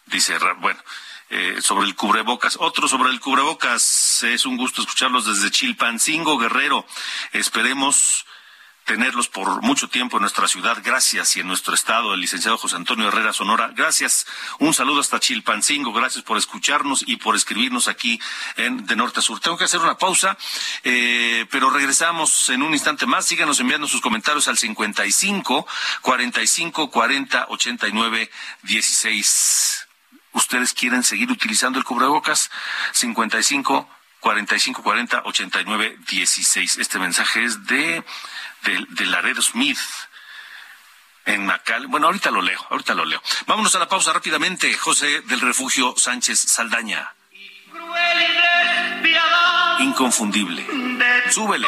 dice, 0.06 0.38
bueno, 0.58 0.80
eh, 1.30 1.58
sobre 1.60 1.86
el 1.86 1.94
cubrebocas. 1.94 2.56
Otro 2.60 2.88
sobre 2.88 3.10
el 3.10 3.20
cubrebocas, 3.20 4.22
es 4.22 4.46
un 4.46 4.56
gusto 4.56 4.82
escucharlos 4.82 5.26
desde 5.26 5.50
Chilpancingo, 5.50 6.38
Guerrero. 6.38 6.86
Esperemos 7.32 8.24
tenerlos 8.84 9.28
por 9.28 9.62
mucho 9.62 9.88
tiempo 9.88 10.16
en 10.16 10.22
nuestra 10.22 10.46
ciudad. 10.46 10.78
Gracias. 10.82 11.36
Y 11.36 11.40
en 11.40 11.48
nuestro 11.48 11.74
estado, 11.74 12.14
el 12.14 12.20
licenciado 12.20 12.58
José 12.58 12.76
Antonio 12.76 13.08
Herrera 13.08 13.32
Sonora. 13.32 13.70
Gracias. 13.74 14.26
Un 14.58 14.74
saludo 14.74 15.00
hasta 15.00 15.20
Chilpancingo. 15.20 15.92
Gracias 15.92 16.22
por 16.22 16.36
escucharnos 16.36 17.04
y 17.06 17.16
por 17.16 17.34
escribirnos 17.34 17.88
aquí 17.88 18.20
en 18.56 18.86
De 18.86 18.96
Norte 18.96 19.20
a 19.20 19.22
Sur. 19.22 19.40
Tengo 19.40 19.56
que 19.56 19.64
hacer 19.64 19.80
una 19.80 19.96
pausa, 19.96 20.36
eh, 20.82 21.46
pero 21.50 21.70
regresamos 21.70 22.48
en 22.50 22.62
un 22.62 22.72
instante 22.72 23.06
más. 23.06 23.26
Síganos 23.26 23.58
enviando 23.60 23.86
sus 23.86 24.00
comentarios 24.00 24.48
al 24.48 24.58
55 24.58 25.66
45 26.02 26.90
40 26.90 27.46
89 27.48 28.30
16. 28.62 29.88
¿Ustedes 30.32 30.74
quieren 30.74 31.02
seguir 31.02 31.30
utilizando 31.30 31.78
el 31.78 31.84
cubrebocas? 31.84 32.50
55 32.92 33.88
45 34.24 34.82
40 34.82 35.22
89 35.26 35.98
16. 36.10 36.78
Este 36.78 36.98
mensaje 36.98 37.44
es 37.44 37.66
de 37.66 38.02
de, 38.64 38.86
de 38.88 39.06
Laredo 39.06 39.42
Smith 39.42 39.78
en 41.26 41.46
Macal. 41.46 41.86
Bueno, 41.86 42.06
ahorita 42.06 42.30
lo 42.30 42.42
leo, 42.42 42.60
ahorita 42.70 42.94
lo 42.94 43.04
leo. 43.04 43.22
Vámonos 43.46 43.74
a 43.74 43.78
la 43.78 43.88
pausa 43.88 44.12
rápidamente. 44.12 44.72
José 44.74 45.22
del 45.22 45.40
Refugio 45.40 45.94
Sánchez 45.96 46.38
Saldaña. 46.38 47.14
Inconfundible. 49.80 50.66
Súbele. 51.30 51.66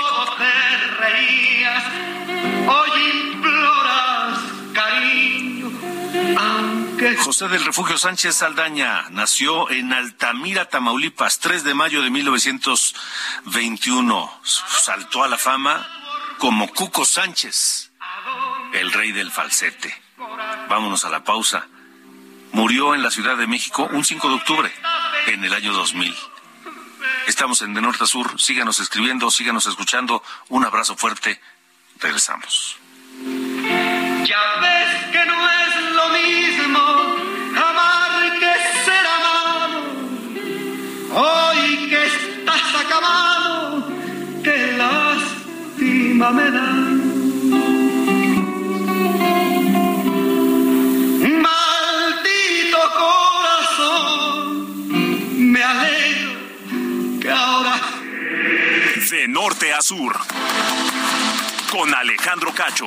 José 7.18 7.48
del 7.48 7.64
Refugio 7.64 7.98
Sánchez 7.98 8.36
Saldaña 8.36 9.08
nació 9.10 9.68
en 9.70 9.92
Altamira, 9.92 10.68
Tamaulipas, 10.68 11.40
3 11.40 11.64
de 11.64 11.74
mayo 11.74 12.02
de 12.02 12.10
1921. 12.10 14.40
Saltó 14.42 15.24
a 15.24 15.28
la 15.28 15.38
fama 15.38 16.05
como 16.38 16.68
Cuco 16.72 17.04
Sánchez, 17.04 17.90
el 18.72 18.92
rey 18.92 19.12
del 19.12 19.30
falsete. 19.30 19.94
Vámonos 20.68 21.04
a 21.04 21.10
la 21.10 21.24
pausa. 21.24 21.66
murió 22.52 22.94
en 22.94 23.02
la 23.02 23.10
Ciudad 23.10 23.36
de 23.36 23.46
México 23.46 23.88
un 23.92 24.04
5 24.04 24.28
de 24.28 24.34
octubre 24.34 24.72
en 25.26 25.44
el 25.44 25.52
año 25.52 25.72
2000. 25.72 26.14
Estamos 27.26 27.60
en 27.62 27.74
De 27.74 27.80
Norte 27.80 28.04
a 28.04 28.06
Sur. 28.06 28.40
Síganos 28.40 28.80
escribiendo, 28.80 29.30
síganos 29.30 29.66
escuchando. 29.66 30.22
Un 30.48 30.64
abrazo 30.64 30.96
fuerte. 30.96 31.40
Regresamos. 31.98 32.78
Me. 46.32 46.50
Maldito 51.40 52.78
corazón, 52.98 54.48
me 55.52 55.62
alegro 55.62 56.40
que 57.20 57.30
ahora 57.30 57.80
De 59.10 59.28
norte 59.28 59.72
a 59.72 59.80
sur. 59.80 60.16
Con 61.70 61.94
Alejandro 61.94 62.52
Cacho. 62.52 62.86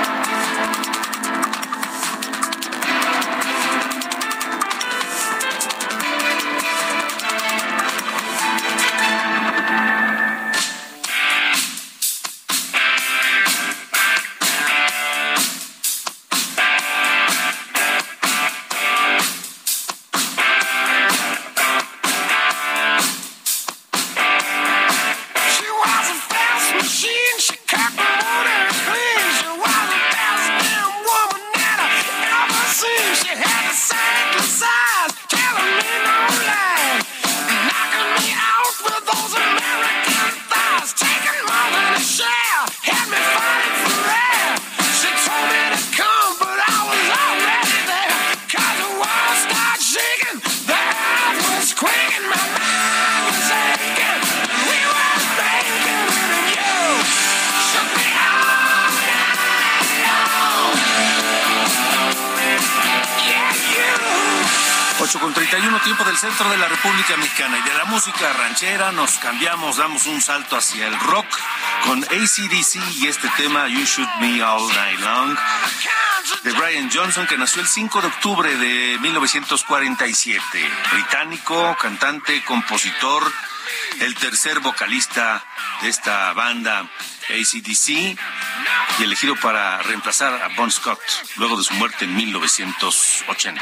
Un 70.05 70.21
salto 70.21 70.57
hacia 70.57 70.87
el 70.87 70.99
rock 70.99 71.25
con 71.85 72.03
ACDC 72.03 72.97
y 72.97 73.07
este 73.07 73.27
tema 73.37 73.67
You 73.67 73.83
Shoot 73.85 74.09
Me 74.19 74.41
All 74.41 74.67
Night 74.67 74.99
Long 74.99 75.37
de 76.43 76.51
Brian 76.53 76.89
Johnson 76.91 77.27
que 77.27 77.37
nació 77.37 77.61
el 77.61 77.67
5 77.67 78.01
de 78.01 78.07
octubre 78.07 78.55
de 78.55 78.97
1947. 78.99 80.41
Británico, 80.93 81.75
cantante, 81.79 82.43
compositor, 82.45 83.31
el 83.99 84.15
tercer 84.15 84.59
vocalista 84.59 85.43
de 85.81 85.89
esta 85.89 86.33
banda 86.33 86.89
ACDC 87.29 87.89
y 87.89 89.03
elegido 89.03 89.35
para 89.35 89.81
reemplazar 89.83 90.33
a 90.41 90.47
Bon 90.55 90.71
Scott 90.71 90.99
luego 91.35 91.57
de 91.57 91.63
su 91.63 91.73
muerte 91.75 92.05
en 92.05 92.15
1980. 92.15 93.61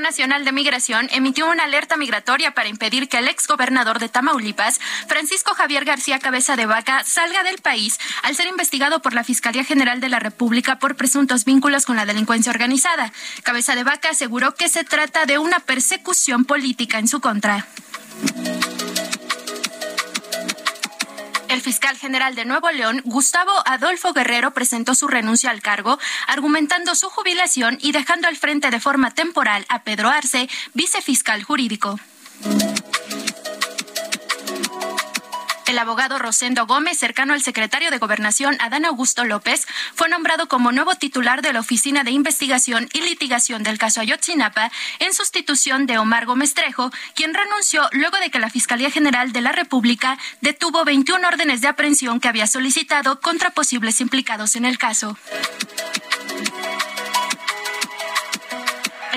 Nacional 0.00 0.44
de 0.44 0.52
Migración 0.52 1.08
emitió 1.12 1.48
una 1.48 1.64
alerta 1.64 1.96
migratoria 1.96 2.52
para 2.52 2.68
impedir 2.68 3.08
que 3.08 3.18
el 3.18 3.28
exgobernador 3.28 3.98
de 3.98 4.08
Tamaulipas, 4.08 4.80
Francisco 5.06 5.54
Javier 5.54 5.84
García 5.84 6.18
Cabeza 6.18 6.56
de 6.56 6.66
Vaca, 6.66 7.04
salga 7.04 7.42
del 7.42 7.58
país 7.58 7.98
al 8.22 8.36
ser 8.36 8.46
investigado 8.46 9.00
por 9.02 9.14
la 9.14 9.24
Fiscalía 9.24 9.64
General 9.64 10.00
de 10.00 10.08
la 10.08 10.18
República 10.18 10.78
por 10.78 10.96
presuntos 10.96 11.44
vínculos 11.44 11.86
con 11.86 11.96
la 11.96 12.06
delincuencia 12.06 12.52
organizada. 12.52 13.12
Cabeza 13.42 13.74
de 13.74 13.84
Vaca 13.84 14.10
aseguró 14.10 14.54
que 14.54 14.68
se 14.68 14.84
trata 14.84 15.26
de 15.26 15.38
una 15.38 15.60
persecución 15.60 16.44
política 16.44 16.98
en 16.98 17.08
su 17.08 17.20
contra. 17.20 17.66
El 21.58 21.64
fiscal 21.64 21.96
general 21.96 22.36
de 22.36 22.44
Nuevo 22.44 22.70
León, 22.70 23.02
Gustavo 23.04 23.50
Adolfo 23.66 24.12
Guerrero, 24.12 24.52
presentó 24.52 24.94
su 24.94 25.08
renuncia 25.08 25.50
al 25.50 25.60
cargo, 25.60 25.98
argumentando 26.28 26.94
su 26.94 27.10
jubilación 27.10 27.78
y 27.80 27.90
dejando 27.90 28.28
al 28.28 28.36
frente 28.36 28.70
de 28.70 28.78
forma 28.78 29.10
temporal 29.10 29.66
a 29.68 29.82
Pedro 29.82 30.08
Arce, 30.08 30.48
vicefiscal 30.74 31.42
jurídico. 31.42 31.98
El 35.78 35.82
abogado 35.82 36.18
Rosendo 36.18 36.66
Gómez, 36.66 36.98
cercano 36.98 37.34
al 37.34 37.40
secretario 37.40 37.92
de 37.92 37.98
Gobernación 37.98 38.56
Adán 38.58 38.84
Augusto 38.84 39.24
López, 39.24 39.64
fue 39.94 40.08
nombrado 40.08 40.48
como 40.48 40.72
nuevo 40.72 40.96
titular 40.96 41.40
de 41.40 41.52
la 41.52 41.60
Oficina 41.60 42.02
de 42.02 42.10
Investigación 42.10 42.88
y 42.92 43.02
Litigación 43.02 43.62
del 43.62 43.78
caso 43.78 44.00
Ayotzinapa 44.00 44.72
en 44.98 45.14
sustitución 45.14 45.86
de 45.86 45.98
Omar 45.98 46.26
Gómez 46.26 46.54
Trejo, 46.54 46.90
quien 47.14 47.32
renunció 47.32 47.88
luego 47.92 48.16
de 48.16 48.32
que 48.32 48.40
la 48.40 48.50
Fiscalía 48.50 48.90
General 48.90 49.30
de 49.30 49.40
la 49.40 49.52
República 49.52 50.18
detuvo 50.40 50.84
21 50.84 51.28
órdenes 51.28 51.60
de 51.60 51.68
aprehensión 51.68 52.18
que 52.18 52.26
había 52.26 52.48
solicitado 52.48 53.20
contra 53.20 53.50
posibles 53.50 54.00
implicados 54.00 54.56
en 54.56 54.64
el 54.64 54.78
caso. 54.78 55.16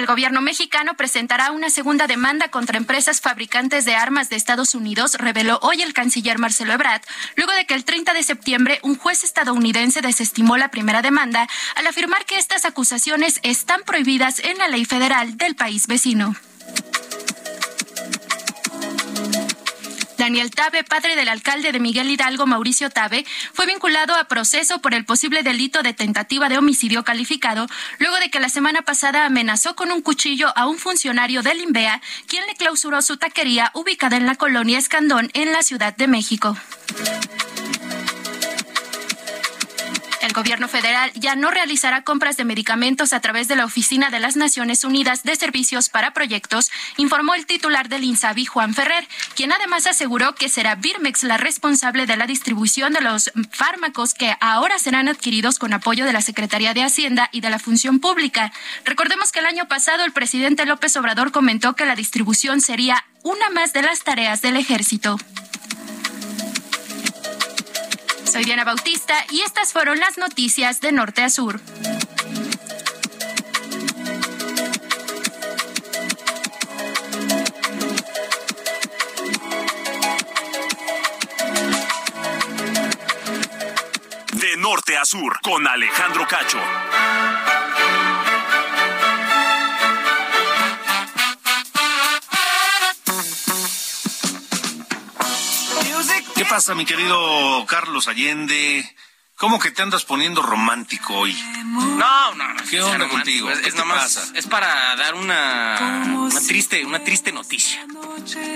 El 0.02 0.08
gobierno 0.08 0.42
mexicano 0.42 0.96
presentará 0.96 1.52
una 1.52 1.70
segunda 1.70 2.08
demanda 2.08 2.48
contra 2.48 2.80
empresas 2.80 3.22
fabricantes 3.22 3.86
de 3.86 3.94
armas 3.94 4.30
de 4.30 4.36
Estados 4.36 4.74
Unidos, 4.74 5.14
reveló 5.14 5.60
hoy 5.62 5.84
el 5.84 5.94
canciller 5.94 6.40
Marcelo 6.40 6.74
Ebrard, 6.74 7.04
luego 7.36 7.52
de 7.52 7.68
que 7.68 7.76
el 7.76 7.86
30 7.86 8.12
de 8.16 8.24
septiembre 8.24 8.80
un 8.82 8.98
juez 8.98 9.24
estadounidense 9.24 10.02
desestimó 10.02 10.58
la 10.58 10.72
primera 10.72 11.04
demanda 11.04 11.48
al 11.76 11.86
afirmar 11.86 12.26
que 12.26 12.40
estas 12.40 12.66
acusaciones 12.66 13.40
están 13.44 13.84
prohibidas 13.84 14.40
en 14.40 14.58
la 14.58 14.70
ley 14.70 14.86
federal 14.86 15.38
del 15.38 15.54
país 15.54 15.86
vecino. 15.86 16.36
Daniel 20.22 20.52
Tabe, 20.52 20.84
padre 20.84 21.16
del 21.16 21.30
alcalde 21.30 21.72
de 21.72 21.80
Miguel 21.80 22.08
Hidalgo, 22.08 22.46
Mauricio 22.46 22.92
Tabe, 22.92 23.26
fue 23.54 23.66
vinculado 23.66 24.14
a 24.14 24.26
proceso 24.26 24.78
por 24.78 24.94
el 24.94 25.04
posible 25.04 25.42
delito 25.42 25.82
de 25.82 25.96
tentativa 25.96 26.48
de 26.48 26.60
homicidio 26.60 27.04
calificado, 27.04 27.66
luego 27.98 28.18
de 28.18 28.30
que 28.30 28.40
la 28.40 28.50
semana 28.50 28.84
pasada 28.84 29.26
amenazó 29.26 29.76
con 29.76 29.92
un 29.92 30.04
cuchillo 30.04 30.56
a 30.56 30.68
un 30.68 30.78
funcionario 30.78 31.42
del 31.42 31.62
INVEA, 31.62 32.04
quien 32.28 32.46
le 32.46 32.54
clausuró 32.54 33.02
su 33.02 33.18
taquería 33.18 33.72
ubicada 33.74 34.16
en 34.16 34.28
la 34.28 34.36
colonia 34.36 34.78
Escandón, 34.78 35.32
en 35.34 35.54
la 35.54 35.64
Ciudad 35.64 35.96
de 35.96 36.06
México. 36.06 36.56
El 40.22 40.34
gobierno 40.34 40.68
federal 40.68 41.12
ya 41.16 41.36
no 41.36 41.50
realizará 41.50 42.04
compras 42.04 42.38
de 42.38 42.46
medicamentos 42.46 43.12
a 43.12 43.22
través 43.22 43.48
de 43.48 43.56
la 43.56 43.66
Oficina 43.66 44.12
de 44.12 44.20
las 44.20 44.36
Naciones 44.36 44.84
Unidas 44.84 45.24
de 45.24 45.36
Servicios 45.36 45.90
para 45.90 46.14
Proyectos, 46.14 46.70
informó 46.98 47.34
el 47.34 47.48
titular 47.48 47.90
del 47.90 48.04
INSABI, 48.04 48.46
Juan 48.46 48.76
Ferrer, 48.76 49.08
quien 49.36 49.52
además 49.52 49.88
aseguró 49.88 50.36
que 50.36 50.48
será 50.48 50.76
Birmex 50.76 51.24
la 51.24 51.38
responsable 51.38 52.06
de 52.06 52.18
la 52.18 52.28
distribución 52.28 52.94
de 52.94 53.02
los 53.02 53.32
fármacos 53.52 54.14
que 54.14 54.36
ahora 54.40 54.78
serán 54.78 55.08
adquiridos 55.08 55.58
con 55.58 55.74
apoyo 55.74 56.06
de 56.06 56.14
la 56.14 56.22
Secretaría 56.22 56.76
de 56.76 56.84
Hacienda 56.84 57.30
y 57.32 57.42
de 57.42 57.50
la 57.50 57.58
Función 57.58 58.00
Pública. 58.00 58.54
Recordemos 58.86 59.32
que 59.32 59.40
el 59.40 59.48
año 59.48 59.68
pasado 59.68 60.06
el 60.06 60.12
presidente 60.12 60.68
López 60.68 60.96
Obrador 60.98 61.32
comentó 61.32 61.76
que 61.76 61.88
la 61.88 61.96
distribución 61.96 62.62
sería 62.62 63.04
una 63.24 63.50
más 63.50 63.74
de 63.74 63.82
las 63.82 64.04
tareas 64.04 64.44
del 64.44 64.58
ejército. 64.58 65.18
Soy 68.26 68.44
Diana 68.46 68.64
Bautista 68.64 69.14
y 69.30 69.42
estas 69.42 69.74
fueron 69.74 70.00
las 70.00 70.18
noticias 70.18 70.82
de 70.82 70.92
Norte 70.92 71.24
a 71.24 71.30
Sur. 71.30 71.60
De 84.34 84.58
norte 84.58 84.98
a 84.98 85.06
sur, 85.06 85.40
con 85.42 85.68
Alejandro 85.68 86.28
Cacho. 86.28 86.60
¿Qué 96.42 96.48
pasa, 96.48 96.74
mi 96.74 96.86
querido 96.86 97.64
Carlos 97.68 98.08
Allende? 98.08 98.84
¿Cómo 99.36 99.60
que 99.60 99.70
te 99.70 99.84
andas 99.84 100.06
poniendo 100.06 100.42
romántico 100.42 101.14
hoy? 101.14 101.34
No, 101.64 102.34
no, 102.34 102.48
no. 102.56 102.64
¿Qué 102.68 102.82
onda 102.82 103.08
contigo? 103.10 103.52
Es, 103.52 103.60
¿Qué 103.60 103.68
es 103.70 103.76
te 103.76 103.80
nomás- 103.80 104.16
pasa? 104.16 104.32
es 104.34 104.48
para 104.48 104.96
dar 104.96 105.14
una, 105.14 106.04
una 106.08 106.42
triste, 106.42 106.84
una 106.84 107.04
triste 107.04 107.32
noticia. 107.32 107.86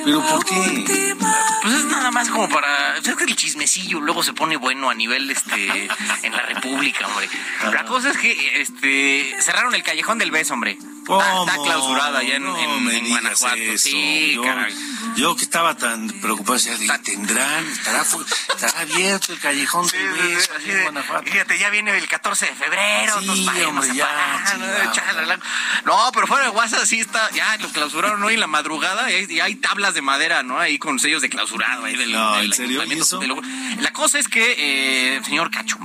¿Pero 0.06 0.22
por 0.26 0.46
qué? 0.46 1.16
Pues 1.62 1.74
es 1.74 1.86
nada 1.86 2.12
más 2.12 2.30
como 2.30 2.48
para. 2.50 2.98
Es 2.98 3.16
que 3.16 3.24
el 3.24 3.36
chismecillo 3.36 4.00
luego 4.02 4.24
se 4.24 4.34
pone 4.34 4.58
bueno 4.58 4.90
a 4.90 4.94
nivel 4.94 5.30
este 5.32 5.88
en 6.24 6.32
la 6.32 6.42
República, 6.44 7.08
hombre. 7.08 7.30
La 7.72 7.86
cosa 7.86 8.12
es 8.12 8.18
que 8.18 8.62
este 8.62 9.36
cerraron 9.42 9.74
el 9.76 9.84
callejón 9.84 10.18
del 10.18 10.32
beso, 10.32 10.54
hombre. 10.54 10.72
Está, 11.06 11.20
está 11.40 11.56
¿Cómo? 11.56 11.64
clausurado 11.64 12.18
allá 12.18 12.36
en, 12.38 12.44
No 12.44 12.58
en- 12.58 12.84
me 12.84 12.98
en 12.98 13.04
digas 13.06 13.22
Guanajuato. 13.40 13.56
eso. 13.58 13.84
Sí, 13.90 14.34
yo, 14.34 14.42
caray. 14.42 14.74
yo 15.16 15.36
que 15.36 15.44
estaba 15.44 15.76
tan 15.78 16.08
preocupado, 16.20 16.56
decía, 16.56 16.76
dije, 16.78 16.98
¿tendrán? 17.00 17.64
¿Estará, 17.68 18.04
fu- 18.04 18.22
¿Estará 18.50 18.80
abierto 18.80 19.32
el 19.32 19.40
callejón 19.40 19.86
del 19.88 20.08
beso 20.14 20.52
en 20.56 20.68
de- 20.68 20.82
Guanajuato? 20.82 21.30
Fíjate, 21.32 21.60
ya 21.60 21.70
viene 21.70 21.96
el 21.96 22.08
14 22.08 22.48
de 22.48 22.56
febrero. 22.56 23.20
Sí, 23.20 23.28
nos 23.28 23.40
hombre, 23.68 23.94
ya, 23.96 24.08
parar, 24.08 25.40
¿no? 25.86 26.12
pero 26.12 26.26
fuera 26.26 26.46
de 26.46 26.50
WhatsApp 26.50 26.86
sí 26.86 27.00
está, 27.02 27.30
ya 27.32 27.56
lo 27.58 27.70
clausuraron 27.70 28.24
hoy 28.24 28.34
en 28.34 28.40
la 28.40 28.48
madrugada 28.48 29.12
y 29.12 29.16
hay, 29.16 29.26
y 29.30 29.40
hay 29.46 29.56
tablas 29.56 29.94
de 29.94 30.02
madera, 30.02 30.42
¿no? 30.42 30.60
Ahí 30.60 30.80
con 30.80 31.00
sellos 31.00 31.22
de 31.22 31.30
clausurado. 31.30 31.86
Ahí 31.86 31.96
del, 31.96 32.12
No, 32.12 32.36
del 32.38 32.46
¿en 32.48 32.54
serio? 32.54 33.42
La 33.80 33.94
cosa 33.94 34.18
es 34.18 34.28
que, 34.28 34.56
eh, 34.58 35.22
señor 35.24 35.52
Cacho, 35.52 35.78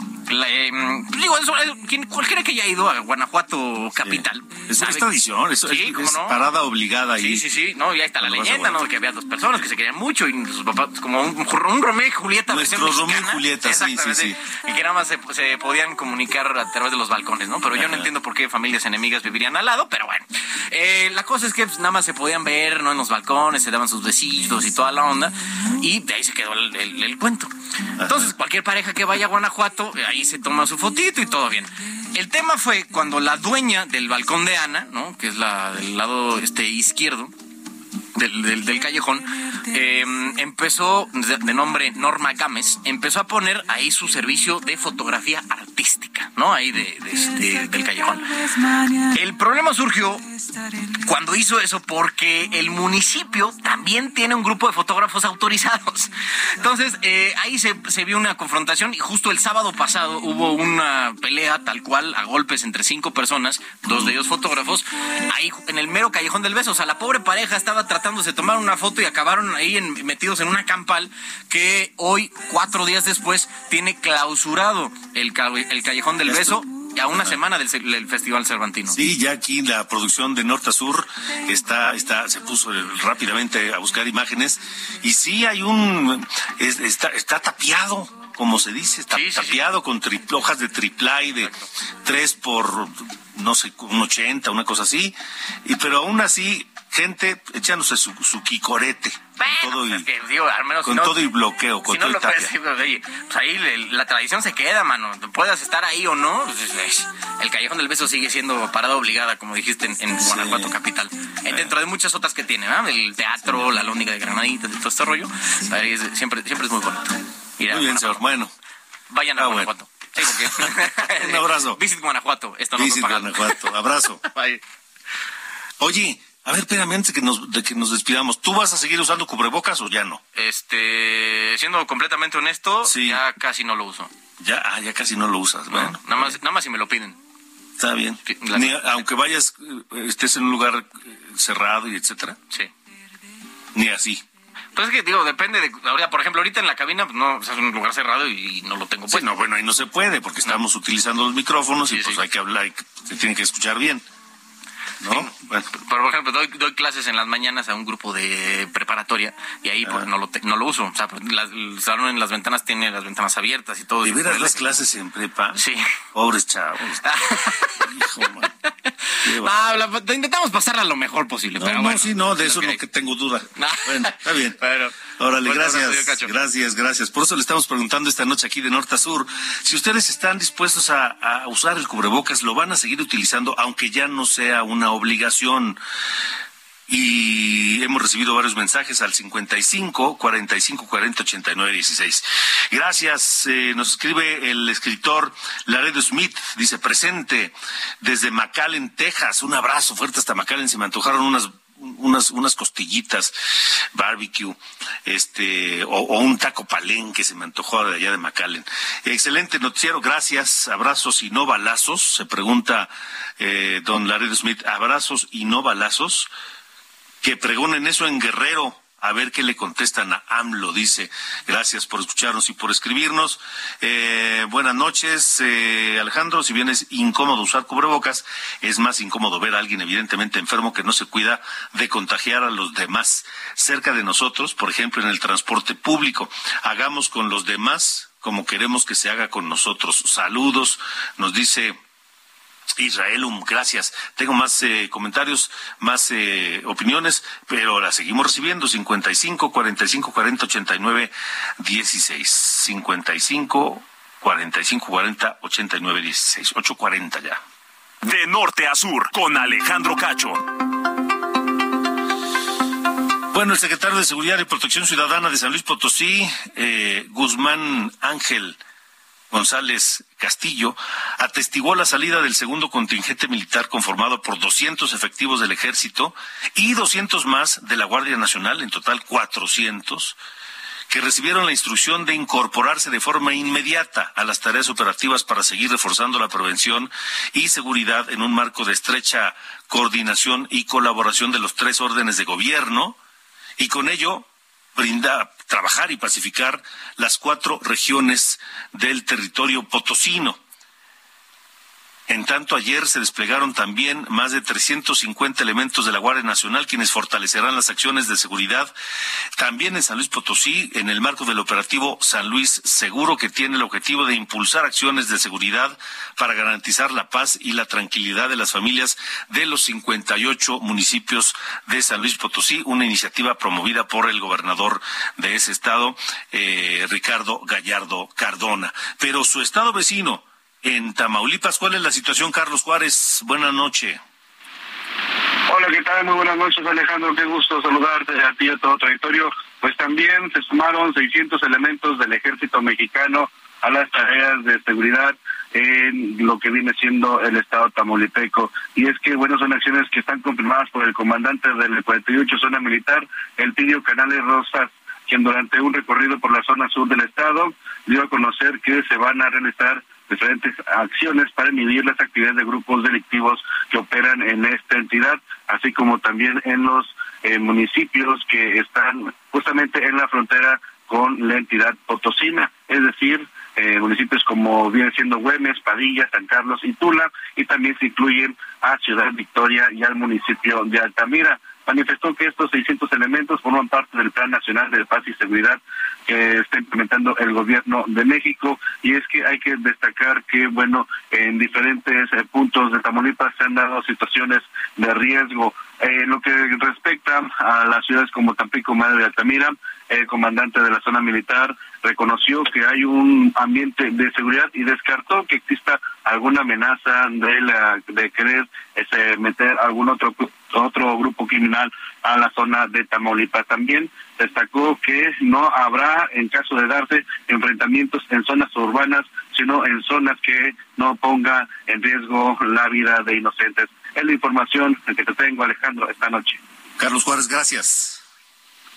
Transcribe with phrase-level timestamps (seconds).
[0.47, 0.71] eh,
[1.09, 4.43] pues digo, eso, eh, cualquiera que haya ido a Guanajuato capital.
[4.69, 6.29] Es, sabe es tradición, Sí, es, ¿cómo es no?
[6.29, 7.37] parada obligada ahí.
[7.37, 8.85] Sí, sí, sí, no, ya está la leyenda, ¿no?
[8.87, 12.07] Que había dos personas que se querían mucho y sus papás, como un, un Romeo
[12.07, 12.55] y Julieta.
[12.55, 13.25] Nuestro Romeo y.
[13.33, 14.37] Julieta, sí, sí, Exactamente.
[14.69, 17.61] Y que nada más se, se podían comunicar a través de los balcones, ¿no?
[17.61, 20.25] Pero yo no entiendo por qué familias enemigas vivirían al lado, pero bueno.
[20.71, 22.93] Eh, la cosa es que pues, nada más se podían ver, ¿no?
[22.93, 25.33] En los balcones, se daban sus besitos y toda la onda.
[25.83, 27.49] Y de ahí se quedó el, el- el cuento.
[27.99, 31.65] Entonces, cualquier pareja que vaya a Guanajuato, eh, se toma su fotito y todo bien.
[32.15, 35.17] El tema fue cuando la dueña del balcón de Ana, ¿no?
[35.17, 37.29] Que es la del lado este izquierdo,
[38.17, 39.23] del, callejón,
[39.69, 40.05] eh,
[40.39, 45.70] empezó, de, de nombre Norma Gámez, empezó a poner ahí su servicio de fotografía artística,
[46.37, 46.53] ¿no?
[46.53, 46.97] Ahí de,
[47.39, 48.23] de del callejón.
[49.19, 50.17] El problema surgió
[51.07, 56.11] cuando hizo eso porque el municipio también tiene un grupo de fotógrafos autorizados.
[56.57, 61.15] Entonces, eh, ahí se, se vio una confrontación y justo el sábado pasado hubo una
[61.21, 64.85] pelea tal cual a golpes entre cinco personas, dos de ellos fotógrafos,
[65.35, 66.73] ahí en el mero callejón del beso.
[66.73, 70.05] O sea, la pobre pareja estaba tratándose de tomar una foto y acabaron ahí en-
[70.07, 71.11] metidos en una campal
[71.49, 75.33] que hoy, cuatro días después, tiene clausurado el,
[75.71, 76.63] el callejón del beso
[77.01, 78.93] a una semana del, Festival Cervantino.
[78.93, 81.07] Sí, ya aquí la producción de Norte a Sur
[81.49, 82.71] está, está, se puso
[83.03, 84.61] rápidamente a buscar imágenes
[85.03, 86.27] y sí hay un,
[86.59, 89.37] es- está, está tapiado, como se dice, está Sí, sí, sí.
[89.37, 91.49] tapiado con tri- hojas de triplay de
[92.05, 92.89] tres por,
[93.37, 95.15] no sé, un 80, una cosa así,
[95.67, 100.21] y pero aún así, gente echándose su, su quicorete, Bueno, con todo y, pues, que,
[100.29, 102.25] digo, al menos con si no- todo y bloqueo, con si no y pues,
[102.81, 105.13] oye, pues ahí le- la tradición se queda, mano.
[105.33, 107.09] Puedas estar ahí o no, pues, es- es-
[107.43, 111.09] el Callejón del Beso sigue siendo parada obligada, como dijiste, en, en Guanajuato capital.
[111.45, 112.89] Eh, dentro de muchas otras que tiene, ¿verdad?
[112.89, 115.29] El teatro, la lóndiga de Granaditas todo este rollo.
[115.73, 117.15] Ahí es- siempre, siempre es muy bonito.
[117.61, 118.19] Ir Muy bien, señor.
[118.19, 118.51] Bueno,
[119.11, 119.65] Vayan a Ah, bueno.
[119.65, 119.89] Guanajuato.
[120.15, 121.27] Sí, porque...
[121.29, 121.77] Un abrazo.
[121.81, 122.55] Visit Guanajuato.
[122.59, 123.01] Esto no Visit.
[123.03, 123.75] Guanajuato.
[123.77, 124.21] Abrazo.
[124.37, 124.61] Bye.
[125.79, 126.21] Oye,
[126.51, 129.01] a ver, espérame, antes de que, nos, de que nos despidamos, ¿tú vas a seguir
[129.01, 130.21] usando cubrebocas o ya no?
[130.35, 133.09] Este, siendo completamente honesto, Sí.
[133.09, 134.09] ya casi no lo uso.
[134.41, 135.69] Ya, ah, ya casi no lo usas.
[135.69, 137.17] Bueno, Nada más, nada más si me lo piden.
[137.75, 138.19] está bien.
[138.43, 140.75] La- Ni- aunque vayas, eh, estés en un lugar
[141.07, 142.65] eh, cerrado y etcétera, Sí.
[143.75, 144.23] ni así.
[144.75, 145.71] Pues es que digo, depende de.
[145.85, 148.29] Ahorita, por ejemplo, ahorita en la cabina, pues no, o sea, es un lugar cerrado
[148.29, 149.27] y no lo tengo Pues puesto.
[149.27, 152.39] no, bueno, ahí no se puede porque estamos utilizando los micrófonos y pues hay que
[152.39, 154.01] hablar, que- se tiene que escuchar bien.
[155.03, 155.31] ¿No?
[155.43, 159.69] Bueno, Por ejemplo, doy, doy clases en las mañanas a un grupo de preparatoria y
[159.71, 159.93] ahí Ah.
[159.93, 160.85] pues no lo te- no lo uso.
[160.85, 164.03] O sea, pues, las- el salón en las ventanas tiene las ventanas abiertas y todo.
[164.05, 165.53] ¿de y veras las clases en prepa?
[165.57, 165.75] Sí.
[166.13, 166.81] Pobres chavos.
[167.97, 168.53] Hijo, man.
[169.79, 171.59] La- te intentamos pasarla lo mejor posible.
[171.59, 173.41] No, pero no, bueno, sí, no, de es eso es que lo que tengo duda.
[173.57, 173.67] No.
[173.87, 174.57] Bueno, está bien.
[174.61, 174.89] Bueno.
[175.19, 176.21] Órale, abrazo, gracias.
[176.29, 177.11] Gracias, gracias.
[177.11, 179.27] Por eso le estamos preguntando esta noche aquí de norte a sur.
[179.63, 183.91] Si ustedes están dispuestos a, a usar el cubrebocas, lo van a seguir utilizando, aunque
[183.91, 185.79] ya no sea una obligación.
[186.93, 192.25] Y hemos recibido varios mensajes al 55 45 40 89 16.
[192.73, 193.47] Gracias.
[193.47, 195.33] eh, nos escribe el escritor
[195.67, 196.37] Laredo Smith.
[196.57, 197.53] Dice presente
[198.01, 199.45] desde McAllen, Texas.
[199.45, 200.69] Un abrazo fuerte hasta McAllen.
[200.69, 201.49] Se me antojaron unas
[201.81, 203.33] unas unas costillitas
[203.95, 204.55] barbecue
[205.05, 208.65] este o, un taco palenque se me antojó de allá de McAllen.
[209.05, 210.69] Excelente noticiero gracias.
[210.69, 212.89] Abrazos y no balazos se pregunta
[213.39, 214.65] eh, don Laredo Smith.
[214.67, 216.29] Abrazos y no balazos.
[217.23, 218.80] Que pregonen eso en Guerrero.
[219.01, 221.11] A ver qué le contestan a AMLO, dice.
[221.47, 223.41] Gracias por escucharnos y por escribirnos.
[223.81, 226.43] Eh, buenas noches, eh, Alejandro.
[226.43, 228.25] Si bien es incómodo usar cubrebocas,
[228.61, 231.41] es más incómodo ver a alguien evidentemente enfermo que no se cuida
[231.73, 233.25] de contagiar a los demás.
[233.55, 236.29] Cerca de nosotros, por ejemplo, en el transporte público.
[236.63, 239.97] Hagamos con los demás como queremos que se haga con nosotros.
[240.07, 240.79] Saludos,
[241.17, 241.75] nos dice
[242.79, 243.93] Israelum, gracias.
[244.17, 248.69] Tengo más eh, comentarios, más eh, opiniones, pero las seguimos recibiendo.
[248.69, 251.11] 55 45 40 89
[251.59, 252.31] 16.
[252.31, 253.83] 55
[254.21, 256.53] 45 40 89 16.
[256.57, 257.41] 840 ya.
[258.03, 260.33] De norte a sur, con Alejandro Cacho.
[263.35, 268.57] Bueno, el secretario de Seguridad y Protección Ciudadana de San Luis Potosí, eh, Guzmán Ángel
[269.31, 270.77] González Castillo,
[271.19, 276.15] atestiguó la salida del segundo contingente militar conformado por 200 efectivos del ejército
[276.55, 280.17] y 200 más de la Guardia Nacional, en total 400,
[280.89, 285.71] que recibieron la instrucción de incorporarse de forma inmediata a las tareas operativas para seguir
[285.71, 286.91] reforzando la prevención
[287.33, 289.35] y seguridad en un marco de estrecha
[289.69, 292.97] coordinación y colaboración de los tres órdenes de gobierno
[293.57, 294.25] y con ello
[294.77, 296.63] brinda trabajar y pacificar
[296.97, 298.39] las cuatro regiones
[298.73, 300.39] del territorio potosino.
[302.11, 306.91] En tanto, ayer se desplegaron también más de 350 elementos de la Guardia Nacional, quienes
[306.91, 308.75] fortalecerán las acciones de seguridad
[309.37, 313.55] también en San Luis Potosí, en el marco del operativo San Luis Seguro, que tiene
[313.55, 315.79] el objetivo de impulsar acciones de seguridad
[316.19, 318.99] para garantizar la paz y la tranquilidad de las familias
[319.29, 321.37] de los 58 municipios
[321.69, 324.81] de San Luis Potosí, una iniciativa promovida por el gobernador
[325.17, 325.95] de ese estado,
[326.33, 328.75] eh, Ricardo Gallardo Cardona.
[328.99, 330.25] Pero su estado vecino,
[330.63, 333.23] en Tamaulipas, ¿cuál es la situación, Carlos Juárez?
[333.25, 333.99] Buenas noches.
[335.55, 336.05] Hola, ¿qué tal?
[336.05, 337.15] Muy buenas noches, Alejandro.
[337.15, 339.31] Qué gusto saludarte a ti y a todo territorio.
[339.61, 343.31] Pues también se sumaron 600 elementos del ejército mexicano
[343.63, 345.15] a las tareas de seguridad
[345.53, 348.53] en lo que viene siendo el estado tamaulipeco.
[348.75, 352.61] Y es que, bueno, son acciones que están confirmadas por el comandante del 48 Zona
[352.61, 353.07] Militar,
[353.37, 354.71] el Pidio Canales Rosas,
[355.09, 357.53] quien durante un recorrido por la zona sur del estado
[357.87, 362.45] dio a conocer que se van a realizar diferentes acciones para inhibir las actividades de
[362.45, 368.59] grupos delictivos que operan en esta entidad, así como también en los eh, municipios que
[368.59, 374.91] están justamente en la frontera con la entidad potosina, es decir, eh, municipios como viene
[374.93, 379.85] siendo Güemes, Padilla, San Carlos y Tula, y también se incluyen a Ciudad Victoria y
[379.85, 381.39] al municipio de Altamira.
[381.71, 385.61] Manifestó que estos 600 elementos forman parte del Plan Nacional de Paz y Seguridad
[386.05, 388.59] que está implementando el gobierno de México.
[388.83, 393.45] Y es que hay que destacar que bueno en diferentes eh, puntos de Tamaulipas se
[393.45, 394.41] han dado situaciones
[394.77, 399.51] de riesgo eh, lo que respecta a las ciudades como Tampico, Madre de Altamira
[399.91, 405.27] el comandante de la zona militar reconoció que hay un ambiente de seguridad y descartó
[405.27, 410.15] que exista alguna amenaza de querer este, meter algún otro
[410.55, 411.71] otro grupo criminal
[412.03, 413.47] a la zona de Tamaulipas.
[413.47, 419.05] También destacó que no habrá, en caso de darse, enfrentamientos en zonas urbanas,
[419.37, 423.69] sino en zonas que no ponga en riesgo la vida de inocentes.
[423.95, 426.39] Es la información que te tengo, Alejandro, esta noche.
[426.79, 428.01] Carlos Juárez, gracias.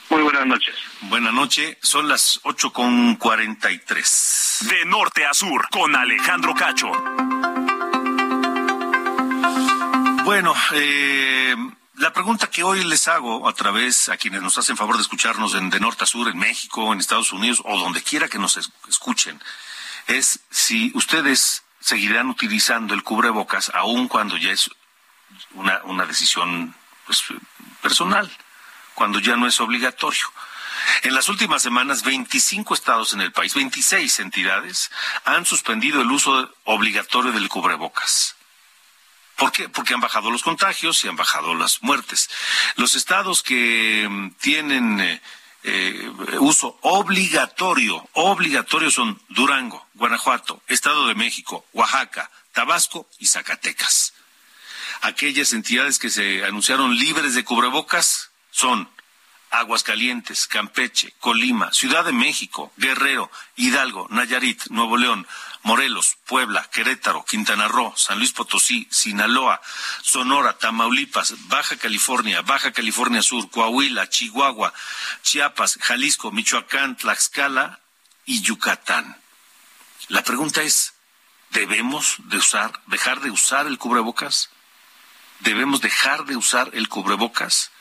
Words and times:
Muy 0.10 0.22
buenas 0.22 0.46
noches. 0.46 0.76
Buenas 1.02 1.34
noches, 1.34 1.78
son 1.82 2.08
las 2.08 2.40
ocho 2.44 2.72
con 2.74 3.16
cuarenta 3.16 3.72
y 3.72 3.80
tres. 3.80 4.58
De 4.70 4.86
norte 4.86 5.26
a 5.26 5.34
sur, 5.34 5.68
con 5.70 5.96
Alejandro 5.96 6.54
Cacho. 6.54 6.92
Bueno, 10.26 10.54
eh, 10.74 11.56
la 11.96 12.14
pregunta 12.14 12.50
que 12.50 12.64
hoy 12.64 12.84
les 12.84 13.08
hago 13.08 13.48
a 13.48 13.54
través 13.54 14.10
a 14.10 14.18
quienes 14.18 14.42
nos 14.42 14.58
hacen 14.58 14.78
favor 14.78 14.96
de 14.96 15.02
escucharnos 15.02 15.54
en, 15.56 15.70
de 15.70 15.80
norte 15.80 16.04
a 16.04 16.08
sur, 16.08 16.28
en 16.30 16.38
México, 16.38 16.94
en 16.94 17.00
Estados 17.00 17.34
Unidos 17.34 17.62
o 17.66 17.78
donde 17.78 18.02
quiera 18.02 18.28
que 18.28 18.40
nos 18.40 18.58
es- 18.58 18.72
escuchen, 18.88 19.42
es 20.08 20.40
si 20.50 20.92
ustedes 20.96 21.64
seguirán 21.80 22.30
utilizando 22.30 22.94
el 22.94 23.04
cubrebocas 23.04 23.72
aun 23.74 24.08
cuando 24.08 24.38
ya 24.38 24.52
es 24.52 24.70
una, 25.54 25.82
una 25.84 26.06
decisión 26.06 26.76
pues, 27.06 27.24
personal, 27.82 28.30
cuando 28.94 29.20
ya 29.20 29.36
no 29.36 29.48
es 29.48 29.60
obligatorio. 29.60 30.32
En 31.04 31.14
las 31.14 31.30
últimas 31.30 31.62
semanas, 31.62 32.04
25 32.04 32.74
estados 32.74 33.14
en 33.14 33.22
el 33.22 33.32
país, 33.32 33.54
26 33.54 34.20
entidades, 34.20 34.92
han 35.26 35.46
suspendido 35.46 36.02
el 36.02 36.12
uso 36.12 36.54
obligatorio 36.66 37.32
del 37.32 37.50
cubrebocas. 37.50 38.36
¿Por 39.36 39.52
qué? 39.52 39.70
Porque 39.70 39.94
han 39.94 40.02
bajado 40.02 40.30
los 40.30 40.44
contagios 40.44 41.04
y 41.04 41.08
han 41.08 41.16
bajado 41.16 41.56
las 41.56 41.82
muertes. 41.82 42.30
Los 42.76 42.96
estados 42.96 43.42
que 43.42 44.08
mm, 44.10 44.32
tienen 44.40 45.00
eh, 45.00 45.22
eh, 45.64 46.10
uso 46.40 46.78
obligatorio, 46.82 48.08
obligatorio 48.14 48.92
son 48.92 49.20
Durango, 49.30 49.88
Guanajuato, 49.94 50.62
Estado 50.68 51.08
de 51.08 51.16
México, 51.16 51.66
Oaxaca, 51.74 52.30
Tabasco 52.52 53.10
y 53.20 53.28
Zacatecas. 53.28 54.14
Aquellas 55.04 55.52
entidades 55.52 56.00
que 56.00 56.10
se 56.10 56.46
anunciaron 56.46 56.96
libres 56.98 57.36
de 57.36 57.44
cubrebocas 57.44 58.32
son 58.52 58.90
Aguascalientes, 59.52 60.48
Campeche, 60.48 61.14
Colima, 61.20 61.74
Ciudad 61.74 62.06
de 62.06 62.14
México, 62.14 62.72
Guerrero, 62.78 63.30
Hidalgo, 63.58 64.08
Nayarit, 64.12 64.64
Nuevo 64.70 64.96
León, 64.96 65.28
Morelos, 65.64 66.16
Puebla, 66.26 66.70
Querétaro, 66.72 67.26
Quintana 67.26 67.68
Roo, 67.68 67.94
San 67.98 68.18
Luis 68.18 68.32
Potosí, 68.32 68.88
Sinaloa, 68.92 69.60
Sonora, 70.02 70.58
Tamaulipas, 70.58 71.34
Baja 71.50 71.76
California, 71.76 72.42
Baja 72.42 72.72
California 72.72 73.22
Sur, 73.22 73.50
Coahuila, 73.50 74.08
Chihuahua, 74.08 74.74
Chiapas, 75.22 75.80
Jalisco, 75.82 76.32
Michoacán, 76.32 76.96
Tlaxcala 76.96 77.82
y 78.26 78.42
Yucatán. 78.42 79.18
La 80.08 80.24
pregunta 80.24 80.62
es, 80.62 80.94
¿debemos 81.50 82.16
de 82.20 82.38
usar, 82.38 82.72
dejar 82.88 83.20
de 83.20 83.32
usar 83.32 83.68
el 83.68 83.78
cubrebocas? 83.78 84.50
¿Debemos 85.44 85.82
dejar 85.82 86.24
de 86.24 86.38
usar 86.38 86.70
el 86.72 86.88
cubrebocas? 86.88 87.72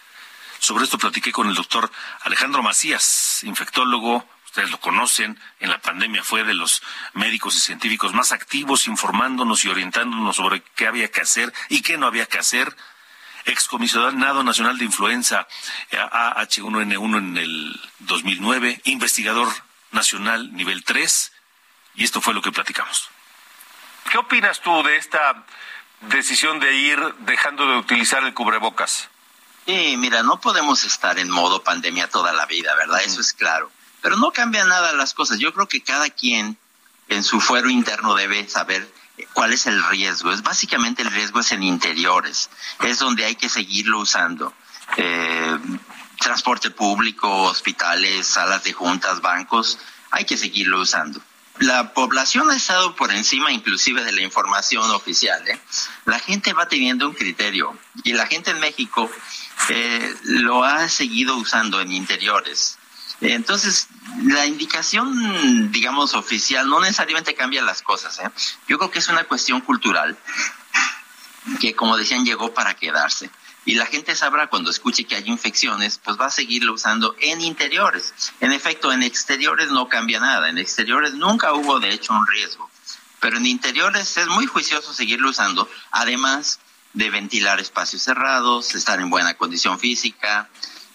Sobre 0.59 0.83
esto 0.83 0.99
platiqué 0.99 1.31
con 1.31 1.49
el 1.49 1.55
doctor 1.55 1.93
Alejandro 2.23 2.61
Macías, 2.61 3.45
infectólogo, 3.45 4.29
ustedes 4.47 4.73
lo 4.73 4.81
conocen, 4.81 5.41
en 5.61 5.71
la 5.71 5.81
pandemia 5.81 6.25
fue 6.25 6.43
de 6.43 6.55
los 6.55 6.83
médicos 7.13 7.55
y 7.55 7.61
científicos 7.61 8.15
más 8.15 8.33
activos 8.33 8.89
informándonos 8.89 9.65
y 9.65 9.69
orientándonos 9.69 10.35
sobre 10.35 10.63
qué 10.75 10.89
había 10.89 11.13
que 11.13 11.21
hacer 11.21 11.53
y 11.69 11.83
qué 11.83 11.97
no 11.99 12.07
había 12.07 12.27
que 12.27 12.39
hacer. 12.39 12.77
Excomisionado 13.45 14.43
Nacional 14.43 14.77
de 14.77 14.85
Influenza 14.85 15.47
eh, 15.93 15.99
AH1N1 15.99 17.19
en 17.19 17.39
el 17.39 17.81
2009, 18.01 18.81
investigador 18.85 19.49
nacional 19.93 20.53
nivel 20.53 20.83
3, 20.83 21.33
y 21.95 22.03
esto 22.03 22.21
fue 22.21 22.35
lo 22.35 22.43
que 22.43 22.51
platicamos. 22.51 23.09
¿Qué 24.11 24.19
opinas 24.19 24.61
tú 24.61 24.83
de 24.83 24.97
esta 24.97 25.47
decisión 26.09 26.61
de 26.61 26.75
ir 26.75 26.99
dejando 27.21 27.67
de 27.67 27.79
utilizar 27.79 28.25
el 28.25 28.35
cubrebocas? 28.35 29.09
Sí, 29.67 29.97
mira, 29.97 30.23
no 30.23 30.41
podemos 30.41 30.85
estar 30.85 31.19
en 31.19 31.31
modo 31.31 31.63
pandemia 31.63 32.09
toda 32.09 32.33
la 32.33 32.47
vida, 32.47 32.75
¿verdad? 32.77 33.03
Eso 33.05 33.21
es 33.21 33.33
claro. 33.33 33.71
Pero 34.01 34.17
no 34.17 34.33
cambia 34.33 34.65
nada 34.65 34.93
las 34.93 35.15
cosas. 35.15 35.39
Yo 35.39 35.55
creo 35.55 35.69
que 35.69 35.83
cada 35.83 36.11
quien 36.11 36.57
en 37.09 37.23
su 37.23 37.41
fuero 37.41 37.71
interno 37.71 38.15
debe 38.15 38.49
saber 38.49 38.93
cuál 39.33 39.53
es 39.53 39.67
el 39.67 39.83
riesgo. 39.85 40.33
Es 40.33 40.43
básicamente 40.43 41.03
el 41.03 41.11
riesgo 41.11 41.41
es 41.41 41.53
en 41.53 41.63
interiores. 41.63 42.51
Es 42.81 42.99
donde 42.99 43.25
hay 43.25 43.37
que 43.37 43.49
seguirlo 43.49 44.01
usando. 44.01 44.53
Eh, 44.97 45.59
transporte 46.19 46.71
público, 46.71 47.45
hospitales, 47.45 48.27
salas 48.27 48.65
de 48.65 48.73
juntas, 48.73 49.21
bancos, 49.21 49.79
hay 50.11 50.25
que 50.25 50.37
seguirlo 50.37 50.81
usando. 50.81 51.21
La 51.63 51.95
población 51.95 52.51
ha 52.51 52.57
estado 52.57 52.97
por 52.97 53.13
encima 53.13 53.53
inclusive 53.53 54.03
de 54.03 54.11
la 54.11 54.23
información 54.23 54.91
oficial. 54.91 55.47
¿eh? 55.47 55.61
La 56.07 56.19
gente 56.19 56.53
va 56.55 56.67
teniendo 56.67 57.09
un 57.09 57.15
criterio 57.15 57.79
y 58.03 58.15
la 58.15 58.27
gente 58.27 58.51
en 58.51 58.59
México 58.59 59.09
eh, 59.69 60.15
lo 60.25 60.65
ha 60.65 60.89
seguido 60.89 61.37
usando 61.37 61.81
en 61.81 61.93
interiores. 61.93 62.79
Entonces, 63.21 63.87
la 64.25 64.45
indicación, 64.45 65.71
digamos, 65.71 66.15
oficial 66.15 66.69
no 66.69 66.81
necesariamente 66.81 67.37
cambia 67.37 67.63
las 67.63 67.81
cosas. 67.81 68.19
¿eh? 68.19 68.29
Yo 68.67 68.77
creo 68.79 68.91
que 68.91 68.99
es 68.99 69.09
una 69.09 69.23
cuestión 69.23 69.61
cultural 69.61 70.19
que, 71.61 71.77
como 71.77 71.97
decían, 71.97 72.25
llegó 72.25 72.53
para 72.53 72.75
quedarse. 72.75 73.31
Y 73.65 73.75
la 73.75 73.87
gente 73.87 74.17
sabrá 74.17 74.49
cuando 74.49 74.71
escuche 74.71 75.05
que 75.05 75.15
hay 75.15 75.25
infecciones, 75.27 76.01
pues 76.03 76.21
va 76.21 76.27
a 76.27 76.31
seguirlo 76.31 76.73
usando 76.73 77.15
en 77.21 77.41
interiores. 77.41 78.13
En 78.41 78.53
efecto, 78.53 78.93
en 78.93 79.03
exteriores 79.03 79.69
no 79.69 79.89
cambia 79.89 80.19
nada. 80.19 80.49
En 80.49 80.59
exteriores 80.59 81.15
nunca 81.15 81.53
hubo, 81.53 81.79
de 81.79 81.93
hecho, 81.93 82.13
un 82.13 82.27
riesgo. 82.27 82.69
Pero 83.21 83.37
en 83.37 83.47
interiores 83.47 84.17
es 84.17 84.27
muy 84.27 84.47
juicioso 84.47 84.93
seguirlo 84.93 85.31
usando, 85.31 85.69
además 85.93 86.59
de 86.93 87.09
ventilar 87.11 87.61
espacios 87.61 88.03
cerrados, 88.03 88.75
estar 88.75 88.99
en 89.01 89.11
buena 89.11 89.35
condición 89.35 89.79
física, 89.79 90.49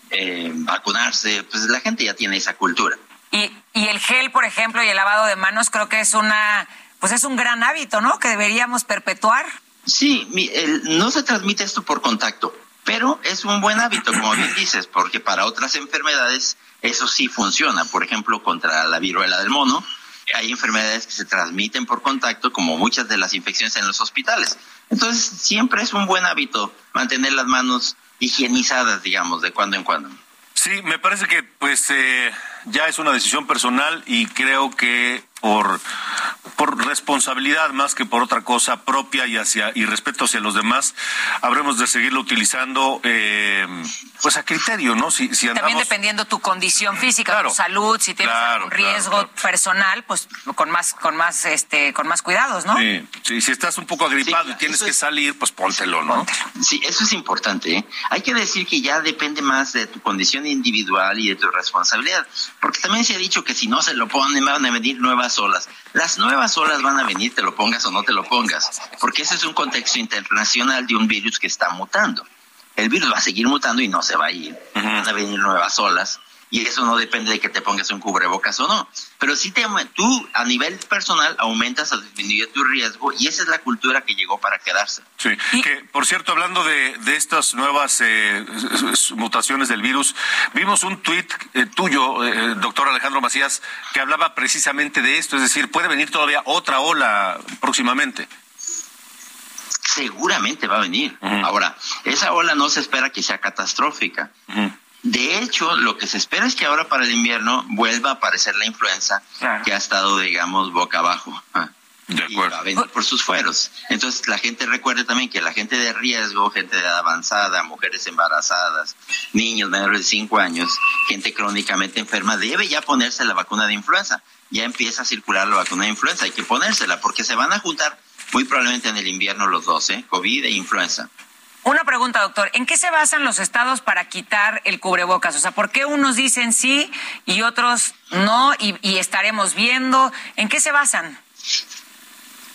eh, 0.09 0.51
vacunarse. 0.53 1.43
Pues 1.43 1.63
la 1.69 1.79
gente 1.79 2.03
ya 2.03 2.15
tiene 2.15 2.35
esa 2.35 2.55
cultura. 2.55 2.97
Y, 3.31 3.49
y 3.73 3.87
el 3.87 3.99
gel, 3.99 4.29
por 4.31 4.43
ejemplo, 4.43 4.83
y 4.83 4.89
el 4.89 4.95
lavado 4.95 5.25
de 5.25 5.37
manos 5.37 5.69
creo 5.69 5.87
que 5.87 6.01
es 6.01 6.13
una, 6.13 6.67
pues 6.99 7.13
es 7.13 7.23
un 7.23 7.37
gran 7.37 7.63
hábito, 7.63 8.01
¿no? 8.01 8.19
Que 8.19 8.27
deberíamos 8.27 8.83
perpetuar. 8.83 9.45
Sí, 9.87 10.27
el- 10.53 10.97
no 10.99 11.09
se 11.11 11.23
transmite 11.23 11.63
esto 11.63 11.81
por 11.81 12.01
contacto, 12.01 12.55
pero 12.83 13.19
es 13.23 13.45
un 13.45 13.61
buen 13.61 13.79
hábito, 13.79 14.11
como 14.11 14.35
bien 14.35 14.53
dices, 14.55 14.85
porque 14.87 15.19
para 15.19 15.45
otras 15.45 15.75
enfermedades 15.75 16.57
eso 16.81 17.07
sí 17.07 17.27
funciona. 17.27 17.85
Por 17.85 18.03
ejemplo, 18.03 18.43
contra 18.43 18.83
la 18.85 18.99
viruela 18.99 19.39
del 19.39 19.49
mono, 19.49 19.83
hay 20.35 20.51
enfermedades 20.51 21.07
que 21.07 21.13
se 21.13 21.25
transmiten 21.25 21.85
por 21.85 22.01
contacto, 22.01 22.51
como 22.51 22.77
muchas 22.77 23.07
de 23.07 23.17
las 23.17 23.33
infecciones 23.33 23.75
en 23.77 23.87
los 23.87 24.01
hospitales. 24.01 24.57
Entonces, 24.89 25.23
siempre 25.41 25.81
es 25.81 25.93
un 25.93 26.05
buen 26.05 26.25
hábito 26.25 26.73
mantener 26.93 27.33
las 27.33 27.45
manos 27.45 27.95
higienizadas, 28.19 29.01
digamos, 29.03 29.41
de 29.41 29.51
cuando 29.51 29.77
en 29.77 29.83
cuando. 29.83 30.09
Sí, 30.53 30.81
me 30.83 30.99
parece 30.99 31.27
que 31.27 31.43
pues 31.43 31.85
eh, 31.91 32.31
ya 32.65 32.87
es 32.87 32.97
una 32.99 33.11
decisión 33.11 33.47
personal 33.47 34.03
y 34.07 34.25
creo 34.25 34.71
que 34.71 35.23
por 35.39 35.79
por 36.55 36.85
responsabilidad 36.85 37.71
más 37.71 37.95
que 37.95 38.05
por 38.05 38.23
otra 38.23 38.41
cosa 38.41 38.83
propia 38.83 39.27
y 39.27 39.37
hacia 39.37 39.71
y 39.75 39.85
respeto 39.85 40.25
hacia 40.25 40.39
los 40.39 40.53
demás 40.55 40.95
habremos 41.41 41.77
de 41.77 41.87
seguirlo 41.87 42.19
utilizando 42.21 42.99
eh, 43.03 43.67
pues 44.21 44.37
a 44.37 44.43
criterio, 44.43 44.95
¿no? 44.95 45.11
Si, 45.11 45.33
si 45.35 45.47
andamos 45.47 45.69
También 45.69 45.77
dependiendo 45.79 46.25
tu 46.25 46.39
condición 46.39 46.97
física, 46.97 47.33
Claro. 47.33 47.49
tu 47.49 47.55
salud, 47.55 47.99
si 47.99 48.13
tienes 48.13 48.33
Claro, 48.33 48.55
algún 48.65 48.71
riesgo 48.71 49.11
claro. 49.11 49.29
personal, 49.41 50.03
pues 50.03 50.27
con 50.55 50.69
más, 50.71 50.93
con 50.93 51.15
más, 51.15 51.45
este, 51.45 51.93
con 51.93 52.07
más 52.07 52.21
cuidados, 52.21 52.65
¿no? 52.65 52.77
Sí, 52.77 53.07
sí, 53.23 53.41
si 53.41 53.51
estás 53.51 53.77
un 53.77 53.85
poco 53.85 54.05
agripado 54.05 54.49
y 54.51 54.55
tienes 54.55 54.81
que 54.81 54.93
salir, 54.93 55.37
pues 55.37 55.51
póntelo, 55.51 56.03
¿no? 56.03 56.25
Sí, 56.61 56.81
eso 56.83 57.03
es 57.03 57.13
importante. 57.13 57.77
¿eh? 57.77 57.85
Hay 58.09 58.21
que 58.21 58.33
decir 58.33 58.65
que 58.67 58.81
ya 58.81 59.01
depende 59.01 59.41
más 59.41 59.73
de 59.73 59.87
tu 59.87 60.01
condición 60.01 60.45
individual 60.47 61.19
y 61.19 61.29
de 61.29 61.35
tu 61.35 61.49
responsabilidad, 61.51 62.25
porque 62.59 62.79
también 62.79 63.03
se 63.05 63.15
ha 63.15 63.17
dicho 63.17 63.43
que 63.43 63.53
si 63.53 63.67
no 63.67 63.81
se 63.81 63.93
lo 63.93 64.07
ponen 64.07 64.43
van 64.45 64.65
a 64.65 64.71
venir 64.71 64.99
nuevas 64.99 65.37
olas. 65.39 65.67
Las 65.93 66.17
nuevas 66.17 66.36
olas 66.57 66.81
van 66.81 66.99
a 66.99 67.03
venir, 67.03 67.33
te 67.33 67.41
lo 67.41 67.55
pongas 67.55 67.85
o 67.85 67.91
no 67.91 68.03
te 68.03 68.13
lo 68.13 68.23
pongas, 68.23 68.81
porque 68.99 69.23
ese 69.23 69.35
es 69.35 69.43
un 69.43 69.53
contexto 69.53 69.99
internacional 69.99 70.85
de 70.85 70.95
un 70.95 71.07
virus 71.07 71.39
que 71.39 71.47
está 71.47 71.69
mutando. 71.69 72.25
El 72.75 72.89
virus 72.89 73.11
va 73.11 73.17
a 73.17 73.21
seguir 73.21 73.47
mutando 73.47 73.81
y 73.81 73.87
no 73.87 74.03
se 74.03 74.15
va 74.15 74.27
a 74.27 74.31
ir. 74.31 74.57
Van 74.75 75.07
a 75.07 75.11
venir 75.11 75.39
nuevas 75.39 75.79
olas. 75.79 76.19
Y 76.49 76.65
eso 76.65 76.85
no 76.85 76.95
depende 76.95 77.31
de 77.31 77.39
que 77.39 77.49
te 77.49 77.61
pongas 77.61 77.91
un 77.91 77.99
cubrebocas 77.99 78.57
o 78.61 78.67
no. 78.67 78.87
Pero 79.19 79.35
sí 79.35 79.51
te, 79.51 79.65
tú 79.93 80.29
a 80.33 80.45
nivel 80.45 80.77
personal 80.87 81.35
aumentas 81.39 81.91
o 81.91 81.99
disminuyes 81.99 82.53
tu 82.53 82.63
riesgo 82.63 83.11
y 83.11 83.27
esa 83.27 83.43
es 83.43 83.49
la 83.49 83.59
cultura 83.59 84.01
que 84.05 84.15
llegó 84.15 84.39
para 84.39 84.57
quedarse. 84.59 85.01
Sí, 85.17 85.29
que 85.61 85.83
por 85.91 86.05
cierto, 86.05 86.31
hablando 86.31 86.63
de, 86.63 86.97
de 86.99 87.15
estas 87.17 87.53
nuevas 87.53 87.99
eh, 88.01 88.45
mutaciones 89.15 89.67
del 89.67 89.81
virus, 89.81 90.15
vimos 90.53 90.83
un 90.83 91.01
tuit 91.01 91.33
eh, 91.53 91.65
tuyo, 91.65 92.23
eh, 92.23 92.55
doctor 92.55 92.87
Alejandro 92.87 93.19
Macías, 93.19 93.61
que 93.93 93.99
hablaba 93.99 94.33
precisamente 94.33 95.01
de 95.01 95.17
esto, 95.17 95.35
es 95.35 95.41
decir, 95.41 95.69
puede 95.69 95.89
venir 95.89 96.11
todavía 96.11 96.41
otra 96.45 96.79
ola 96.79 97.39
próximamente. 97.59 98.27
seguramente 99.81 100.67
va 100.67 100.77
a 100.77 100.81
venir. 100.81 101.17
Ahora, 101.21 101.75
esa 102.03 102.31
ola 102.33 102.55
no 102.55 102.69
se 102.69 102.79
espera 102.79 103.09
que 103.09 103.23
sea 103.23 103.39
catastrófica. 103.39 104.31
De 105.03 105.39
hecho, 105.39 105.75
lo 105.77 105.97
que 105.97 106.07
se 106.07 106.17
espera 106.17 106.45
es 106.45 106.55
que 106.55 106.65
ahora 106.65 106.87
para 106.89 107.05
el 107.05 107.11
invierno 107.11 107.63
vuelva 107.69 108.09
a 108.09 108.13
aparecer 108.13 108.55
la 108.55 108.65
influenza 108.65 109.21
que 109.63 109.73
ha 109.73 109.77
estado, 109.77 110.19
digamos, 110.19 110.71
boca 110.73 110.99
abajo. 110.99 111.41
Ah. 111.53 111.69
Y 112.29 112.35
va 112.35 112.47
a 112.47 112.61
venir 112.63 112.87
por 112.87 113.03
sus 113.03 113.21
fueros. 113.21 113.69
Entonces, 113.89 114.25
la 114.29 114.37
gente 114.37 114.65
recuerde 114.65 115.03
también 115.03 115.29
que 115.29 115.41
la 115.41 115.51
gente 115.51 115.77
de 115.77 115.91
riesgo, 115.91 116.49
gente 116.51 116.77
de 116.77 116.81
edad 116.81 116.99
avanzada, 116.99 117.63
mujeres 117.63 118.07
embarazadas, 118.07 118.95
niños 119.33 119.69
menores 119.69 119.99
de 119.99 120.05
5 120.05 120.39
años, 120.39 120.69
gente 121.09 121.33
crónicamente 121.33 121.99
enferma, 121.99 122.37
debe 122.37 122.65
ya 122.69 122.81
ponerse 122.81 123.25
la 123.25 123.33
vacuna 123.33 123.67
de 123.67 123.73
influenza. 123.73 124.23
Ya 124.49 124.63
empieza 124.63 125.01
a 125.01 125.05
circular 125.05 125.49
la 125.49 125.57
vacuna 125.57 125.83
de 125.83 125.89
influenza, 125.89 126.23
hay 126.23 126.31
que 126.31 126.43
ponérsela 126.43 127.01
porque 127.01 127.25
se 127.25 127.35
van 127.35 127.51
a 127.51 127.59
juntar 127.59 127.99
muy 128.31 128.45
probablemente 128.45 128.87
en 128.87 128.95
el 128.95 129.07
invierno 129.07 129.47
los 129.47 129.65
dos, 129.65 129.89
¿eh? 129.89 130.05
COVID 130.07 130.45
e 130.45 130.51
influenza. 130.51 131.09
Una 131.67 131.83
pregunta, 131.83 132.21
doctor. 132.21 132.49
¿En 132.53 132.65
qué 132.65 132.77
se 132.77 132.89
basan 132.91 133.25
los 133.25 133.39
estados 133.39 133.81
para 133.81 134.07
quitar 134.07 134.61
el 134.63 134.79
cubrebocas? 134.79 135.35
O 135.35 135.39
sea, 135.39 135.51
¿por 135.51 135.69
qué 135.69 135.83
unos 135.83 136.15
dicen 136.15 136.53
sí 136.53 136.89
y 137.25 137.41
otros 137.41 137.93
no 138.11 138.53
y, 138.57 138.77
y 138.81 138.99
estaremos 138.99 139.53
viendo? 139.53 140.13
¿En 140.37 140.47
qué 140.47 140.61
se 140.61 140.71
basan? 140.71 141.19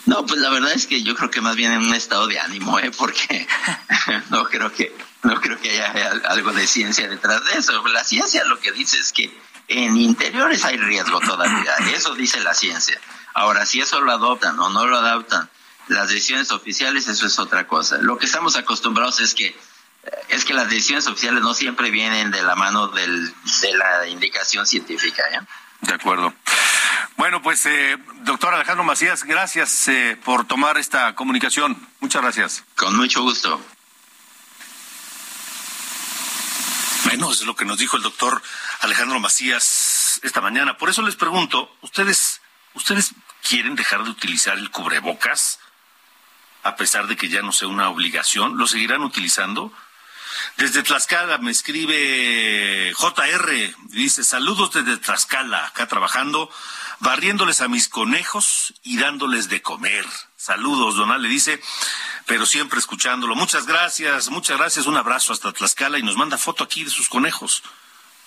No, 0.06 0.24
pues 0.24 0.40
la 0.40 0.48
verdad 0.48 0.72
es 0.72 0.86
que 0.86 1.02
yo 1.02 1.14
creo 1.14 1.30
que 1.30 1.42
más 1.42 1.56
bien 1.56 1.72
en 1.72 1.80
un 1.80 1.94
estado 1.94 2.26
de 2.26 2.40
ánimo, 2.40 2.78
¿eh? 2.78 2.90
Porque 2.90 3.46
no 4.30 4.44
creo 4.46 4.72
que 4.72 4.96
no 5.24 5.38
creo 5.42 5.60
que 5.60 5.72
haya 5.72 6.12
algo 6.30 6.50
de 6.52 6.66
ciencia 6.66 7.06
detrás 7.06 7.44
de 7.44 7.58
eso. 7.58 7.86
La 7.88 8.04
ciencia 8.04 8.42
lo 8.44 8.60
que 8.60 8.72
dice 8.72 8.98
es 8.98 9.12
que 9.12 9.30
en 9.68 9.94
interiores 9.98 10.64
hay 10.64 10.78
riesgo 10.78 11.20
todavía. 11.20 11.74
Eso 11.94 12.14
dice 12.14 12.40
la 12.40 12.54
ciencia. 12.54 12.98
Ahora, 13.34 13.66
si 13.66 13.80
eso 13.80 14.00
lo 14.00 14.10
adoptan 14.10 14.58
o 14.58 14.70
no 14.70 14.86
lo 14.86 14.96
adoptan, 14.96 15.50
las 15.88 16.08
decisiones 16.08 16.50
oficiales, 16.52 17.08
eso 17.08 17.26
es 17.26 17.38
otra 17.38 17.66
cosa. 17.66 17.98
Lo 17.98 18.18
que 18.18 18.26
estamos 18.26 18.56
acostumbrados 18.56 19.20
es 19.20 19.34
que 19.34 19.56
es 20.28 20.44
que 20.44 20.54
las 20.54 20.68
decisiones 20.68 21.06
oficiales 21.06 21.42
no 21.42 21.54
siempre 21.54 21.90
vienen 21.90 22.30
de 22.30 22.42
la 22.42 22.56
mano 22.56 22.88
del, 22.88 23.32
de 23.60 23.74
la 23.74 24.08
indicación 24.08 24.66
científica, 24.66 25.22
¿ya? 25.30 25.46
De 25.82 25.94
acuerdo. 25.94 26.34
Bueno, 27.16 27.42
pues, 27.42 27.66
eh, 27.66 27.98
doctor 28.22 28.54
Alejandro 28.54 28.84
Macías, 28.84 29.24
gracias 29.24 29.88
eh, 29.88 30.18
por 30.24 30.46
tomar 30.46 30.78
esta 30.78 31.14
comunicación. 31.14 31.76
Muchas 32.00 32.22
gracias. 32.22 32.64
Con 32.76 32.96
mucho 32.96 33.22
gusto. 33.22 33.60
Bueno, 37.04 37.30
es 37.30 37.42
lo 37.42 37.54
que 37.54 37.64
nos 37.64 37.78
dijo 37.78 37.96
el 37.96 38.02
doctor 38.02 38.42
Alejandro 38.80 39.20
Macías 39.20 40.20
esta 40.22 40.40
mañana. 40.40 40.78
Por 40.78 40.88
eso 40.88 41.02
les 41.02 41.16
pregunto, 41.16 41.76
¿ustedes, 41.82 42.40
¿ustedes 42.74 43.12
quieren 43.46 43.74
dejar 43.76 44.02
de 44.04 44.10
utilizar 44.10 44.56
el 44.56 44.70
cubrebocas? 44.70 45.58
A 46.62 46.76
pesar 46.76 47.06
de 47.06 47.16
que 47.16 47.28
ya 47.28 47.42
no 47.42 47.52
sea 47.52 47.68
una 47.68 47.88
obligación, 47.88 48.56
¿lo 48.56 48.66
seguirán 48.66 49.02
utilizando? 49.02 49.72
Desde 50.56 50.82
Tlaxcala 50.82 51.38
me 51.38 51.50
escribe 51.50 52.92
JR, 52.94 53.74
dice 53.88 54.24
saludos 54.24 54.72
desde 54.72 54.96
Tlaxcala, 54.96 55.66
acá 55.66 55.86
trabajando, 55.86 56.50
barriéndoles 57.00 57.60
a 57.60 57.68
mis 57.68 57.88
conejos 57.88 58.74
y 58.82 58.98
dándoles 58.98 59.48
de 59.48 59.62
comer. 59.62 60.06
Saludos, 60.36 60.96
Donal 60.96 61.22
le 61.22 61.28
dice, 61.28 61.60
pero 62.26 62.46
siempre 62.46 62.78
escuchándolo. 62.78 63.34
Muchas 63.34 63.66
gracias, 63.66 64.30
muchas 64.30 64.58
gracias, 64.58 64.86
un 64.86 64.96
abrazo 64.96 65.32
hasta 65.32 65.52
Tlaxcala 65.52 65.98
y 65.98 66.02
nos 66.02 66.16
manda 66.16 66.38
foto 66.38 66.64
aquí 66.64 66.84
de 66.84 66.90
sus 66.90 67.08
conejos 67.08 67.62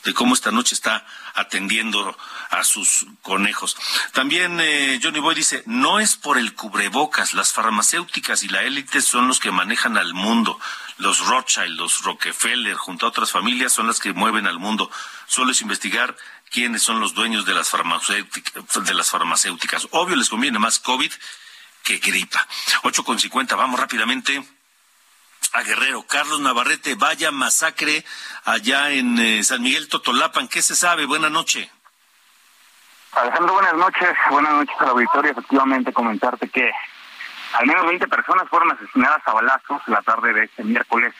de 0.05 0.13
cómo 0.13 0.35
esta 0.35 0.51
noche 0.51 0.75
está 0.75 1.05
atendiendo 1.33 2.17
a 2.51 2.63
sus 2.63 3.07
conejos. 3.21 3.75
También 4.13 4.59
eh, 4.61 4.99
Johnny 5.01 5.19
Boy 5.19 5.35
dice, 5.35 5.63
no 5.65 5.99
es 5.99 6.15
por 6.15 6.37
el 6.37 6.53
cubrebocas, 6.53 7.33
las 7.33 7.51
farmacéuticas 7.51 8.43
y 8.43 8.47
la 8.47 8.61
élite 8.61 9.01
son 9.01 9.27
los 9.27 9.39
que 9.39 9.51
manejan 9.51 9.97
al 9.97 10.13
mundo. 10.13 10.59
Los 10.97 11.25
Rothschild, 11.25 11.77
los 11.77 12.03
Rockefeller, 12.03 12.75
junto 12.75 13.05
a 13.05 13.09
otras 13.09 13.31
familias, 13.31 13.73
son 13.73 13.87
las 13.87 13.99
que 13.99 14.13
mueven 14.13 14.47
al 14.47 14.59
mundo. 14.59 14.89
Solo 15.27 15.51
es 15.51 15.61
investigar 15.61 16.15
quiénes 16.51 16.83
son 16.83 16.99
los 16.99 17.13
dueños 17.13 17.45
de 17.45 17.53
las. 17.53 17.71
De 18.75 18.93
las 18.93 19.09
farmacéuticas. 19.09 19.87
Obvio 19.91 20.15
les 20.15 20.29
conviene 20.29 20.59
más 20.59 20.79
COVID 20.79 21.11
que 21.83 21.97
gripa. 21.97 22.47
Ocho 22.83 23.03
con 23.03 23.19
cincuenta, 23.19 23.55
vamos 23.55 23.79
rápidamente 23.79 24.43
a 25.53 25.61
Guerrero. 25.63 26.05
Carlos 26.07 26.39
Navarrete, 26.39 26.95
vaya 26.95 27.31
masacre 27.31 28.03
allá 28.45 28.91
en 28.91 29.17
eh, 29.19 29.43
San 29.43 29.61
Miguel 29.61 29.87
Totolapan. 29.87 30.47
¿Qué 30.47 30.61
se 30.61 30.75
sabe? 30.75 31.05
Buena 31.05 31.29
noche. 31.29 31.69
Alejandro, 33.11 33.53
buenas 33.53 33.75
noches. 33.75 34.09
Buenas 34.29 34.53
noches 34.53 34.75
al 34.79 34.89
auditorio. 34.89 35.31
Efectivamente, 35.31 35.93
comentarte 35.93 36.49
que 36.49 36.69
al 37.53 37.65
menos 37.65 37.85
20 37.87 38.07
personas 38.07 38.49
fueron 38.49 38.71
asesinadas 38.71 39.21
a 39.25 39.33
balazos 39.33 39.81
la 39.87 40.01
tarde 40.01 40.33
de 40.33 40.43
este 40.45 40.63
miércoles 40.63 41.13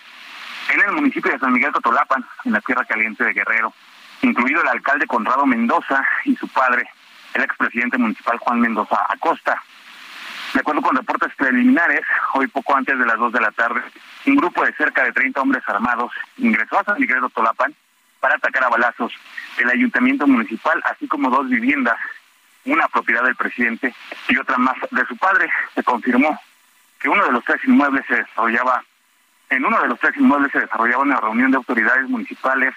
en 0.69 0.81
el 0.81 0.91
municipio 0.93 1.31
de 1.31 1.39
San 1.39 1.53
Miguel 1.53 1.71
Totolapan, 1.71 2.25
en 2.43 2.51
la 2.51 2.61
Tierra 2.61 2.85
Caliente 2.85 3.23
de 3.23 3.33
Guerrero, 3.33 3.73
incluido 4.21 4.61
el 4.61 4.67
alcalde 4.67 5.07
Conrado 5.07 5.45
Mendoza 5.45 6.03
y 6.25 6.35
su 6.35 6.47
padre, 6.47 6.89
el 7.33 7.43
expresidente 7.43 7.97
municipal 7.97 8.37
Juan 8.39 8.59
Mendoza 8.59 8.97
Acosta. 9.09 9.61
De 10.55 10.61
acuerdo 10.61 10.81
con 10.81 10.95
reportes 10.95 11.35
preliminares, 11.35 11.99
hoy 12.33 12.47
poco 12.47 12.77
antes 12.77 12.97
de 12.97 13.05
las 13.05 13.17
2 13.17 13.33
de 13.33 13.41
la 13.41 13.51
tarde, 13.51 13.81
un 14.25 14.37
grupo 14.37 14.63
de 14.63 14.71
cerca 14.75 15.03
de 15.03 15.11
30 15.11 15.41
hombres 15.41 15.61
armados 15.67 16.13
ingresó 16.37 16.79
a 16.79 16.83
San 16.85 16.97
Miguel 16.97 17.19
de 17.19 17.29
Tolapan 17.31 17.75
para 18.21 18.35
atacar 18.35 18.63
a 18.63 18.69
balazos 18.69 19.11
el 19.57 19.69
ayuntamiento 19.69 20.25
municipal, 20.25 20.81
así 20.85 21.09
como 21.09 21.29
dos 21.29 21.49
viviendas, 21.49 21.97
una 22.63 22.87
propiedad 22.87 23.23
del 23.25 23.35
presidente 23.35 23.93
y 24.29 24.37
otra 24.37 24.57
más 24.57 24.77
de 24.91 25.05
su 25.07 25.17
padre. 25.17 25.49
Se 25.73 25.83
confirmó 25.83 26.39
que 27.01 27.09
uno 27.09 27.25
de 27.25 27.33
los 27.33 27.43
tres 27.43 27.59
inmuebles 27.65 28.05
se 28.07 28.15
desarrollaba, 28.15 28.81
en 29.49 29.65
uno 29.65 29.81
de 29.81 29.89
los 29.89 29.99
tres 29.99 30.15
inmuebles 30.15 30.53
se 30.53 30.61
desarrollaba 30.61 31.03
una 31.03 31.19
reunión 31.19 31.51
de 31.51 31.57
autoridades 31.57 32.07
municipales 32.07 32.73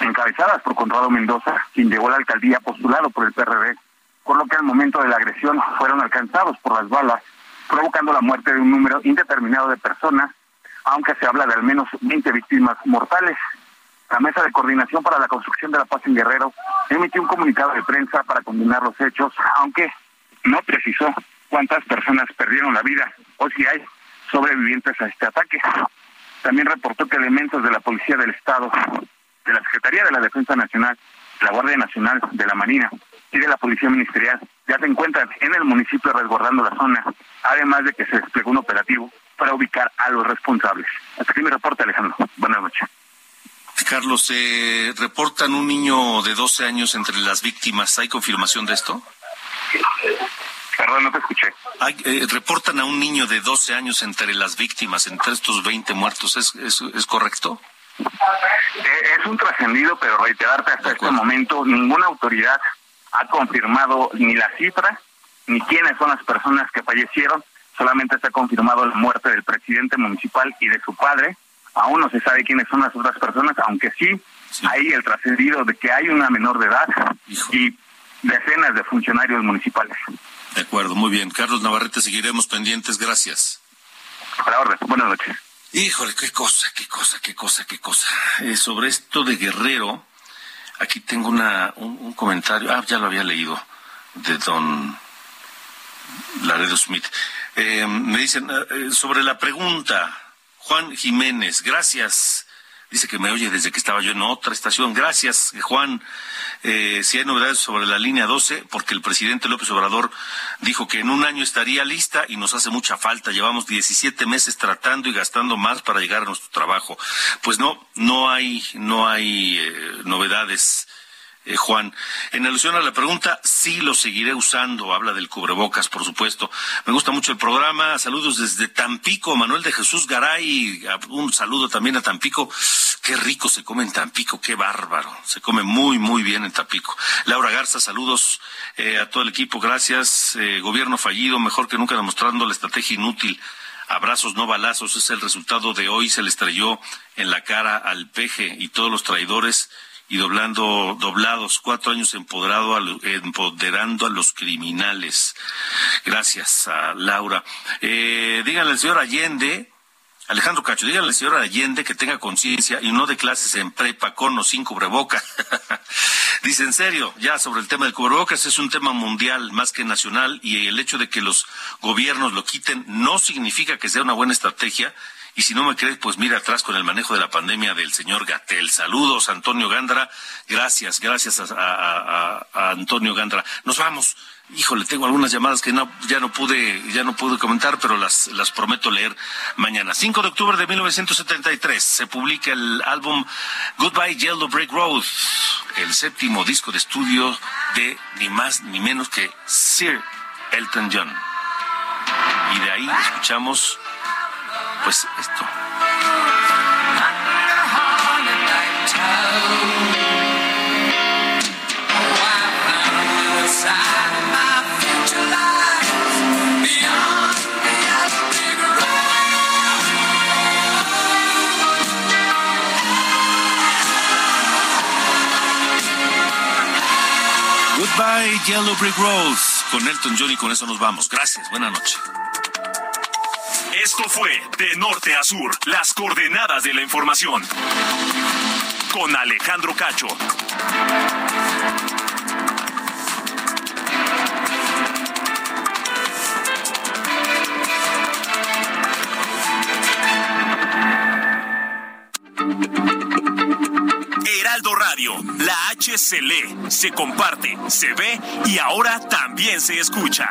encabezadas 0.00 0.62
por 0.62 0.74
Conrado 0.74 1.10
Mendoza, 1.10 1.66
quien 1.74 1.90
llegó 1.90 2.08
a 2.08 2.12
la 2.12 2.16
alcaldía 2.16 2.60
postulado 2.60 3.10
por 3.10 3.26
el 3.26 3.34
PRD, 3.34 3.76
por 4.24 4.36
lo 4.38 4.46
que 4.46 4.56
al 4.56 4.62
momento 4.62 5.00
de 5.00 5.08
la 5.08 5.16
agresión 5.16 5.60
fueron 5.78 6.00
alcanzados 6.00 6.58
por 6.58 6.72
las 6.74 6.88
balas, 6.88 7.22
provocando 7.68 8.12
la 8.12 8.20
muerte 8.20 8.52
de 8.52 8.60
un 8.60 8.70
número 8.70 9.00
indeterminado 9.04 9.68
de 9.68 9.76
personas 9.76 10.30
aunque 10.84 11.14
se 11.16 11.26
habla 11.26 11.46
de 11.46 11.54
al 11.54 11.62
menos 11.62 11.88
20 12.00 12.30
víctimas 12.32 12.76
mortales. 12.84 13.36
La 14.10 14.20
Mesa 14.20 14.42
de 14.42 14.52
Coordinación 14.52 15.02
para 15.02 15.18
la 15.18 15.26
Construcción 15.26 15.72
de 15.72 15.78
la 15.78 15.86
Paz 15.86 16.02
en 16.04 16.14
Guerrero 16.14 16.52
emitió 16.90 17.22
un 17.22 17.28
comunicado 17.28 17.72
de 17.72 17.82
prensa 17.82 18.22
para 18.22 18.42
condenar 18.42 18.82
los 18.82 18.98
hechos, 19.00 19.32
aunque 19.56 19.92
no 20.44 20.60
precisó 20.62 21.12
cuántas 21.48 21.84
personas 21.84 22.26
perdieron 22.36 22.74
la 22.74 22.82
vida 22.82 23.12
o 23.38 23.48
si 23.48 23.66
hay 23.66 23.82
sobrevivientes 24.30 25.00
a 25.00 25.06
este 25.06 25.26
ataque. 25.26 25.58
También 26.42 26.66
reportó 26.66 27.06
que 27.06 27.16
elementos 27.16 27.62
de 27.62 27.70
la 27.70 27.80
Policía 27.80 28.16
del 28.16 28.30
Estado, 28.30 28.70
de 29.46 29.52
la 29.52 29.62
Secretaría 29.62 30.04
de 30.04 30.12
la 30.12 30.20
Defensa 30.20 30.54
Nacional, 30.54 30.98
la 31.40 31.50
Guardia 31.50 31.76
Nacional, 31.78 32.20
de 32.30 32.46
la 32.46 32.54
Marina 32.54 32.90
y 33.34 33.40
de 33.40 33.48
la 33.48 33.56
Policía 33.56 33.90
Ministerial 33.90 34.40
ya 34.68 34.78
se 34.78 34.86
encuentran 34.86 35.28
en 35.40 35.54
el 35.54 35.64
municipio 35.64 36.12
resguardando 36.12 36.62
la 36.62 36.76
zona, 36.76 37.04
además 37.42 37.84
de 37.84 37.92
que 37.92 38.06
se 38.06 38.20
desplegó 38.20 38.50
un 38.50 38.58
operativo 38.58 39.10
para 39.36 39.52
ubicar 39.52 39.90
a 39.98 40.10
los 40.10 40.24
responsables. 40.24 40.86
Hasta 41.18 41.32
aquí 41.32 41.42
mi 41.42 41.50
reporte, 41.50 41.82
Alejandro. 41.82 42.16
Buenas 42.36 42.62
noches. 42.62 42.88
Carlos, 43.88 44.22
se 44.22 44.94
reportan 44.96 45.52
un 45.52 45.66
niño 45.66 46.22
de 46.22 46.34
12 46.34 46.64
años 46.64 46.94
entre 46.94 47.16
las 47.18 47.42
víctimas. 47.42 47.98
¿Hay 47.98 48.08
confirmación 48.08 48.66
de 48.66 48.74
esto? 48.74 49.02
Perdón, 50.78 51.04
no 51.04 51.10
te 51.10 51.18
escuché. 51.18 51.52
Hay, 51.80 51.96
eh, 52.04 52.26
reportan 52.30 52.78
a 52.78 52.84
un 52.84 53.00
niño 53.00 53.26
de 53.26 53.40
12 53.40 53.74
años 53.74 54.02
entre 54.02 54.32
las 54.32 54.56
víctimas, 54.56 55.08
entre 55.08 55.32
estos 55.32 55.64
20 55.64 55.92
muertos. 55.94 56.36
¿Es, 56.36 56.54
es, 56.54 56.80
es 56.80 57.06
correcto? 57.06 57.60
Eh, 57.98 58.04
es 59.18 59.26
un 59.26 59.36
trascendido, 59.36 59.98
pero 59.98 60.18
reiterarte 60.18 60.72
hasta 60.72 60.92
este 60.92 61.10
momento, 61.10 61.64
ninguna 61.64 62.06
autoridad 62.06 62.60
ha 63.14 63.26
confirmado 63.28 64.10
ni 64.14 64.34
la 64.34 64.50
cifra, 64.58 65.00
ni 65.46 65.60
quiénes 65.62 65.96
son 65.98 66.10
las 66.10 66.22
personas 66.24 66.70
que 66.72 66.82
fallecieron. 66.82 67.42
Solamente 67.76 68.18
se 68.18 68.26
ha 68.26 68.30
confirmado 68.30 68.86
la 68.86 68.94
muerte 68.94 69.30
del 69.30 69.42
presidente 69.42 69.96
municipal 69.96 70.54
y 70.60 70.68
de 70.68 70.80
su 70.80 70.94
padre. 70.94 71.36
Aún 71.74 72.00
no 72.00 72.10
se 72.10 72.20
sabe 72.20 72.44
quiénes 72.44 72.68
son 72.68 72.80
las 72.80 72.94
otras 72.94 73.18
personas, 73.18 73.56
aunque 73.66 73.90
sí, 73.98 74.08
hay 74.68 74.88
el 74.88 75.02
trascendido 75.02 75.64
de 75.64 75.74
que 75.74 75.90
hay 75.90 76.08
una 76.08 76.30
menor 76.30 76.58
de 76.58 76.66
edad 76.66 76.88
y 77.50 77.76
decenas 78.22 78.74
de 78.74 78.84
funcionarios 78.84 79.42
municipales. 79.42 79.96
De 80.54 80.62
acuerdo, 80.62 80.94
muy 80.94 81.10
bien. 81.10 81.30
Carlos 81.30 81.62
Navarrete, 81.62 82.00
seguiremos 82.00 82.46
pendientes. 82.46 82.98
Gracias. 82.98 83.60
A 84.44 84.50
la 84.50 84.60
orden. 84.60 84.78
Buenas 84.82 85.08
noches. 85.08 85.36
Híjole, 85.72 86.14
qué 86.14 86.30
cosa, 86.30 86.70
qué 86.76 86.86
cosa, 86.86 87.18
qué 87.20 87.34
cosa, 87.34 87.64
qué 87.64 87.78
cosa. 87.80 88.06
Eh, 88.40 88.56
sobre 88.56 88.88
esto 88.88 89.24
de 89.24 89.36
Guerrero, 89.36 90.04
aquí 90.78 91.00
tengo 91.00 91.28
una, 91.28 91.72
un, 91.76 92.12
comentario. 92.14 92.72
Ah, 92.72 92.84
ya 92.86 92.98
lo 92.98 93.06
había 93.06 93.24
leído, 93.24 93.60
de 94.14 94.38
don 94.38 94.98
Laredo 96.42 96.76
Smith. 96.76 97.04
Eh, 97.56 97.86
me 97.86 98.18
dicen 98.18 98.48
eh, 98.50 98.90
sobre 98.90 99.22
la 99.22 99.38
pregunta, 99.38 100.16
Juan 100.58 100.96
Jiménez, 100.96 101.62
gracias. 101.62 102.43
Dice 102.94 103.08
que 103.08 103.18
me 103.18 103.32
oye 103.32 103.50
desde 103.50 103.72
que 103.72 103.78
estaba 103.80 104.00
yo 104.02 104.12
en 104.12 104.22
otra 104.22 104.52
estación. 104.52 104.94
Gracias, 104.94 105.52
Juan. 105.62 106.00
Eh, 106.62 107.00
si 107.02 107.18
hay 107.18 107.24
novedades 107.24 107.58
sobre 107.58 107.86
la 107.86 107.98
línea 107.98 108.26
12, 108.26 108.66
porque 108.70 108.94
el 108.94 109.02
presidente 109.02 109.48
López 109.48 109.68
Obrador 109.72 110.12
dijo 110.60 110.86
que 110.86 111.00
en 111.00 111.10
un 111.10 111.24
año 111.24 111.42
estaría 111.42 111.84
lista 111.84 112.24
y 112.28 112.36
nos 112.36 112.54
hace 112.54 112.70
mucha 112.70 112.96
falta. 112.96 113.32
Llevamos 113.32 113.66
17 113.66 114.26
meses 114.26 114.58
tratando 114.58 115.08
y 115.08 115.12
gastando 115.12 115.56
más 115.56 115.82
para 115.82 115.98
llegar 115.98 116.22
a 116.22 116.26
nuestro 116.26 116.50
trabajo. 116.50 116.96
Pues 117.42 117.58
no, 117.58 117.84
no 117.96 118.30
hay, 118.30 118.64
no 118.74 119.08
hay 119.08 119.58
eh, 119.58 119.72
novedades 120.04 120.86
eh, 121.46 121.56
Juan. 121.56 121.94
En 122.32 122.46
alusión 122.46 122.74
a 122.74 122.80
la 122.80 122.92
pregunta, 122.92 123.40
sí 123.44 123.80
lo 123.80 123.94
seguiré 123.94 124.34
usando. 124.34 124.94
Habla 124.94 125.12
del 125.12 125.28
cubrebocas, 125.28 125.88
por 125.88 126.04
supuesto. 126.04 126.50
Me 126.86 126.92
gusta 126.92 127.10
mucho 127.10 127.32
el 127.32 127.38
programa. 127.38 127.98
Saludos 127.98 128.38
desde 128.38 128.68
Tampico, 128.68 129.36
Manuel 129.36 129.62
de 129.62 129.72
Jesús 129.72 130.06
Garay. 130.06 130.86
Un 131.08 131.32
saludo 131.32 131.68
también 131.68 131.96
a 131.96 132.02
Tampico. 132.02 132.48
Qué 133.02 133.16
rico 133.16 133.50
se 133.50 133.62
come 133.62 133.82
en 133.82 133.92
Tampico, 133.92 134.40
qué 134.40 134.54
bárbaro. 134.54 135.14
Se 135.24 135.42
come 135.42 135.62
muy, 135.62 135.98
muy 135.98 136.22
bien 136.22 136.44
en 136.44 136.52
Tampico. 136.52 136.96
Laura 137.26 137.50
Garza, 137.50 137.78
saludos 137.78 138.40
eh, 138.76 138.98
a 138.98 139.10
todo 139.10 139.22
el 139.22 139.28
equipo. 139.28 139.60
Gracias. 139.60 140.36
Eh, 140.36 140.60
gobierno 140.60 140.96
fallido, 140.96 141.38
mejor 141.38 141.68
que 141.68 141.76
nunca 141.76 141.94
demostrando 141.94 142.46
la 142.46 142.52
estrategia 142.52 142.94
inútil. 142.94 143.38
Abrazos, 143.88 144.34
no 144.34 144.46
balazos, 144.46 144.96
es 144.96 145.10
el 145.10 145.20
resultado 145.20 145.74
de 145.74 145.90
hoy. 145.90 146.08
Se 146.08 146.22
le 146.22 146.30
estrelló 146.30 146.80
en 147.16 147.30
la 147.30 147.44
cara 147.44 147.76
al 147.76 148.08
peje 148.08 148.56
y 148.58 148.68
todos 148.68 148.90
los 148.90 149.02
traidores 149.02 149.68
y 150.08 150.16
doblando, 150.16 150.96
doblados, 151.00 151.58
cuatro 151.58 151.92
años 151.92 152.14
empoderado 152.14 152.76
empoderando 153.02 154.06
a 154.06 154.10
los 154.10 154.32
criminales. 154.32 155.34
Gracias 156.04 156.68
a 156.68 156.94
Laura. 156.94 157.42
Eh, 157.80 158.42
díganle 158.44 158.72
al 158.72 158.78
señor 158.78 158.98
Allende, 158.98 159.72
Alejandro 160.28 160.62
Cacho, 160.62 160.86
díganle 160.86 161.08
al 161.08 161.14
señor 161.14 161.36
Allende 161.36 161.84
que 161.84 161.94
tenga 161.94 162.18
conciencia 162.18 162.80
y 162.80 162.92
no 162.92 163.06
de 163.06 163.16
clases 163.16 163.54
en 163.56 163.72
prepa 163.72 164.14
con 164.14 164.38
o 164.38 164.44
sin 164.44 164.64
cubreboca. 164.64 165.22
Dice, 166.42 166.64
en 166.64 166.74
serio, 166.74 167.14
ya 167.18 167.38
sobre 167.38 167.60
el 167.60 167.68
tema 167.68 167.86
del 167.86 167.94
cubrebocas 167.94 168.44
es 168.44 168.58
un 168.58 168.68
tema 168.68 168.92
mundial 168.92 169.52
más 169.52 169.72
que 169.72 169.84
nacional 169.84 170.40
y 170.42 170.66
el 170.66 170.78
hecho 170.78 170.98
de 170.98 171.08
que 171.08 171.22
los 171.22 171.46
gobiernos 171.80 172.34
lo 172.34 172.44
quiten 172.44 172.84
no 172.86 173.18
significa 173.18 173.78
que 173.78 173.88
sea 173.88 174.02
una 174.02 174.12
buena 174.12 174.34
estrategia 174.34 174.94
y 175.36 175.42
si 175.42 175.54
no 175.54 175.64
me 175.64 175.74
crees, 175.74 175.96
pues 175.98 176.16
mira 176.16 176.38
atrás 176.38 176.62
con 176.62 176.76
el 176.76 176.84
manejo 176.84 177.14
de 177.14 177.20
la 177.20 177.28
pandemia 177.28 177.74
del 177.74 177.92
señor 177.92 178.24
Gatel. 178.24 178.70
Saludos, 178.70 179.28
Antonio 179.28 179.68
Gándara. 179.68 180.08
Gracias, 180.48 181.00
gracias 181.00 181.42
a, 181.50 182.46
Antonio 182.52 183.14
Gándara. 183.14 183.44
Nos 183.64 183.78
vamos. 183.78 184.16
Híjole, 184.56 184.84
tengo 184.84 185.06
algunas 185.06 185.32
llamadas 185.32 185.62
que 185.62 185.72
no, 185.72 185.90
ya 186.06 186.20
no 186.20 186.30
pude, 186.30 186.82
ya 186.92 187.02
no 187.02 187.16
pude 187.16 187.38
comentar, 187.38 187.78
pero 187.78 187.96
las, 187.96 188.28
las 188.28 188.52
prometo 188.52 188.90
leer 188.90 189.16
mañana. 189.56 189.94
5 189.94 190.22
de 190.22 190.28
octubre 190.28 190.56
de 190.58 190.66
1973 190.66 191.82
se 191.82 192.06
publica 192.06 192.52
el 192.52 192.82
álbum 192.84 193.24
Goodbye 193.78 194.16
Yellow 194.16 194.48
Brick 194.48 194.70
Road, 194.70 195.02
el 195.76 195.94
séptimo 195.94 196.44
disco 196.44 196.70
de 196.70 196.78
estudio 196.78 197.36
de 197.74 197.96
ni 198.18 198.28
más 198.28 198.60
ni 198.60 198.80
menos 198.80 199.08
que 199.08 199.32
Sir 199.46 200.00
Elton 200.52 200.90
John. 200.92 201.12
Y 202.54 202.58
de 202.60 202.70
ahí 202.70 202.90
escuchamos 203.02 203.78
pues 204.84 205.06
esto. 205.18 205.46
Goodbye 227.76 228.40
Yellow 228.46 228.76
Brick 228.76 228.96
Roads 228.98 229.64
con 229.70 229.86
Elton 229.86 230.16
John 230.18 230.30
y 230.30 230.36
con 230.36 230.52
eso 230.52 230.66
nos 230.66 230.78
vamos. 230.78 231.08
Gracias, 231.08 231.48
buena 231.50 231.70
noche. 231.70 231.96
Esto 233.84 234.08
fue 234.08 234.30
De 234.56 234.76
Norte 234.76 235.14
a 235.14 235.22
Sur, 235.22 235.50
las 235.66 235.92
coordenadas 235.92 236.62
de 236.62 236.72
la 236.72 236.80
información. 236.80 237.42
Con 238.90 239.14
Alejandro 239.14 239.74
Cacho. 239.74 240.06
Heraldo 254.40 254.74
Radio, 254.76 255.12
la 255.40 255.68
H 255.68 255.98
se 255.98 256.22
lee, 256.22 256.56
se 256.68 256.90
comparte, 256.92 257.58
se 257.68 257.92
ve 257.92 258.18
y 258.46 258.56
ahora 258.56 258.98
también 259.10 259.60
se 259.60 259.78
escucha. 259.78 260.30